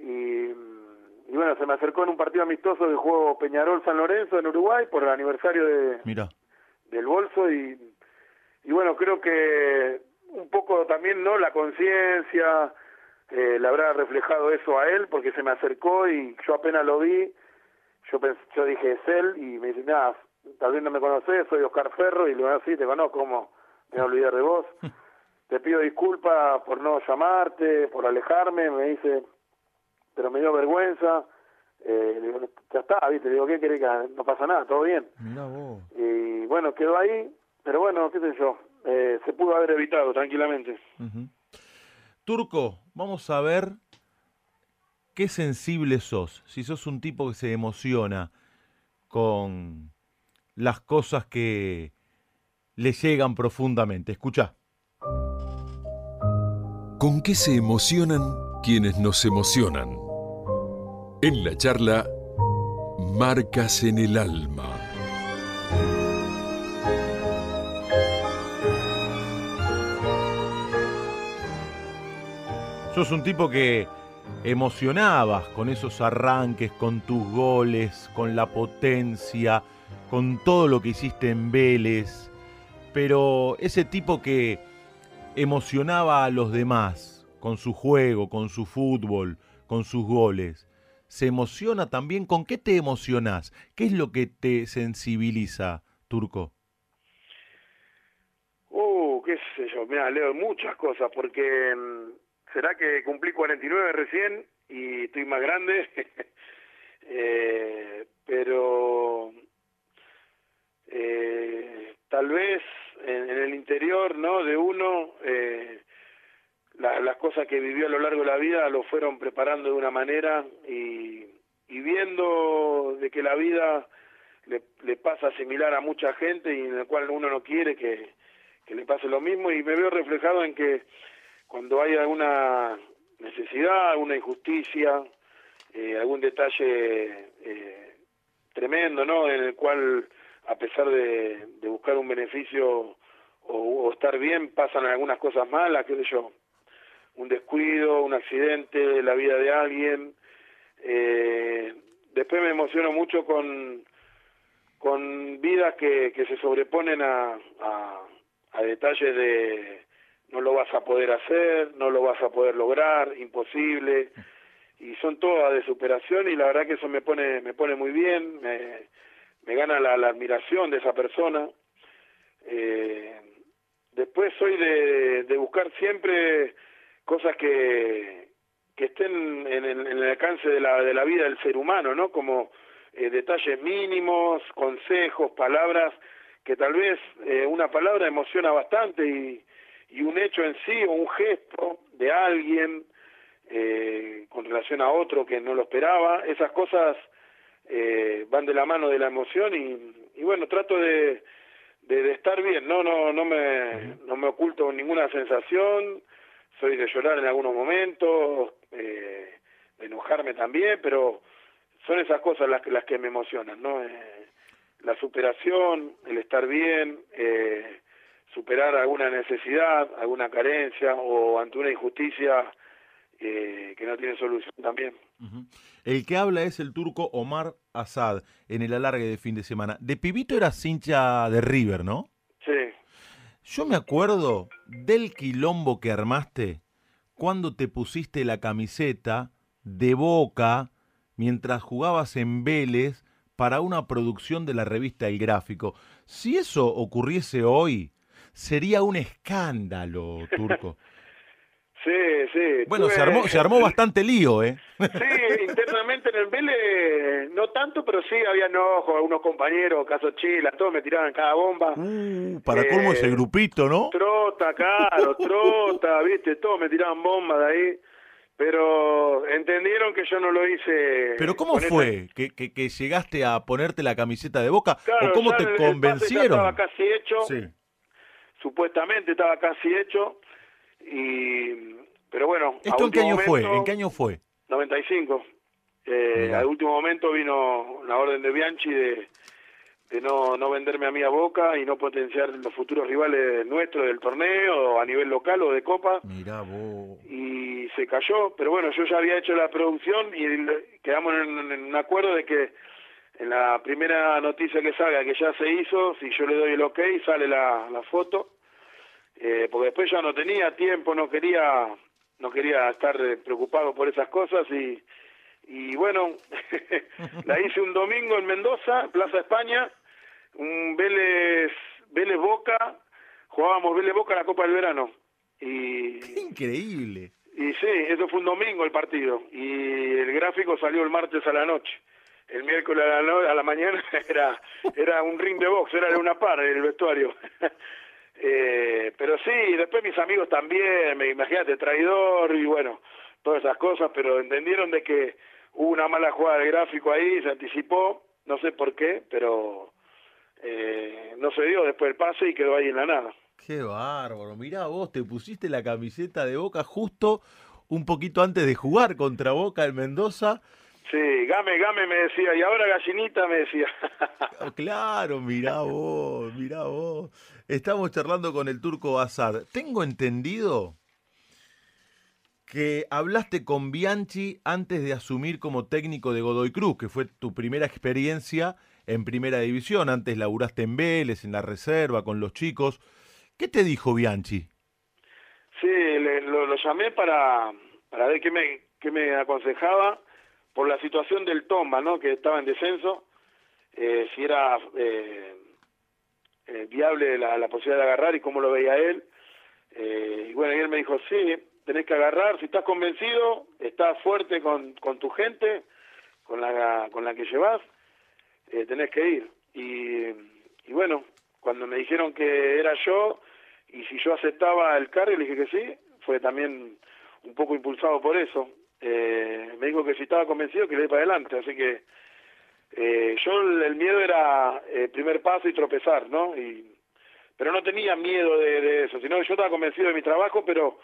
y, 0.00 1.34
bueno, 1.34 1.56
se 1.56 1.66
me 1.66 1.74
acercó 1.74 2.04
en 2.04 2.10
un 2.10 2.16
partido 2.16 2.42
amistoso 2.42 2.86
del 2.86 2.96
juego 2.96 3.38
Peñarol-San 3.38 3.96
Lorenzo 3.96 4.38
en 4.38 4.46
Uruguay 4.46 4.86
por 4.90 5.02
el 5.02 5.10
aniversario 5.10 5.64
de, 5.64 5.98
del 6.90 7.06
bolso 7.06 7.50
y, 7.50 7.78
y 8.64 8.72
bueno, 8.72 8.96
creo 8.96 9.20
que 9.20 10.00
un 10.30 10.48
poco 10.50 10.86
también, 10.86 11.22
¿no? 11.22 11.38
La 11.38 11.52
conciencia 11.52 12.72
eh, 13.30 13.58
le 13.60 13.68
habrá 13.68 13.92
reflejado 13.92 14.50
eso 14.50 14.78
a 14.78 14.88
él 14.88 15.08
porque 15.08 15.32
se 15.32 15.42
me 15.42 15.50
acercó 15.50 16.08
y 16.08 16.36
yo 16.46 16.54
apenas 16.54 16.84
lo 16.84 16.98
vi, 16.98 17.32
yo, 18.10 18.20
yo 18.56 18.64
dije, 18.64 18.92
es 18.92 19.08
él 19.08 19.34
y 19.36 19.58
me 19.58 19.68
dice, 19.68 19.84
nada, 19.84 20.16
tal 20.58 20.72
vez 20.72 20.82
no 20.82 20.90
me 20.90 21.00
conoces, 21.00 21.46
soy 21.48 21.62
Oscar 21.62 21.90
Ferro 21.96 22.26
y 22.26 22.32
le 22.32 22.38
digo, 22.38 22.48
así, 22.48 22.76
te 22.76 22.86
conozco, 22.86 23.18
¿cómo 23.18 23.50
me 23.92 23.98
voy 23.98 24.00
a 24.00 24.04
olvidar 24.04 24.34
de 24.34 24.42
vos? 24.42 24.66
te 25.48 25.60
pido 25.60 25.80
disculpas 25.80 26.62
por 26.62 26.80
no 26.80 27.00
llamarte, 27.06 27.88
por 27.88 28.06
alejarme, 28.06 28.70
me 28.70 28.84
dice, 28.90 29.22
pero 30.18 30.32
me 30.32 30.40
dio 30.40 30.52
vergüenza. 30.52 31.24
Eh, 31.86 32.18
digo, 32.20 32.40
ya 32.74 32.80
está, 32.80 33.08
¿viste? 33.08 33.28
Le 33.28 33.34
digo, 33.34 33.46
¿qué 33.46 33.60
querés 33.60 33.80
que 33.80 34.14
no 34.16 34.24
pasa 34.24 34.48
nada? 34.48 34.66
¿Todo 34.66 34.82
bien? 34.82 35.06
Y 35.96 36.44
bueno, 36.46 36.74
quedó 36.74 36.98
ahí, 36.98 37.32
pero 37.62 37.78
bueno, 37.78 38.10
qué 38.10 38.18
sé 38.18 38.34
yo, 38.36 38.58
eh, 38.84 39.20
se 39.24 39.32
pudo 39.32 39.54
haber 39.54 39.70
evitado 39.70 40.12
tranquilamente. 40.12 40.76
Turco, 42.24 42.80
vamos 42.94 43.30
a 43.30 43.40
ver 43.40 43.68
qué 45.14 45.28
sensible 45.28 46.00
sos. 46.00 46.42
Si 46.46 46.64
sos 46.64 46.88
un 46.88 47.00
tipo 47.00 47.28
que 47.28 47.34
se 47.34 47.52
emociona 47.52 48.32
con 49.06 49.92
las 50.56 50.80
cosas 50.80 51.26
que 51.26 51.92
le 52.74 52.90
llegan 52.90 53.36
profundamente. 53.36 54.10
Escucha. 54.10 54.56
¿Con 56.98 57.22
qué 57.22 57.36
se 57.36 57.54
emocionan 57.54 58.20
quienes 58.64 58.98
nos 58.98 59.24
emocionan? 59.24 59.97
En 61.20 61.42
la 61.42 61.56
charla, 61.56 62.08
Marcas 63.14 63.82
en 63.82 63.98
el 63.98 64.16
Alma. 64.16 64.70
Sos 72.94 73.10
un 73.10 73.24
tipo 73.24 73.50
que 73.50 73.88
emocionabas 74.44 75.48
con 75.48 75.68
esos 75.68 76.00
arranques, 76.00 76.70
con 76.70 77.00
tus 77.00 77.28
goles, 77.32 78.08
con 78.14 78.36
la 78.36 78.46
potencia, 78.52 79.64
con 80.10 80.38
todo 80.44 80.68
lo 80.68 80.80
que 80.80 80.90
hiciste 80.90 81.30
en 81.30 81.50
Vélez, 81.50 82.30
pero 82.94 83.56
ese 83.58 83.84
tipo 83.84 84.22
que 84.22 84.60
emocionaba 85.34 86.24
a 86.24 86.30
los 86.30 86.52
demás 86.52 87.26
con 87.40 87.58
su 87.58 87.72
juego, 87.72 88.28
con 88.28 88.48
su 88.48 88.66
fútbol, 88.66 89.36
con 89.66 89.82
sus 89.82 90.06
goles 90.06 90.67
se 91.08 91.26
emociona 91.26 91.90
también. 91.90 92.26
¿Con 92.26 92.44
qué 92.44 92.58
te 92.58 92.76
emocionás? 92.76 93.52
¿Qué 93.74 93.84
es 93.84 93.92
lo 93.92 94.12
que 94.12 94.26
te 94.26 94.66
sensibiliza, 94.66 95.82
Turco? 96.08 96.52
Uh, 98.70 99.22
qué 99.24 99.38
sé 99.56 99.68
yo, 99.74 99.86
mira, 99.86 100.10
leo 100.10 100.34
muchas 100.34 100.76
cosas, 100.76 101.10
porque 101.14 101.74
mm, 101.74 102.52
será 102.52 102.74
que 102.76 103.02
cumplí 103.04 103.32
49 103.32 103.92
recién 103.92 104.46
y 104.68 105.04
estoy 105.04 105.24
más 105.24 105.40
grande, 105.40 105.88
eh, 107.02 108.06
pero 108.26 109.32
eh, 110.88 111.94
tal 112.08 112.28
vez 112.28 112.62
en, 113.04 113.30
el 113.30 113.54
interior, 113.54 114.16
¿no? 114.16 114.44
De 114.44 114.56
uno, 114.56 115.14
eh, 115.24 115.82
las 116.78 117.16
cosas 117.16 117.46
que 117.46 117.60
vivió 117.60 117.86
a 117.86 117.90
lo 117.90 117.98
largo 117.98 118.20
de 118.20 118.26
la 118.26 118.36
vida 118.36 118.68
lo 118.68 118.82
fueron 118.84 119.18
preparando 119.18 119.68
de 119.68 119.74
una 119.74 119.90
manera 119.90 120.44
y, 120.66 121.26
viendo 121.68 122.96
de 123.00 123.10
que 123.10 123.22
la 123.22 123.34
vida 123.34 123.86
le, 124.46 124.96
pasa 124.96 125.30
similar 125.32 125.74
a 125.74 125.80
mucha 125.80 126.12
gente 126.14 126.54
y 126.54 126.60
en 126.60 126.78
el 126.78 126.86
cual 126.86 127.10
uno 127.10 127.28
no 127.30 127.42
quiere 127.42 127.76
que, 127.76 128.10
le 128.68 128.84
pase 128.84 129.08
lo 129.08 129.20
mismo 129.20 129.50
y 129.50 129.62
me 129.62 129.74
veo 129.74 129.90
reflejado 129.90 130.44
en 130.44 130.54
que 130.54 130.82
cuando 131.46 131.80
hay 131.80 131.96
alguna 131.96 132.78
necesidad, 133.18 133.92
alguna 133.92 134.16
injusticia, 134.16 135.02
eh, 135.72 135.96
algún 135.98 136.20
detalle 136.20 137.30
eh, 137.42 137.96
tremendo, 138.52 139.06
¿no? 139.06 139.28
En 139.28 139.42
el 139.44 139.54
cual, 139.54 140.06
a 140.46 140.56
pesar 140.56 140.90
de, 140.90 141.46
de 141.60 141.68
buscar 141.68 141.96
un 141.96 142.08
beneficio 142.08 142.96
o, 143.48 143.90
estar 143.92 144.18
bien, 144.18 144.52
pasan 144.54 144.84
algunas 144.86 145.18
cosas 145.18 145.48
malas, 145.48 145.86
qué 145.86 145.96
sé 145.96 146.04
yo, 146.10 146.32
un 147.18 147.28
descuido, 147.28 148.02
un 148.02 148.14
accidente, 148.14 149.02
la 149.02 149.14
vida 149.14 149.36
de 149.36 149.52
alguien. 149.52 150.14
Eh, 150.82 151.74
después 152.14 152.40
me 152.40 152.50
emociono 152.50 152.92
mucho 152.92 153.24
con, 153.24 153.84
con 154.78 155.40
vidas 155.40 155.74
que, 155.74 156.12
que 156.12 156.24
se 156.26 156.36
sobreponen 156.38 157.02
a, 157.02 157.38
a, 158.52 158.62
detalles 158.62 159.14
de 159.14 159.82
no 160.30 160.40
lo 160.40 160.52
vas 160.54 160.72
a 160.74 160.84
poder 160.84 161.10
hacer, 161.12 161.72
no 161.76 161.90
lo 161.90 162.02
vas 162.02 162.20
a 162.22 162.28
poder 162.28 162.54
lograr, 162.54 163.16
imposible 163.16 164.10
y 164.80 164.94
son 164.96 165.18
todas 165.18 165.54
de 165.54 165.64
superación 165.64 166.28
y 166.28 166.36
la 166.36 166.46
verdad 166.46 166.66
que 166.66 166.74
eso 166.74 166.88
me 166.88 167.00
pone 167.00 167.40
me 167.40 167.54
pone 167.54 167.74
muy 167.74 167.90
bien 167.90 168.40
me, 168.40 168.88
me 169.46 169.54
gana 169.54 169.80
la, 169.80 169.96
la, 169.96 170.08
admiración 170.08 170.70
de 170.70 170.78
esa 170.78 170.92
persona 170.92 171.48
eh, 172.46 173.20
después 173.92 174.32
soy 174.38 174.56
de, 174.56 175.24
de, 175.24 175.36
buscar 175.36 175.70
siempre 175.78 176.54
cosas 177.08 177.34
que 177.36 178.28
que 178.76 178.84
estén 178.84 179.44
en 179.48 179.64
el, 179.64 179.86
en 179.86 179.98
el 179.98 180.10
alcance 180.10 180.48
de 180.48 180.60
la, 180.60 180.80
de 180.82 180.94
la 180.94 181.02
vida 181.02 181.24
del 181.24 181.38
ser 181.38 181.56
humano 181.56 181.94
no 181.94 182.10
como 182.10 182.52
eh, 182.92 183.08
detalles 183.10 183.60
mínimos 183.62 184.42
consejos 184.54 185.32
palabras 185.32 185.92
que 186.44 186.54
tal 186.54 186.74
vez 186.74 186.98
eh, 187.26 187.44
una 187.46 187.70
palabra 187.70 188.06
emociona 188.06 188.52
bastante 188.52 189.04
y, 189.06 189.44
y 189.90 190.02
un 190.02 190.16
hecho 190.18 190.42
en 190.42 190.54
sí 190.64 190.84
o 190.84 190.92
un 190.92 191.08
gesto 191.10 191.80
de 191.94 192.12
alguien 192.12 192.84
eh, 193.50 194.26
con 194.28 194.44
relación 194.44 194.80
a 194.80 194.90
otro 194.90 195.24
que 195.26 195.40
no 195.40 195.54
lo 195.54 195.62
esperaba. 195.62 196.20
Esas 196.26 196.52
cosas 196.52 196.96
eh, 197.68 198.26
van 198.30 198.46
de 198.46 198.54
la 198.54 198.64
mano 198.66 198.88
de 198.88 198.98
la 198.98 199.08
emoción 199.08 199.54
y, 199.54 200.20
y 200.20 200.24
bueno, 200.24 200.46
trato 200.46 200.78
de, 200.78 201.22
de, 201.82 202.12
estar 202.12 202.42
bien, 202.42 202.66
no 202.66 202.82
no 202.82 203.12
no 203.12 203.24
me 203.24 203.96
no 204.06 204.16
me 204.16 204.28
oculto 204.28 204.72
ninguna 204.72 205.08
sensación, 205.10 206.02
soy 206.60 206.76
de 206.76 206.88
llorar 206.92 207.18
en 207.18 207.26
algunos 207.26 207.54
momentos, 207.54 208.54
eh, 208.72 209.38
de 209.78 209.86
enojarme 209.86 210.34
también, 210.34 210.80
pero 210.82 211.22
son 211.86 211.98
esas 212.00 212.20
cosas 212.20 212.48
las 212.48 212.62
que 212.62 212.70
las 212.70 212.84
que 212.84 212.98
me 212.98 213.08
emocionan, 213.08 213.62
¿no? 213.62 213.82
Eh, 213.82 214.28
la 214.80 214.94
superación, 214.96 215.92
el 216.06 216.18
estar 216.18 216.46
bien, 216.46 216.98
eh, 217.12 217.80
superar 218.34 218.76
alguna 218.76 219.10
necesidad, 219.10 219.88
alguna 219.98 220.28
carencia 220.28 220.94
o 220.94 221.38
ante 221.40 221.58
una 221.58 221.70
injusticia 221.70 222.52
eh, 223.18 223.74
que 223.76 223.86
no 223.86 223.96
tiene 223.96 224.16
solución 224.16 224.54
también. 224.62 224.94
El 225.84 226.06
que 226.06 226.16
habla 226.16 226.42
es 226.42 226.60
el 226.60 226.72
turco 226.72 227.10
Omar 227.12 227.54
Asad 227.72 228.22
en 228.48 228.62
el 228.62 228.72
alargue 228.74 229.04
de 229.04 229.16
fin 229.16 229.34
de 229.34 229.42
semana. 229.42 229.76
De 229.80 229.96
pibito 229.96 230.36
era 230.36 230.50
hincha 230.62 231.28
de 231.30 231.40
River, 231.40 231.84
¿no? 231.84 232.10
Sí. 232.44 232.72
Yo 233.50 233.64
me 233.64 233.76
acuerdo 233.76 234.50
del 234.66 235.14
quilombo 235.14 235.80
que 235.80 235.90
armaste 235.90 236.60
cuando 237.14 237.56
te 237.56 237.66
pusiste 237.66 238.26
la 238.26 238.40
camiseta 238.40 239.30
de 239.62 239.94
boca 239.94 240.70
mientras 241.16 241.62
jugabas 241.62 242.16
en 242.16 242.44
Vélez 242.44 243.06
para 243.36 243.62
una 243.62 243.86
producción 243.86 244.44
de 244.44 244.52
la 244.52 244.66
revista 244.66 245.08
El 245.08 245.18
Gráfico. 245.18 245.74
Si 246.04 246.36
eso 246.36 246.66
ocurriese 246.66 247.42
hoy, 247.42 247.90
sería 248.34 248.82
un 248.82 248.96
escándalo, 248.96 250.28
Turco. 250.36 250.76
Sí, 251.84 251.92
sí. 252.32 252.64
Bueno, 252.66 252.88
se 252.90 253.00
armó, 253.00 253.28
se 253.28 253.38
armó 253.38 253.60
bastante 253.60 254.02
lío, 254.02 254.42
¿eh? 254.42 254.58
Sí, 254.78 255.44
internamente 255.48 256.10
en 256.10 256.16
el 256.16 256.26
Vélez 256.26 257.30
no 257.34 257.50
tanto, 257.50 257.84
pero 257.84 258.00
sí 258.02 258.14
había 258.28 258.46
enojo, 258.46 258.96
algunos 258.96 259.20
compañeros, 259.20 259.86
caso 259.86 260.10
Chila, 260.12 260.52
todos 260.52 260.72
me 260.72 260.82
tiraban 260.82 261.12
cada 261.12 261.34
bomba. 261.34 261.74
Uh, 261.76 262.40
para 262.42 262.62
eh, 262.62 262.68
cómo 262.70 262.92
ese 262.92 263.10
grupito, 263.10 263.68
¿no? 263.68 263.90
Trota, 263.90 264.54
caro, 264.54 265.16
trota, 265.16 266.02
viste, 266.04 266.36
todos 266.36 266.60
me 266.60 266.68
tiraban 266.68 267.02
bombas 267.02 267.38
de 267.40 267.46
ahí. 267.46 267.80
Pero 268.36 269.26
entendieron 269.26 269.92
que 269.92 270.04
yo 270.08 270.20
no 270.20 270.30
lo 270.30 270.46
hice. 270.46 271.16
¿Pero 271.18 271.34
cómo 271.34 271.58
fue 271.58 272.06
que, 272.14 272.30
que, 272.30 272.52
que, 272.52 272.68
llegaste 272.68 273.24
a 273.24 273.40
ponerte 273.40 273.82
la 273.82 273.96
camiseta 273.96 274.40
de 274.40 274.48
boca? 274.48 274.76
¿O 275.02 275.12
cómo 275.12 275.34
te 275.34 275.56
convencieron? 275.56 276.26
estaba 276.26 276.54
casi 276.54 276.84
hecho. 276.84 277.22
Sí. 277.22 277.48
Supuestamente 278.40 279.10
estaba 279.10 279.36
casi 279.38 279.74
hecho 279.74 280.20
y, 280.80 281.74
pero 282.10 282.28
bueno. 282.28 282.60
¿Esto 282.62 282.84
en 282.84 282.90
qué 282.92 283.00
año 283.00 283.18
fue? 283.18 283.42
¿En 283.42 283.64
qué 283.64 283.72
año 283.72 283.90
fue? 283.90 284.20
95. 284.48 285.24
Eh, 285.84 286.32
al 286.34 286.46
último 286.46 286.72
momento 286.72 287.12
vino 287.12 287.82
la 287.86 287.96
orden 287.96 288.20
de 288.20 288.30
Bianchi 288.30 288.70
de, 288.70 289.08
de 289.90 290.00
no, 290.00 290.36
no 290.36 290.50
venderme 290.50 290.86
a 290.86 290.90
mí 290.90 291.02
a 291.02 291.08
Boca 291.08 291.56
y 291.56 291.64
no 291.64 291.78
potenciar 291.78 292.28
los 292.30 292.52
futuros 292.54 292.86
rivales 292.86 293.46
nuestros 293.46 293.86
del 293.86 293.98
torneo 294.00 294.80
a 294.80 294.84
nivel 294.84 295.08
local 295.08 295.42
o 295.42 295.52
de 295.52 295.62
Copa. 295.62 296.00
Mirá 296.04 296.42
vos. 296.42 296.98
Y 297.06 297.68
se 297.74 297.86
cayó, 297.86 298.34
pero 298.36 298.50
bueno, 298.50 298.70
yo 298.70 298.84
ya 298.84 298.98
había 298.98 299.18
hecho 299.18 299.34
la 299.34 299.48
producción 299.48 300.08
y 300.14 300.80
quedamos 300.82 301.14
en, 301.14 301.52
en 301.52 301.64
un 301.64 301.76
acuerdo 301.76 302.14
de 302.14 302.24
que 302.24 302.52
en 303.18 303.30
la 303.30 303.60
primera 303.62 304.20
noticia 304.20 304.60
que 304.60 304.72
salga 304.74 305.04
que 305.04 305.14
ya 305.18 305.32
se 305.34 305.50
hizo, 305.50 305.94
si 306.00 306.10
yo 306.16 306.26
le 306.26 306.36
doy 306.36 306.52
el 306.52 306.62
ok, 306.62 306.78
sale 307.04 307.26
la, 307.26 307.68
la 307.70 307.82
foto 307.82 308.38
eh, 309.20 309.48
porque 309.50 309.66
después 309.66 309.90
ya 309.90 310.00
no 310.00 310.14
tenía 310.14 310.54
tiempo, 310.54 310.94
no 310.94 311.10
quería, 311.10 311.66
no 312.18 312.30
quería 312.30 312.70
estar 312.70 312.96
preocupado 313.24 313.74
por 313.74 313.88
esas 313.88 314.08
cosas 314.08 314.46
y, 314.50 314.82
y 315.48 315.76
bueno, 315.76 316.16
la 317.24 317.40
hice 317.40 317.60
un 317.60 317.72
domingo 317.72 318.18
en 318.18 318.26
Mendoza, 318.26 318.88
Plaza 318.92 319.20
España, 319.20 319.70
un 320.34 320.76
Vélez, 320.76 321.52
Vélez 321.90 322.18
Boca, 322.18 322.78
jugábamos 323.28 323.76
Vélez 323.76 323.94
Boca 323.94 324.14
la 324.14 324.24
Copa 324.24 324.42
del 324.42 324.52
Verano. 324.52 324.90
Y, 325.40 326.00
¡Qué 326.00 326.20
increíble! 326.20 327.12
Y 327.34 327.52
sí, 327.54 327.68
eso 327.88 328.08
fue 328.08 328.18
un 328.18 328.26
domingo 328.26 328.64
el 328.64 328.72
partido 328.72 329.22
y 329.30 329.98
el 329.98 330.12
gráfico 330.12 330.58
salió 330.58 330.82
el 330.82 330.90
martes 330.90 331.24
a 331.26 331.32
la 331.32 331.46
noche. 331.46 331.72
El 332.26 332.44
miércoles 332.44 332.84
a 332.84 333.00
la, 333.00 333.30
a 333.30 333.34
la 333.34 333.42
mañana 333.42 333.82
era, 334.08 334.40
era 334.74 335.02
un 335.02 335.18
ring 335.18 335.38
de 335.38 335.48
box, 335.48 335.72
era 335.72 335.96
una 335.96 336.18
par 336.18 336.40
en 336.40 336.56
el 336.56 336.62
vestuario. 336.62 337.14
Eh, 338.20 338.92
pero 338.96 339.16
sí, 339.18 339.56
después 339.56 339.82
mis 339.82 339.96
amigos 339.98 340.28
también, 340.28 340.96
me 340.96 341.10
imagínate, 341.10 341.56
traidor 341.56 342.34
y 342.34 342.44
bueno, 342.44 342.80
todas 343.22 343.44
esas 343.44 343.56
cosas, 343.58 343.90
pero 343.94 344.18
entendieron 344.18 344.70
de 344.70 344.82
que 344.82 345.16
hubo 345.54 345.70
una 345.70 345.88
mala 345.88 346.10
jugada 346.10 346.38
de 346.38 346.48
gráfico 346.48 346.90
ahí, 346.90 347.22
se 347.22 347.30
anticipó, 347.30 348.02
no 348.26 348.38
sé 348.38 348.52
por 348.52 348.74
qué, 348.74 349.02
pero 349.08 349.72
eh, 350.42 351.14
no 351.18 351.30
se 351.30 351.42
dio 351.42 351.64
después 351.64 351.90
el 351.90 351.96
pase 351.96 352.28
y 352.28 352.34
quedó 352.34 352.56
ahí 352.56 352.68
en 352.68 352.76
la 352.76 352.86
nada. 352.86 353.14
Qué 353.46 353.62
bárbaro, 353.62 354.36
mirá 354.36 354.66
vos, 354.66 354.90
te 354.92 355.02
pusiste 355.04 355.48
la 355.48 355.62
camiseta 355.62 356.26
de 356.26 356.36
Boca 356.36 356.64
justo 356.64 357.22
un 357.68 357.84
poquito 357.84 358.22
antes 358.22 358.46
de 358.46 358.54
jugar 358.54 358.96
contra 358.96 359.32
Boca 359.32 359.64
en 359.64 359.76
Mendoza. 359.76 360.40
Sí, 360.90 361.26
Game, 361.26 361.58
Game 361.58 361.86
me 361.86 361.96
decía, 361.96 362.34
y 362.34 362.42
ahora 362.42 362.66
Gallinita 362.66 363.26
me 363.26 363.36
decía. 363.36 363.66
Claro, 364.54 365.20
mirá 365.20 365.62
vos, 365.62 366.32
mirá 366.34 366.62
vos. 366.62 367.10
Estamos 367.48 367.90
charlando 367.92 368.34
con 368.34 368.46
el 368.46 368.60
turco 368.60 369.00
Azad. 369.00 369.44
Tengo 369.50 369.82
entendido 369.82 370.74
que 372.44 372.84
hablaste 372.90 373.42
con 373.42 373.70
Bianchi 373.70 374.36
antes 374.44 374.84
de 374.84 374.92
asumir 374.92 375.38
como 375.38 375.66
técnico 375.66 376.12
de 376.12 376.20
Godoy 376.20 376.52
Cruz, 376.52 376.76
que 376.76 376.90
fue 376.90 377.06
tu 377.06 377.32
primera 377.32 377.64
experiencia 377.64 378.56
en 378.86 379.06
primera 379.06 379.40
división. 379.40 379.88
Antes 379.88 380.18
laburaste 380.18 380.64
en 380.64 380.76
Vélez, 380.76 381.24
en 381.24 381.32
la 381.32 381.40
reserva, 381.40 382.04
con 382.04 382.20
los 382.20 382.34
chicos. 382.34 382.80
¿Qué 383.38 383.48
te 383.48 383.64
dijo 383.64 383.94
Bianchi? 383.94 384.50
Sí, 385.58 385.68
lo, 386.26 386.54
llamé 386.62 386.90
para, 386.90 387.50
para 387.88 388.08
ver 388.08 388.20
qué 388.20 388.30
me, 388.30 388.60
qué 388.78 388.90
me 388.90 389.16
aconsejaba 389.16 389.98
por 390.52 390.68
la 390.68 390.78
situación 390.82 391.24
del 391.24 391.46
Tomba, 391.46 391.80
¿no? 391.80 391.98
que 391.98 392.12
estaba 392.12 392.40
en 392.40 392.44
descenso, 392.44 393.04
eh, 393.72 394.06
si 394.14 394.22
era 394.22 394.58
eh, 394.76 395.47
eh, 396.48 396.66
viable 396.68 397.18
la, 397.18 397.38
la, 397.38 397.48
posibilidad 397.48 397.84
de 397.84 397.90
agarrar 397.90 398.14
y 398.16 398.20
cómo 398.20 398.40
lo 398.40 398.50
veía 398.50 398.76
él. 398.76 399.04
Eh, 399.72 400.28
y 400.30 400.34
bueno, 400.34 400.54
y 400.54 400.58
él 400.58 400.68
me 400.68 400.78
dijo, 400.78 400.98
sí, 401.08 401.36
tenés 401.64 401.86
que 401.86 401.94
agarrar, 401.94 402.38
si 402.38 402.46
estás 402.46 402.64
convencido, 402.64 403.46
estás 403.60 404.00
fuerte 404.02 404.40
con, 404.40 404.72
con 404.74 404.98
tu 404.98 405.10
gente, 405.10 405.62
con 406.24 406.40
la, 406.40 406.88
con 406.90 407.04
la 407.04 407.14
que 407.14 407.24
llevas, 407.26 407.60
eh, 408.50 408.64
tenés 408.66 408.90
que 408.90 409.08
ir. 409.08 409.30
Y, 409.54 410.06
y 410.66 410.72
bueno, 410.72 411.04
cuando 411.40 411.66
me 411.66 411.76
dijeron 411.76 412.12
que 412.12 412.58
era 412.58 412.72
yo 412.84 413.20
y 413.68 413.84
si 413.84 413.98
yo 413.98 414.14
aceptaba 414.14 414.76
el 414.78 414.88
cargo, 414.90 415.16
le 415.16 415.24
dije 415.24 415.44
que 415.44 415.46
sí, 415.46 415.78
fue 416.00 416.20
también 416.20 416.78
un 417.22 417.34
poco 417.34 417.54
impulsado 417.54 418.00
por 418.00 418.16
eso. 418.16 418.48
Eh, 418.80 419.52
me 419.58 419.66
dijo 419.66 419.84
que 419.84 419.94
si 419.94 420.04
estaba 420.04 420.26
convencido 420.26 420.68
que 420.68 420.76
le 420.76 420.82
dé 420.82 420.88
para 420.88 421.02
adelante, 421.02 421.38
así 421.38 421.54
que 421.54 421.82
eh, 422.72 423.16
yo 423.24 423.40
el, 423.40 423.74
miedo 423.76 424.00
era 424.00 424.62
el 424.72 424.84
eh, 424.84 424.88
primer 424.88 425.22
paso 425.22 425.48
y 425.48 425.52
tropezar, 425.54 426.08
¿no? 426.08 426.36
Y, 426.36 426.76
pero 427.36 427.52
no 427.52 427.62
tenía 427.62 427.96
miedo 427.96 428.38
de, 428.38 428.84
eso, 428.84 429.00
sino 429.00 429.16
que 429.18 429.26
yo 429.26 429.34
estaba 429.34 429.50
convencido 429.50 429.88
de 429.88 429.94
mi 429.94 430.02
trabajo, 430.02 430.44
pero 430.44 430.80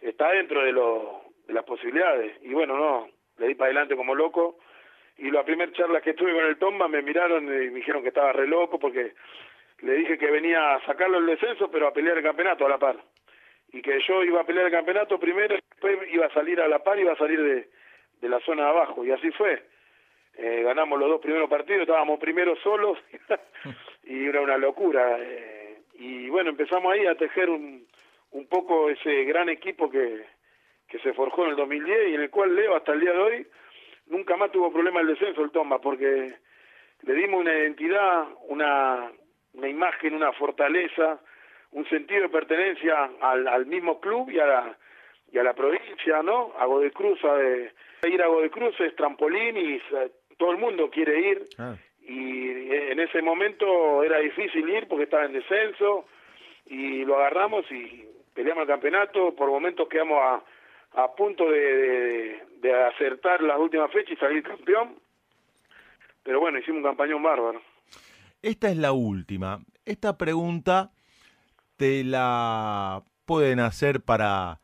está 0.00 0.32
dentro 0.32 0.62
de, 0.62 0.72
lo, 0.72 1.22
de 1.46 1.54
las 1.54 1.64
posibilidades. 1.64 2.36
Y 2.42 2.52
bueno, 2.52 2.76
no, 2.76 3.08
le 3.38 3.48
di 3.48 3.54
para 3.54 3.68
adelante 3.68 3.96
como 3.96 4.14
loco. 4.14 4.58
Y 5.16 5.30
la 5.30 5.44
primera 5.44 5.72
charla 5.72 6.00
que 6.00 6.10
estuve 6.10 6.34
con 6.34 6.44
el 6.44 6.58
Tomba 6.58 6.88
me 6.88 7.00
miraron 7.00 7.44
y 7.44 7.70
me 7.70 7.78
dijeron 7.78 8.02
que 8.02 8.08
estaba 8.08 8.32
re 8.32 8.46
loco 8.46 8.78
porque 8.78 9.14
le 9.80 9.94
dije 9.94 10.18
que 10.18 10.30
venía 10.30 10.74
a 10.74 10.84
sacarlo 10.84 11.18
el 11.18 11.26
descenso, 11.26 11.70
pero 11.70 11.86
a 11.86 11.92
pelear 11.92 12.18
el 12.18 12.24
campeonato 12.24 12.66
a 12.66 12.68
la 12.68 12.78
par. 12.78 12.96
Y 13.72 13.80
que 13.80 13.98
yo 14.06 14.22
iba 14.24 14.42
a 14.42 14.46
pelear 14.46 14.66
el 14.66 14.72
campeonato 14.72 15.18
primero, 15.18 15.54
y 15.54 15.60
después 15.70 15.98
iba 16.12 16.26
a 16.26 16.34
salir 16.34 16.60
a 16.60 16.68
la 16.68 16.80
par 16.80 16.98
y 16.98 17.02
iba 17.02 17.12
a 17.12 17.16
salir 17.16 17.40
de, 17.40 17.68
de 18.20 18.28
la 18.28 18.40
zona 18.40 18.64
de 18.64 18.68
abajo. 18.68 19.04
Y 19.04 19.10
así 19.10 19.30
fue. 19.32 19.62
Eh, 20.36 20.62
ganamos 20.64 20.98
los 20.98 21.08
dos 21.08 21.20
primeros 21.20 21.48
partidos, 21.48 21.82
estábamos 21.82 22.18
primero 22.18 22.56
solos 22.56 22.98
y 24.04 24.26
era 24.26 24.40
una 24.40 24.58
locura. 24.58 25.18
Eh, 25.20 25.82
y 25.94 26.28
bueno, 26.28 26.50
empezamos 26.50 26.92
ahí 26.92 27.06
a 27.06 27.14
tejer 27.14 27.50
un, 27.50 27.86
un 28.32 28.46
poco 28.48 28.90
ese 28.90 29.24
gran 29.24 29.48
equipo 29.48 29.90
que, 29.90 30.24
que 30.88 30.98
se 30.98 31.12
forjó 31.12 31.44
en 31.44 31.50
el 31.50 31.56
2010 31.56 32.08
y 32.08 32.14
en 32.14 32.22
el 32.22 32.30
cual 32.30 32.54
Leo 32.54 32.76
hasta 32.76 32.92
el 32.92 33.00
día 33.00 33.12
de 33.12 33.18
hoy 33.18 33.46
nunca 34.06 34.36
más 34.36 34.50
tuvo 34.50 34.72
problema 34.72 35.00
el 35.00 35.06
descenso 35.06 35.42
el 35.42 35.50
Tomba 35.50 35.80
porque 35.80 36.34
le 37.02 37.14
dimos 37.14 37.40
una 37.40 37.56
identidad, 37.56 38.26
una, 38.48 39.10
una 39.52 39.68
imagen, 39.68 40.14
una 40.14 40.32
fortaleza, 40.32 41.20
un 41.72 41.88
sentido 41.88 42.22
de 42.22 42.28
pertenencia 42.28 43.10
al, 43.20 43.46
al 43.46 43.66
mismo 43.66 44.00
club 44.00 44.30
y 44.30 44.38
a 44.38 44.46
la, 44.46 44.78
y 45.30 45.38
a 45.38 45.42
la 45.42 45.54
provincia, 45.54 46.22
¿no? 46.22 46.52
A 46.58 46.66
Godecruz, 46.66 47.22
a 47.24 47.34
de, 47.34 47.72
ir 48.06 48.22
a 48.22 48.28
Godecruz 48.28 48.78
es 48.80 48.94
trampolín 48.94 49.56
y 49.56 49.82
todo 50.36 50.50
el 50.52 50.58
mundo 50.58 50.90
quiere 50.90 51.30
ir. 51.30 51.44
Ah. 51.58 51.76
Y 52.00 52.70
en 52.70 53.00
ese 53.00 53.22
momento 53.22 54.02
era 54.02 54.18
difícil 54.18 54.68
ir 54.68 54.86
porque 54.88 55.04
estaba 55.04 55.24
en 55.24 55.32
descenso 55.32 56.06
y 56.66 57.04
lo 57.04 57.16
agarramos 57.16 57.64
y 57.70 58.04
peleamos 58.34 58.62
el 58.62 58.68
campeonato. 58.68 59.34
Por 59.34 59.48
momentos 59.48 59.88
quedamos 59.88 60.18
a, 60.20 61.02
a 61.02 61.14
punto 61.14 61.50
de, 61.50 62.42
de 62.60 62.84
acertar 62.84 63.42
las 63.42 63.58
últimas 63.58 63.90
fechas 63.90 64.12
y 64.12 64.16
salir 64.16 64.42
campeón. 64.42 64.96
Pero 66.22 66.40
bueno, 66.40 66.58
hicimos 66.58 66.78
un 66.78 66.84
campañón 66.84 67.22
bárbaro. 67.22 67.60
Esta 68.42 68.70
es 68.70 68.76
la 68.76 68.92
última. 68.92 69.60
Esta 69.84 70.18
pregunta 70.18 70.92
te 71.76 72.04
la 72.04 73.02
pueden 73.24 73.60
hacer 73.60 74.02
para 74.02 74.60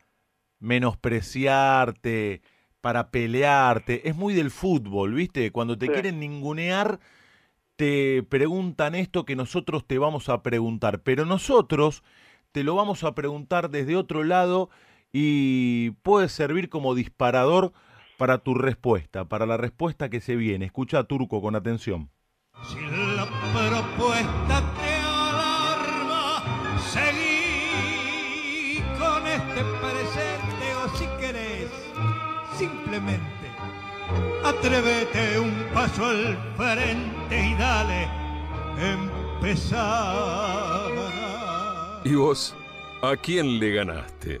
menospreciarte, 0.59 2.41
para 2.81 3.11
pelearte. 3.11 4.09
Es 4.09 4.15
muy 4.15 4.33
del 4.33 4.51
fútbol, 4.51 5.13
¿viste? 5.13 5.51
Cuando 5.51 5.77
te 5.77 5.87
quieren 5.87 6.19
ningunear, 6.19 6.99
te 7.75 8.23
preguntan 8.23 8.95
esto 8.95 9.25
que 9.25 9.35
nosotros 9.35 9.85
te 9.87 9.97
vamos 9.97 10.29
a 10.29 10.43
preguntar. 10.43 11.01
Pero 11.01 11.25
nosotros 11.25 12.03
te 12.51 12.63
lo 12.63 12.75
vamos 12.75 13.03
a 13.03 13.15
preguntar 13.15 13.69
desde 13.69 13.95
otro 13.95 14.23
lado 14.23 14.69
y 15.13 15.91
puede 16.01 16.29
servir 16.29 16.69
como 16.69 16.95
disparador 16.95 17.71
para 18.17 18.39
tu 18.39 18.53
respuesta, 18.53 19.25
para 19.25 19.45
la 19.45 19.57
respuesta 19.57 20.09
que 20.09 20.21
se 20.21 20.35
viene. 20.35 20.65
Escucha 20.65 20.99
a 20.99 21.03
Turco 21.05 21.41
con 21.41 21.55
atención. 21.55 22.09
Si 22.63 22.79
la 23.15 23.25
propuesta 23.53 24.63
simplemente 32.91 33.47
atrévete 34.43 35.39
un 35.39 35.53
paso 35.73 36.05
al 36.05 36.37
frente 36.57 37.47
y 37.47 37.53
dale, 37.55 38.09
empezar. 38.93 40.91
¿Y 42.03 42.15
vos? 42.15 42.53
¿A 43.01 43.15
quién 43.15 43.59
le 43.59 43.71
ganaste? 43.71 44.39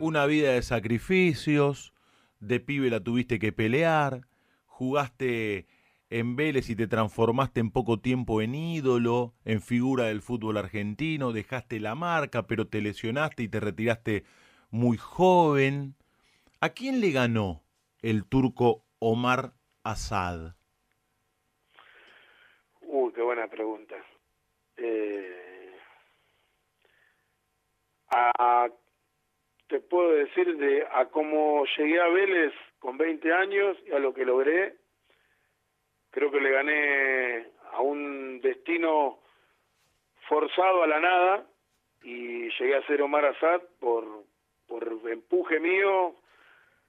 Una 0.00 0.26
vida 0.26 0.52
de 0.52 0.62
sacrificios, 0.62 1.94
de 2.40 2.60
pibe 2.60 2.90
la 2.90 3.00
tuviste 3.00 3.38
que 3.38 3.52
pelear, 3.52 4.26
jugaste 4.66 5.66
en 6.10 6.36
Vélez 6.36 6.68
y 6.68 6.76
te 6.76 6.86
transformaste 6.88 7.60
en 7.60 7.70
poco 7.70 8.00
tiempo 8.00 8.42
en 8.42 8.54
ídolo, 8.54 9.34
en 9.46 9.62
figura 9.62 10.04
del 10.04 10.20
fútbol 10.20 10.58
argentino, 10.58 11.32
dejaste 11.32 11.80
la 11.80 11.94
marca, 11.94 12.46
pero 12.46 12.66
te 12.66 12.82
lesionaste 12.82 13.44
y 13.44 13.48
te 13.48 13.60
retiraste 13.60 14.24
muy 14.70 14.98
joven. 14.98 15.96
¿A 16.64 16.70
quién 16.70 17.02
le 17.02 17.10
ganó 17.10 17.60
el 18.00 18.26
turco 18.26 18.86
Omar 18.98 19.52
Asad? 19.82 20.54
Uy, 22.80 23.12
qué 23.12 23.20
buena 23.20 23.48
pregunta. 23.48 23.94
Eh, 24.78 25.76
te 29.68 29.78
puedo 29.80 30.12
decir 30.12 30.56
de 30.56 30.86
a 30.90 31.04
cómo 31.10 31.66
llegué 31.76 32.00
a 32.00 32.08
Vélez 32.08 32.54
con 32.78 32.96
20 32.96 33.30
años 33.30 33.76
y 33.86 33.92
a 33.92 33.98
lo 33.98 34.14
que 34.14 34.24
logré 34.24 34.74
creo 36.12 36.30
que 36.30 36.40
le 36.40 36.50
gané 36.50 37.46
a 37.72 37.82
un 37.82 38.40
destino 38.40 39.18
forzado 40.30 40.82
a 40.82 40.86
la 40.86 40.98
nada 40.98 41.46
y 42.02 42.48
llegué 42.58 42.76
a 42.76 42.86
ser 42.86 43.02
Omar 43.02 43.26
Azad 43.26 43.60
por, 43.80 44.24
por 44.66 45.10
empuje 45.10 45.60
mío, 45.60 46.16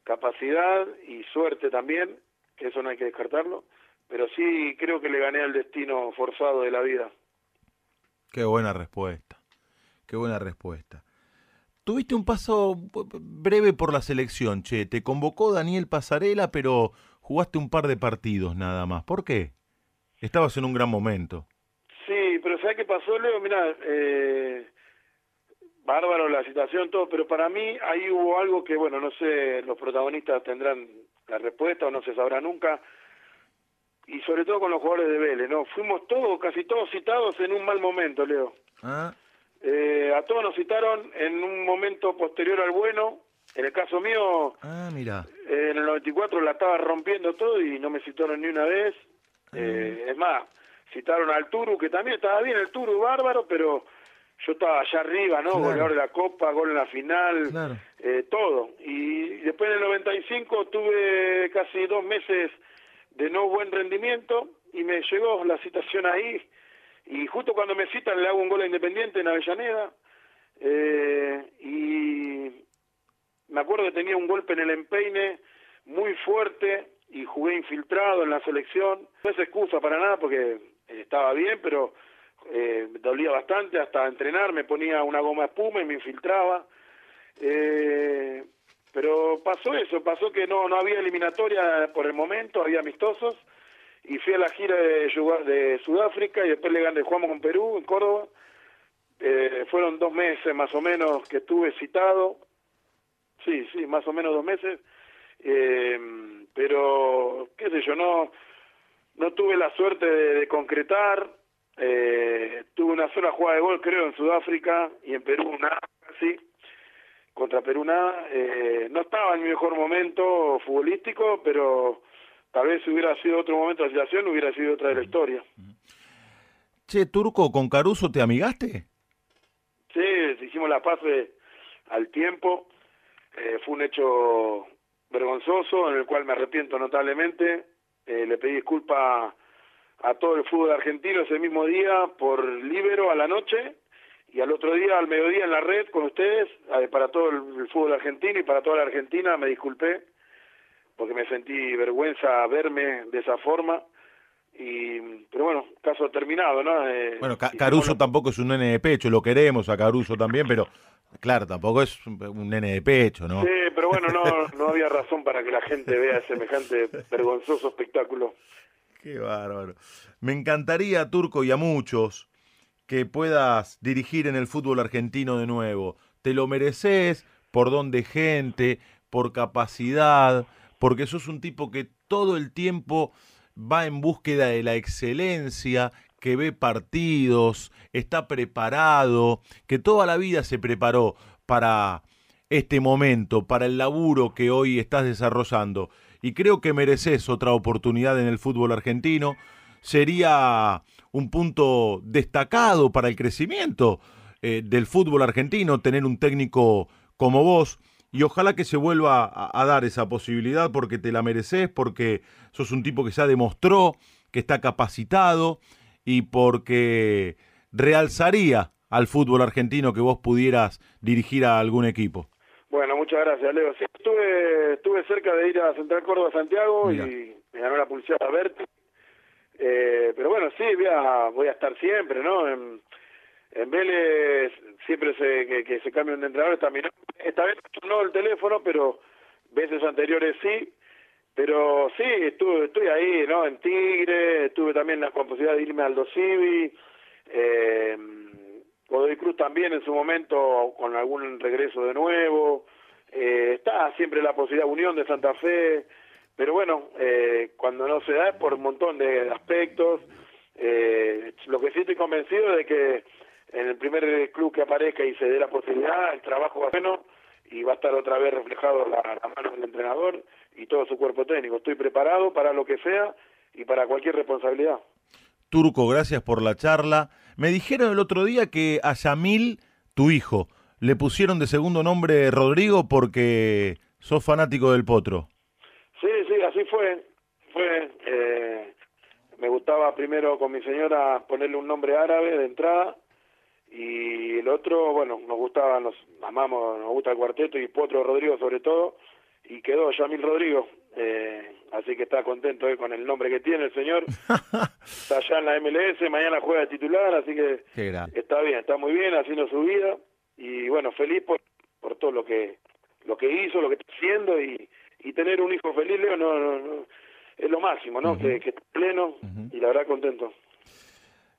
capacidad 0.06 0.88
y 1.08 1.24
suerte 1.34 1.70
también, 1.70 2.18
que 2.56 2.68
eso 2.68 2.82
no 2.82 2.90
hay 2.90 2.98
que 2.98 3.06
descartarlo, 3.06 3.66
pero 4.08 4.28
sí 4.36 4.78
creo 4.80 5.02
que 5.02 5.10
le 5.10 5.20
gané 5.20 5.42
al 5.42 5.52
destino 5.52 6.12
forzado 6.14 6.62
de 6.62 6.72
la 6.72 6.82
vida. 6.82 7.12
Qué 8.32 8.46
buena 8.46 8.72
respuesta, 8.72 9.38
qué 10.08 10.16
buena 10.16 10.40
respuesta. 10.40 11.04
Tuviste 11.84 12.16
un 12.16 12.26
paso 12.26 12.76
breve 13.22 13.74
por 13.74 13.94
la 13.94 14.02
selección, 14.02 14.64
che. 14.64 14.88
Te 14.88 15.04
convocó 15.04 15.54
Daniel 15.54 15.88
Pasarela, 15.88 16.52
pero 16.52 16.94
jugaste 17.22 17.60
un 17.60 17.70
par 17.70 17.88
de 17.88 17.96
partidos 17.96 18.56
nada 18.56 18.88
más. 18.88 19.04
¿Por 19.04 19.24
qué? 19.24 19.52
Estabas 20.18 20.58
en 20.58 20.66
un 20.66 20.74
gran 20.74 20.90
momento. 20.90 21.46
Sí, 22.08 22.40
pero 22.42 22.60
¿sabes 22.60 22.78
qué 22.78 22.86
pasó, 22.86 23.20
Leo? 23.20 23.40
Mira, 23.40 23.76
eh, 23.84 24.68
bárbaro 25.86 26.28
la 26.28 26.44
situación, 26.44 26.90
todo, 26.90 27.08
pero 27.08 27.28
para 27.28 27.48
mí 27.48 27.78
ahí 27.82 28.10
hubo 28.10 28.40
algo 28.40 28.64
que, 28.64 28.76
bueno, 28.76 29.00
no 29.00 29.12
sé, 29.12 29.62
los 29.62 29.78
protagonistas 29.78 30.44
tendrán 30.44 30.88
la 31.28 31.38
respuesta 31.38 31.86
o 31.86 31.92
no 31.92 32.02
se 32.02 32.16
sabrá 32.16 32.42
nunca, 32.42 32.82
y 34.08 34.20
sobre 34.22 34.46
todo 34.46 34.60
con 34.60 34.72
los 34.72 34.82
jugadores 34.82 35.10
de 35.10 35.18
Vélez, 35.18 35.50
¿no? 35.50 35.66
Fuimos 35.66 36.08
todos, 36.08 36.40
casi 36.40 36.64
todos 36.66 36.90
citados 36.92 37.40
en 37.40 37.54
un 37.54 37.66
mal 37.66 37.80
momento, 37.80 38.26
Leo. 38.26 38.54
Ah. 38.84 39.14
Eh, 39.62 40.14
a 40.16 40.22
todos 40.24 40.44
nos 40.44 40.56
citaron 40.56 41.12
en 41.16 41.44
un 41.44 41.66
momento 41.66 42.16
posterior 42.16 42.60
al 42.62 42.72
bueno, 42.72 43.20
en 43.56 43.66
el 43.66 43.72
caso 43.72 44.00
mío, 44.00 44.54
ah, 44.62 44.90
mira. 44.94 45.26
Eh, 45.48 45.70
en 45.72 45.78
el 45.78 45.86
94 45.86 46.42
la 46.42 46.52
estaba 46.52 46.78
rompiendo 46.78 47.34
todo 47.36 47.62
y 47.62 47.80
no 47.80 47.90
me 47.90 48.00
citaron 48.02 48.42
ni 48.42 48.48
una 48.48 48.66
vez. 48.66 48.96
Ah. 49.52 49.58
Eh, 49.58 50.06
es 50.10 50.18
más, 50.18 50.44
citaron 50.94 51.30
al 51.32 51.50
Turu, 51.50 51.78
que 51.78 51.90
también 51.90 52.16
estaba 52.16 52.42
bien 52.42 52.58
el 52.58 52.70
Turu, 52.70 53.00
bárbaro, 53.00 53.48
pero 53.48 53.86
yo 54.46 54.52
estaba 54.52 54.82
allá 54.82 55.00
arriba, 55.00 55.42
¿no? 55.42 55.60
Goleador 55.60 55.92
de 55.92 55.98
la 55.98 56.10
Copa, 56.10 56.52
gol 56.52 56.70
en 56.70 56.76
la 56.76 56.86
final, 56.88 57.80
eh, 58.00 58.24
todo. 58.30 58.72
Y 58.80 59.38
después 59.42 59.70
en 59.70 59.78
el 59.78 59.84
95 59.84 60.68
tuve 60.68 61.50
casi 61.52 61.86
dos 61.88 62.04
meses 62.04 62.52
de 63.12 63.30
no 63.30 63.48
buen 63.48 63.72
rendimiento 63.72 64.50
y 64.74 64.84
me 64.84 65.02
llegó 65.10 65.44
la 65.46 65.58
citación 65.60 66.06
ahí. 66.06 66.42
Y 67.08 67.28
justo 67.28 67.54
cuando 67.54 67.76
me 67.76 67.88
citan 67.88 68.22
le 68.22 68.28
hago 68.28 68.40
un 68.40 68.50
gol 68.50 68.62
a 68.62 68.66
Independiente 68.66 69.20
en 69.20 69.28
Avellaneda. 69.28 69.92
y 71.60 72.52
me 73.48 73.62
acuerdo 73.62 73.86
que 73.86 73.92
tenía 73.92 74.18
un 74.18 74.28
golpe 74.28 74.54
en 74.54 74.60
el 74.60 74.70
empeine 74.72 75.40
muy 75.86 76.14
fuerte 76.26 76.90
y 77.10 77.24
jugué 77.24 77.56
infiltrado 77.56 78.24
en 78.24 78.32
la 78.32 78.42
selección. 78.42 79.08
No 79.24 79.30
es 79.30 79.40
excusa 79.40 79.80
para 79.80 80.00
nada 80.00 80.18
porque 80.18 80.60
estaba 80.88 81.34
bien, 81.34 81.60
pero 81.62 81.94
eh, 82.52 82.88
dolía 83.00 83.32
bastante 83.32 83.80
hasta 83.80 84.08
entrenar, 84.08 84.54
me 84.54 84.64
ponía 84.64 85.04
una 85.04 85.20
goma 85.20 85.46
espuma 85.46 85.82
y 85.82 85.86
me 85.86 85.96
infiltraba. 85.96 86.66
Eh, 87.40 88.44
pero 88.92 89.42
pasó 89.44 89.74
eso, 89.74 90.02
pasó 90.04 90.32
que 90.32 90.48
no, 90.48 90.70
no 90.70 90.78
había 90.78 91.00
eliminatoria 91.00 91.92
por 91.94 92.06
el 92.06 92.14
momento, 92.14 92.62
había 92.62 92.80
amistosos, 92.80 93.36
y 94.04 94.18
fui 94.20 94.34
a 94.34 94.38
la 94.38 94.50
gira 94.50 94.76
de, 94.76 95.10
de 95.46 95.80
Sudáfrica 95.80 96.46
y 96.46 96.50
después 96.50 96.72
le 96.72 96.82
gané, 96.82 97.02
jugamos 97.02 97.30
con 97.30 97.42
Perú, 97.42 97.78
en 97.78 97.84
Córdoba. 97.84 98.28
Eh, 99.20 99.66
fueron 99.70 99.98
dos 99.98 100.12
meses 100.12 100.54
más 100.54 100.74
o 100.76 100.82
menos 100.82 101.28
que 101.28 101.38
estuve 101.38 101.72
citado, 101.80 102.38
sí, 103.44 103.66
sí, 103.72 103.86
más 103.86 104.06
o 104.08 104.14
menos 104.14 104.34
dos 104.34 104.44
meses, 104.44 104.80
eh, 105.40 106.00
pero 106.54 107.50
qué 107.58 107.70
sé 107.70 107.82
yo, 107.82 107.96
no, 107.96 108.32
no 109.16 109.32
tuve 109.34 109.56
la 109.56 109.74
suerte 109.76 110.06
de, 110.06 110.48
concretar, 110.48 111.30
eh, 111.78 112.64
tuve 112.74 112.94
una 112.94 113.14
sola 113.14 113.32
jugada 113.32 113.56
de 113.56 113.62
gol 113.62 113.82
creo 113.82 114.08
en 114.08 114.16
Sudáfrica 114.16 114.90
y 115.04 115.14
en 115.14 115.22
Perú 115.22 115.58
nada, 115.60 115.80
sí, 116.20 116.36
contra 117.34 117.62
Perú 117.62 117.84
nada, 117.84 118.28
eh, 118.32 118.88
no 118.92 119.02
estaba 119.02 119.36
en 119.36 119.44
mi 119.44 119.50
mejor 119.50 119.76
momento 119.76 120.60
futbolístico, 120.66 121.42
pero 121.44 122.02
tal 122.52 122.68
vez 122.68 122.84
si 122.84 122.92
hubiera 122.92 123.16
sido 123.22 123.40
otro 123.40 123.58
momento 123.58 123.84
de 123.84 123.90
situación 123.90 124.28
hubiera 124.28 124.54
sido 124.54 124.74
otra 124.74 124.90
de 124.90 124.96
la 124.96 125.04
historia. 125.04 125.44
Che, 126.88 127.08
Turco, 127.08 127.52
¿con 127.52 127.68
Caruso 127.68 128.12
te 128.12 128.22
amigaste? 128.22 128.86
Sí, 129.94 130.46
hicimos 130.46 130.70
la 130.70 130.82
paz 130.82 131.00
al 131.90 132.10
tiempo. 132.10 132.68
Eh, 133.38 133.60
fue 133.66 133.76
un 133.76 133.82
hecho 133.82 134.68
vergonzoso 135.10 135.90
en 135.90 135.98
el 135.98 136.06
cual 136.06 136.26
me 136.26 136.34
arrepiento 136.34 136.78
notablemente. 136.80 137.66
Eh, 138.06 138.26
le 138.26 138.38
pedí 138.38 138.56
disculpas 138.56 139.34
a 140.04 140.14
todo 140.16 140.36
el 140.36 140.44
fútbol 140.46 140.72
argentino 140.72 141.22
ese 141.22 141.40
mismo 141.40 141.66
día 141.66 142.08
por 142.18 142.44
Libero 142.44 143.12
a 143.12 143.16
la 143.16 143.28
noche 143.28 143.76
y 144.34 144.42
al 144.42 144.52
otro 144.52 144.74
día 144.74 145.00
al 145.00 145.08
mediodía 145.08 145.46
en 145.46 145.52
la 145.52 145.62
red 145.62 145.88
con 145.92 146.04
ustedes 146.04 146.50
para 146.92 147.08
todo 147.08 147.30
el 147.30 147.68
fútbol 147.70 147.94
argentino 147.94 148.40
y 148.40 148.44
para 148.44 148.62
toda 148.62 148.78
la 148.78 148.84
Argentina 148.84 149.38
me 149.38 149.48
disculpé 149.48 150.04
porque 150.96 151.14
me 151.14 151.28
sentí 151.28 151.76
vergüenza 151.76 152.46
verme 152.48 153.06
de 153.12 153.20
esa 153.20 153.38
forma 153.38 153.82
y 154.58 155.00
pero 155.32 155.46
bueno 155.46 155.66
caso 155.82 156.10
terminado 156.10 156.64
no 156.64 156.88
eh, 156.88 157.18
bueno 157.20 157.38
Caruso 157.38 157.96
tampoco 157.98 158.30
es 158.30 158.38
un 158.38 158.50
nene 158.50 158.72
de 158.72 158.80
pecho 158.80 159.10
lo 159.10 159.22
queremos 159.22 159.70
a 159.70 159.78
Caruso 159.78 160.16
también 160.16 160.48
pero 160.48 160.68
claro 161.20 161.46
tampoco 161.46 161.82
es 161.82 162.06
un 162.06 162.50
nene 162.50 162.74
de 162.74 162.82
pecho 162.82 163.28
no 163.28 163.42
sí 163.42 163.50
pero 163.74 163.90
bueno 163.90 164.08
no 164.10 164.48
no 164.58 164.70
había 164.70 164.88
razón 164.88 165.24
para 165.24 165.44
que 165.44 165.52
la 165.52 165.62
gente 165.62 165.98
vea 165.98 166.22
semejante 166.28 166.90
vergonzoso 167.12 167.70
espectáculo 167.70 168.36
qué 169.06 169.20
bárbaro 169.20 169.76
me 170.20 170.34
encantaría 170.34 171.12
Turco 171.12 171.44
y 171.44 171.52
a 171.52 171.58
muchos 171.58 172.28
que 172.88 173.06
puedas 173.06 173.78
dirigir 173.80 174.26
en 174.26 174.36
el 174.36 174.48
fútbol 174.48 174.80
argentino 174.80 175.38
de 175.38 175.46
nuevo 175.46 175.96
te 176.24 176.34
lo 176.34 176.48
mereces 176.48 177.24
por 177.52 177.70
don 177.70 177.92
de 177.92 178.04
gente 178.04 178.80
por 179.12 179.32
capacidad 179.32 180.48
porque 180.80 181.06
sos 181.06 181.28
un 181.28 181.40
tipo 181.40 181.70
que 181.70 181.88
todo 182.08 182.36
el 182.36 182.52
tiempo 182.52 183.14
va 183.56 183.86
en 183.86 184.02
búsqueda 184.02 184.48
de 184.48 184.64
la 184.64 184.76
excelencia, 184.76 185.92
que 186.20 186.36
ve 186.36 186.52
partidos, 186.52 187.72
está 187.94 188.28
preparado, 188.28 189.42
que 189.68 189.80
toda 189.80 190.06
la 190.06 190.18
vida 190.18 190.44
se 190.44 190.60
preparó 190.60 191.16
para 191.46 192.04
este 192.50 192.80
momento, 192.80 193.48
para 193.48 193.66
el 193.66 193.78
laburo 193.78 194.34
que 194.34 194.52
hoy 194.52 194.80
estás 194.80 195.06
desarrollando. 195.06 195.90
Y 196.26 196.34
creo 196.34 196.60
que 196.60 196.74
mereces 196.74 197.30
otra 197.30 197.52
oportunidad 197.52 198.20
en 198.20 198.26
el 198.26 198.40
fútbol 198.40 198.72
argentino. 198.72 199.38
Sería 199.82 200.82
un 201.12 201.30
punto 201.30 202.02
destacado 202.04 202.92
para 202.92 203.10
el 203.10 203.16
crecimiento 203.16 204.00
eh, 204.42 204.64
del 204.66 204.88
fútbol 204.88 205.22
argentino 205.22 205.82
tener 205.82 206.04
un 206.04 206.18
técnico 206.18 206.90
como 207.16 207.44
vos 207.44 207.78
y 208.12 208.24
ojalá 208.24 208.56
que 208.56 208.66
se 208.66 208.76
vuelva 208.76 209.32
a, 209.54 209.66
dar 209.66 209.86
esa 209.86 210.10
posibilidad 210.10 210.72
porque 210.72 210.98
te 210.98 211.12
la 211.12 211.22
mereces, 211.22 211.70
porque 211.70 212.24
sos 212.54 212.72
un 212.72 212.82
tipo 212.82 213.06
que 213.06 213.12
ya 213.12 213.28
demostró 213.28 213.96
que 214.32 214.40
está 214.40 214.62
capacitado 214.62 215.60
y 216.06 216.24
porque 216.24 217.38
realzaría 217.72 218.72
al 218.90 219.06
fútbol 219.06 219.44
argentino 219.44 219.94
que 219.94 220.02
vos 220.02 220.18
pudieras 220.24 220.80
dirigir 221.02 221.46
a 221.46 221.60
algún 221.60 221.86
equipo. 221.86 222.32
Bueno, 222.76 222.98
muchas 222.98 223.24
gracias, 223.24 223.56
Leo. 223.56 223.74
Sí, 223.76 223.86
estuve, 223.86 224.74
estuve 224.74 225.06
cerca 225.06 225.34
de 225.34 225.48
ir 225.48 225.58
a 225.62 225.74
Central 225.76 226.04
Córdoba 226.04 226.30
Santiago 226.32 226.92
y 226.92 227.34
me 227.54 227.62
ganó 227.62 227.78
la 227.78 227.86
pulsada 227.86 228.28
a 228.28 228.32
verte. 228.32 228.66
Eh, 229.58 230.12
pero 230.14 230.28
bueno, 230.28 230.52
sí, 230.58 230.76
voy 230.76 230.88
a, 230.88 231.30
voy 231.30 231.48
a 231.48 231.52
estar 231.52 231.74
siempre, 231.80 232.22
¿no? 232.22 232.50
En, 232.50 232.82
en 233.54 233.72
Vélez 233.72 234.52
siempre 234.86 235.16
se, 235.16 235.64
que, 235.64 235.80
se 235.80 235.92
cambia 235.94 236.16
un 236.16 236.26
entrenador, 236.26 236.58
también 236.58 236.86
esta 237.24 237.46
vez 237.46 237.56
no 237.88 238.02
el 238.02 238.12
teléfono, 238.12 238.62
pero 238.62 239.00
veces 239.52 239.82
anteriores 239.82 240.36
sí, 240.42 240.74
pero 241.34 241.90
sí, 241.96 242.04
estuve, 242.04 242.66
estoy 242.66 242.88
ahí, 242.88 243.26
¿no? 243.26 243.48
En 243.48 243.58
Tigre, 243.60 244.48
estuve 244.48 244.74
también 244.74 245.00
la 245.00 245.12
posibilidad 245.12 245.56
de 245.56 245.62
irme 245.62 245.84
al 245.84 245.96
Dosivi, 245.96 246.74
eh, 247.30 247.98
Godoy 248.90 249.18
Cruz 249.18 249.36
también 249.36 249.74
en 249.74 249.84
su 249.84 249.94
momento 249.94 250.74
con 250.78 250.96
algún 250.96 251.40
regreso 251.40 251.84
de 251.86 251.94
nuevo, 251.94 252.66
eh, 253.12 253.54
está 253.56 253.92
siempre 253.96 254.22
la 254.22 254.34
posibilidad 254.34 254.68
Unión 254.68 254.96
de 254.96 255.06
Santa 255.06 255.34
Fe, 255.36 255.86
pero 256.36 256.54
bueno, 256.54 256.90
eh, 257.00 257.52
cuando 257.58 257.88
no 257.88 258.02
se 258.02 258.14
da 258.14 258.30
es 258.30 258.36
por 258.36 258.54
un 258.54 258.62
montón 258.62 258.98
de 258.98 259.30
aspectos, 259.32 260.02
eh, 260.56 261.34
lo 261.48 261.60
que 261.60 261.72
sí 261.72 261.80
estoy 261.80 261.96
convencido 261.96 262.56
de 262.56 262.66
que 262.66 263.04
en 263.54 263.68
el 263.68 263.78
primer 263.78 264.32
club 264.32 264.54
que 264.54 264.62
aparezca 264.62 265.04
y 265.04 265.16
se 265.16 265.26
dé 265.26 265.40
la 265.40 265.48
posibilidad, 265.48 266.14
el 266.14 266.22
trabajo 266.22 266.60
va 266.60 266.70
bueno 266.72 267.06
y 267.50 267.64
va 267.64 267.74
a 267.74 267.76
estar 267.76 267.94
otra 267.94 268.18
vez 268.18 268.34
reflejado 268.34 268.88
la, 268.88 269.02
la 269.02 269.34
mano 269.36 269.52
del 269.52 269.64
entrenador 269.64 270.24
y 270.56 270.66
todo 270.68 270.86
su 270.86 270.98
cuerpo 270.98 271.26
técnico. 271.26 271.58
Estoy 271.58 271.76
preparado 271.76 272.34
para 272.34 272.54
lo 272.54 272.66
que 272.66 272.78
sea 272.80 273.16
y 273.54 273.66
para 273.66 273.88
cualquier 273.88 274.16
responsabilidad. 274.16 274.80
Turco, 275.50 275.88
gracias 275.88 276.22
por 276.22 276.42
la 276.42 276.56
charla. 276.56 277.10
Me 277.38 277.50
dijeron 277.50 277.92
el 277.92 278.00
otro 278.00 278.24
día 278.24 278.48
que 278.48 278.80
a 278.84 278.94
Yamil, 278.94 279.60
tu 279.94 280.10
hijo, 280.10 280.48
le 280.80 280.96
pusieron 280.96 281.40
de 281.40 281.48
segundo 281.48 281.84
nombre 281.84 282.32
Rodrigo 282.32 282.88
porque 282.88 283.76
sos 284.00 284.26
fanático 284.26 284.72
del 284.72 284.86
potro. 284.86 285.28
Sí, 286.00 286.08
sí, 286.28 286.42
así 286.42 286.64
fue. 286.66 287.04
Fue. 287.52 287.92
Eh, 288.06 288.74
me 289.40 289.50
gustaba 289.50 289.96
primero 289.96 290.38
con 290.38 290.52
mi 290.52 290.62
señora 290.62 291.24
ponerle 291.28 291.58
un 291.58 291.68
nombre 291.68 291.98
árabe 291.98 292.38
de 292.38 292.46
entrada 292.46 292.96
y 293.70 294.40
el 294.40 294.48
otro, 294.48 294.94
bueno, 294.94 295.20
nos 295.28 295.38
gustaba, 295.38 295.80
nos 295.80 295.96
amamos, 296.22 296.80
nos 296.80 296.90
gusta 296.90 297.12
el 297.12 297.18
cuarteto 297.18 297.60
y 297.60 297.68
Potro 297.68 298.04
Rodrigo 298.04 298.38
sobre 298.38 298.62
todo, 298.62 298.96
y 299.44 299.62
quedó 299.62 299.92
Yamil 299.92 300.22
Rodrigo, 300.22 300.68
eh, 300.96 301.56
así 301.72 301.96
que 301.96 302.04
está 302.04 302.24
contento 302.24 302.66
con 302.78 302.94
el 302.94 303.06
nombre 303.06 303.30
que 303.30 303.40
tiene 303.40 303.66
el 303.66 303.74
señor, 303.74 304.06
está 304.86 305.18
allá 305.18 305.40
en 305.40 305.46
la 305.46 305.60
MLS, 305.60 306.10
mañana 306.10 306.40
juega 306.42 306.62
de 306.62 306.68
titular, 306.68 307.14
así 307.16 307.36
que 307.36 307.64
está 308.14 308.42
bien, 308.42 308.60
está 308.60 308.78
muy 308.78 308.94
bien 308.94 309.14
haciendo 309.14 309.48
su 309.48 309.62
vida, 309.62 309.98
y 310.38 310.70
bueno, 310.70 310.92
feliz 310.92 311.24
por, 311.24 311.40
por 311.80 311.96
todo 311.96 312.12
lo 312.12 312.26
que 312.26 312.58
lo 313.06 313.18
que 313.18 313.46
hizo, 313.46 313.62
lo 313.62 313.70
que 313.70 313.76
está 313.76 313.94
haciendo, 313.94 314.42
y, 314.42 314.68
y 315.00 315.14
tener 315.14 315.40
un 315.42 315.54
hijo 315.54 315.74
feliz, 315.74 316.00
Leo, 316.00 316.18
no, 316.18 316.60
no, 316.60 316.86
es 317.38 317.50
lo 317.50 317.60
máximo, 317.60 318.02
¿no? 318.02 318.18
que, 318.18 318.40
que 318.40 318.54
pleno, 318.72 319.16
y 319.52 319.60
la 319.60 319.68
verdad 319.68 319.88
contento. 319.88 320.34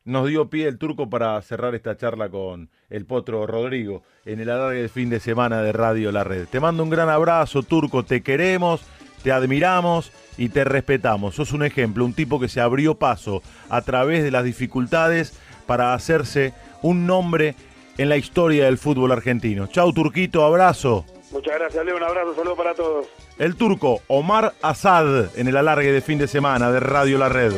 Nos 0.05 0.29
dio 0.29 0.49
pie 0.49 0.69
el 0.69 0.79
turco 0.79 1.11
para 1.11 1.43
cerrar 1.43 1.75
esta 1.75 1.97
charla 1.97 2.29
con 2.29 2.71
el 2.91 3.07
potro 3.07 3.45
Rodrigo 3.45 4.05
en 4.25 4.39
el 4.39 4.51
alargue 4.51 4.83
del 4.83 4.89
fin 4.89 5.11
de 5.11 5.19
semana 5.19 5.63
de 5.63 5.73
Radio 5.73 6.13
La 6.13 6.23
Red. 6.23 6.47
Te 6.47 6.61
mando 6.61 6.85
un 6.85 6.91
gran 6.91 7.09
abrazo, 7.09 7.65
turco, 7.65 8.05
te 8.05 8.23
queremos, 8.23 8.87
te 9.27 9.33
admiramos 9.33 10.13
y 10.39 10.51
te 10.51 10.63
respetamos. 10.63 11.35
Sos 11.35 11.51
un 11.51 11.65
ejemplo, 11.65 12.05
un 12.05 12.13
tipo 12.13 12.39
que 12.39 12.47
se 12.47 12.61
abrió 12.61 12.95
paso 12.95 13.43
a 13.69 13.83
través 13.83 14.23
de 14.23 14.31
las 14.31 14.45
dificultades 14.45 15.37
para 15.67 15.95
hacerse 15.95 16.55
un 16.81 17.09
nombre 17.09 17.57
en 17.99 18.09
la 18.09 18.19
historia 18.19 18.67
del 18.67 18.79
fútbol 18.79 19.11
argentino. 19.11 19.67
Chau, 19.67 19.93
Turquito, 19.93 20.45
abrazo. 20.45 21.05
Muchas 21.33 21.59
gracias, 21.59 21.85
Leo, 21.85 21.97
un 21.97 22.05
abrazo, 22.05 22.37
saludo 22.37 22.55
para 22.55 22.75
todos. 22.75 23.07
El 23.37 23.57
turco 23.57 24.01
Omar 24.07 24.55
Asad 24.63 25.37
en 25.37 25.49
el 25.49 25.57
alargue 25.57 25.91
de 25.91 26.03
fin 26.03 26.19
de 26.19 26.29
semana 26.29 26.71
de 26.71 26.79
Radio 26.79 27.19
La 27.19 27.29
Red. 27.29 27.53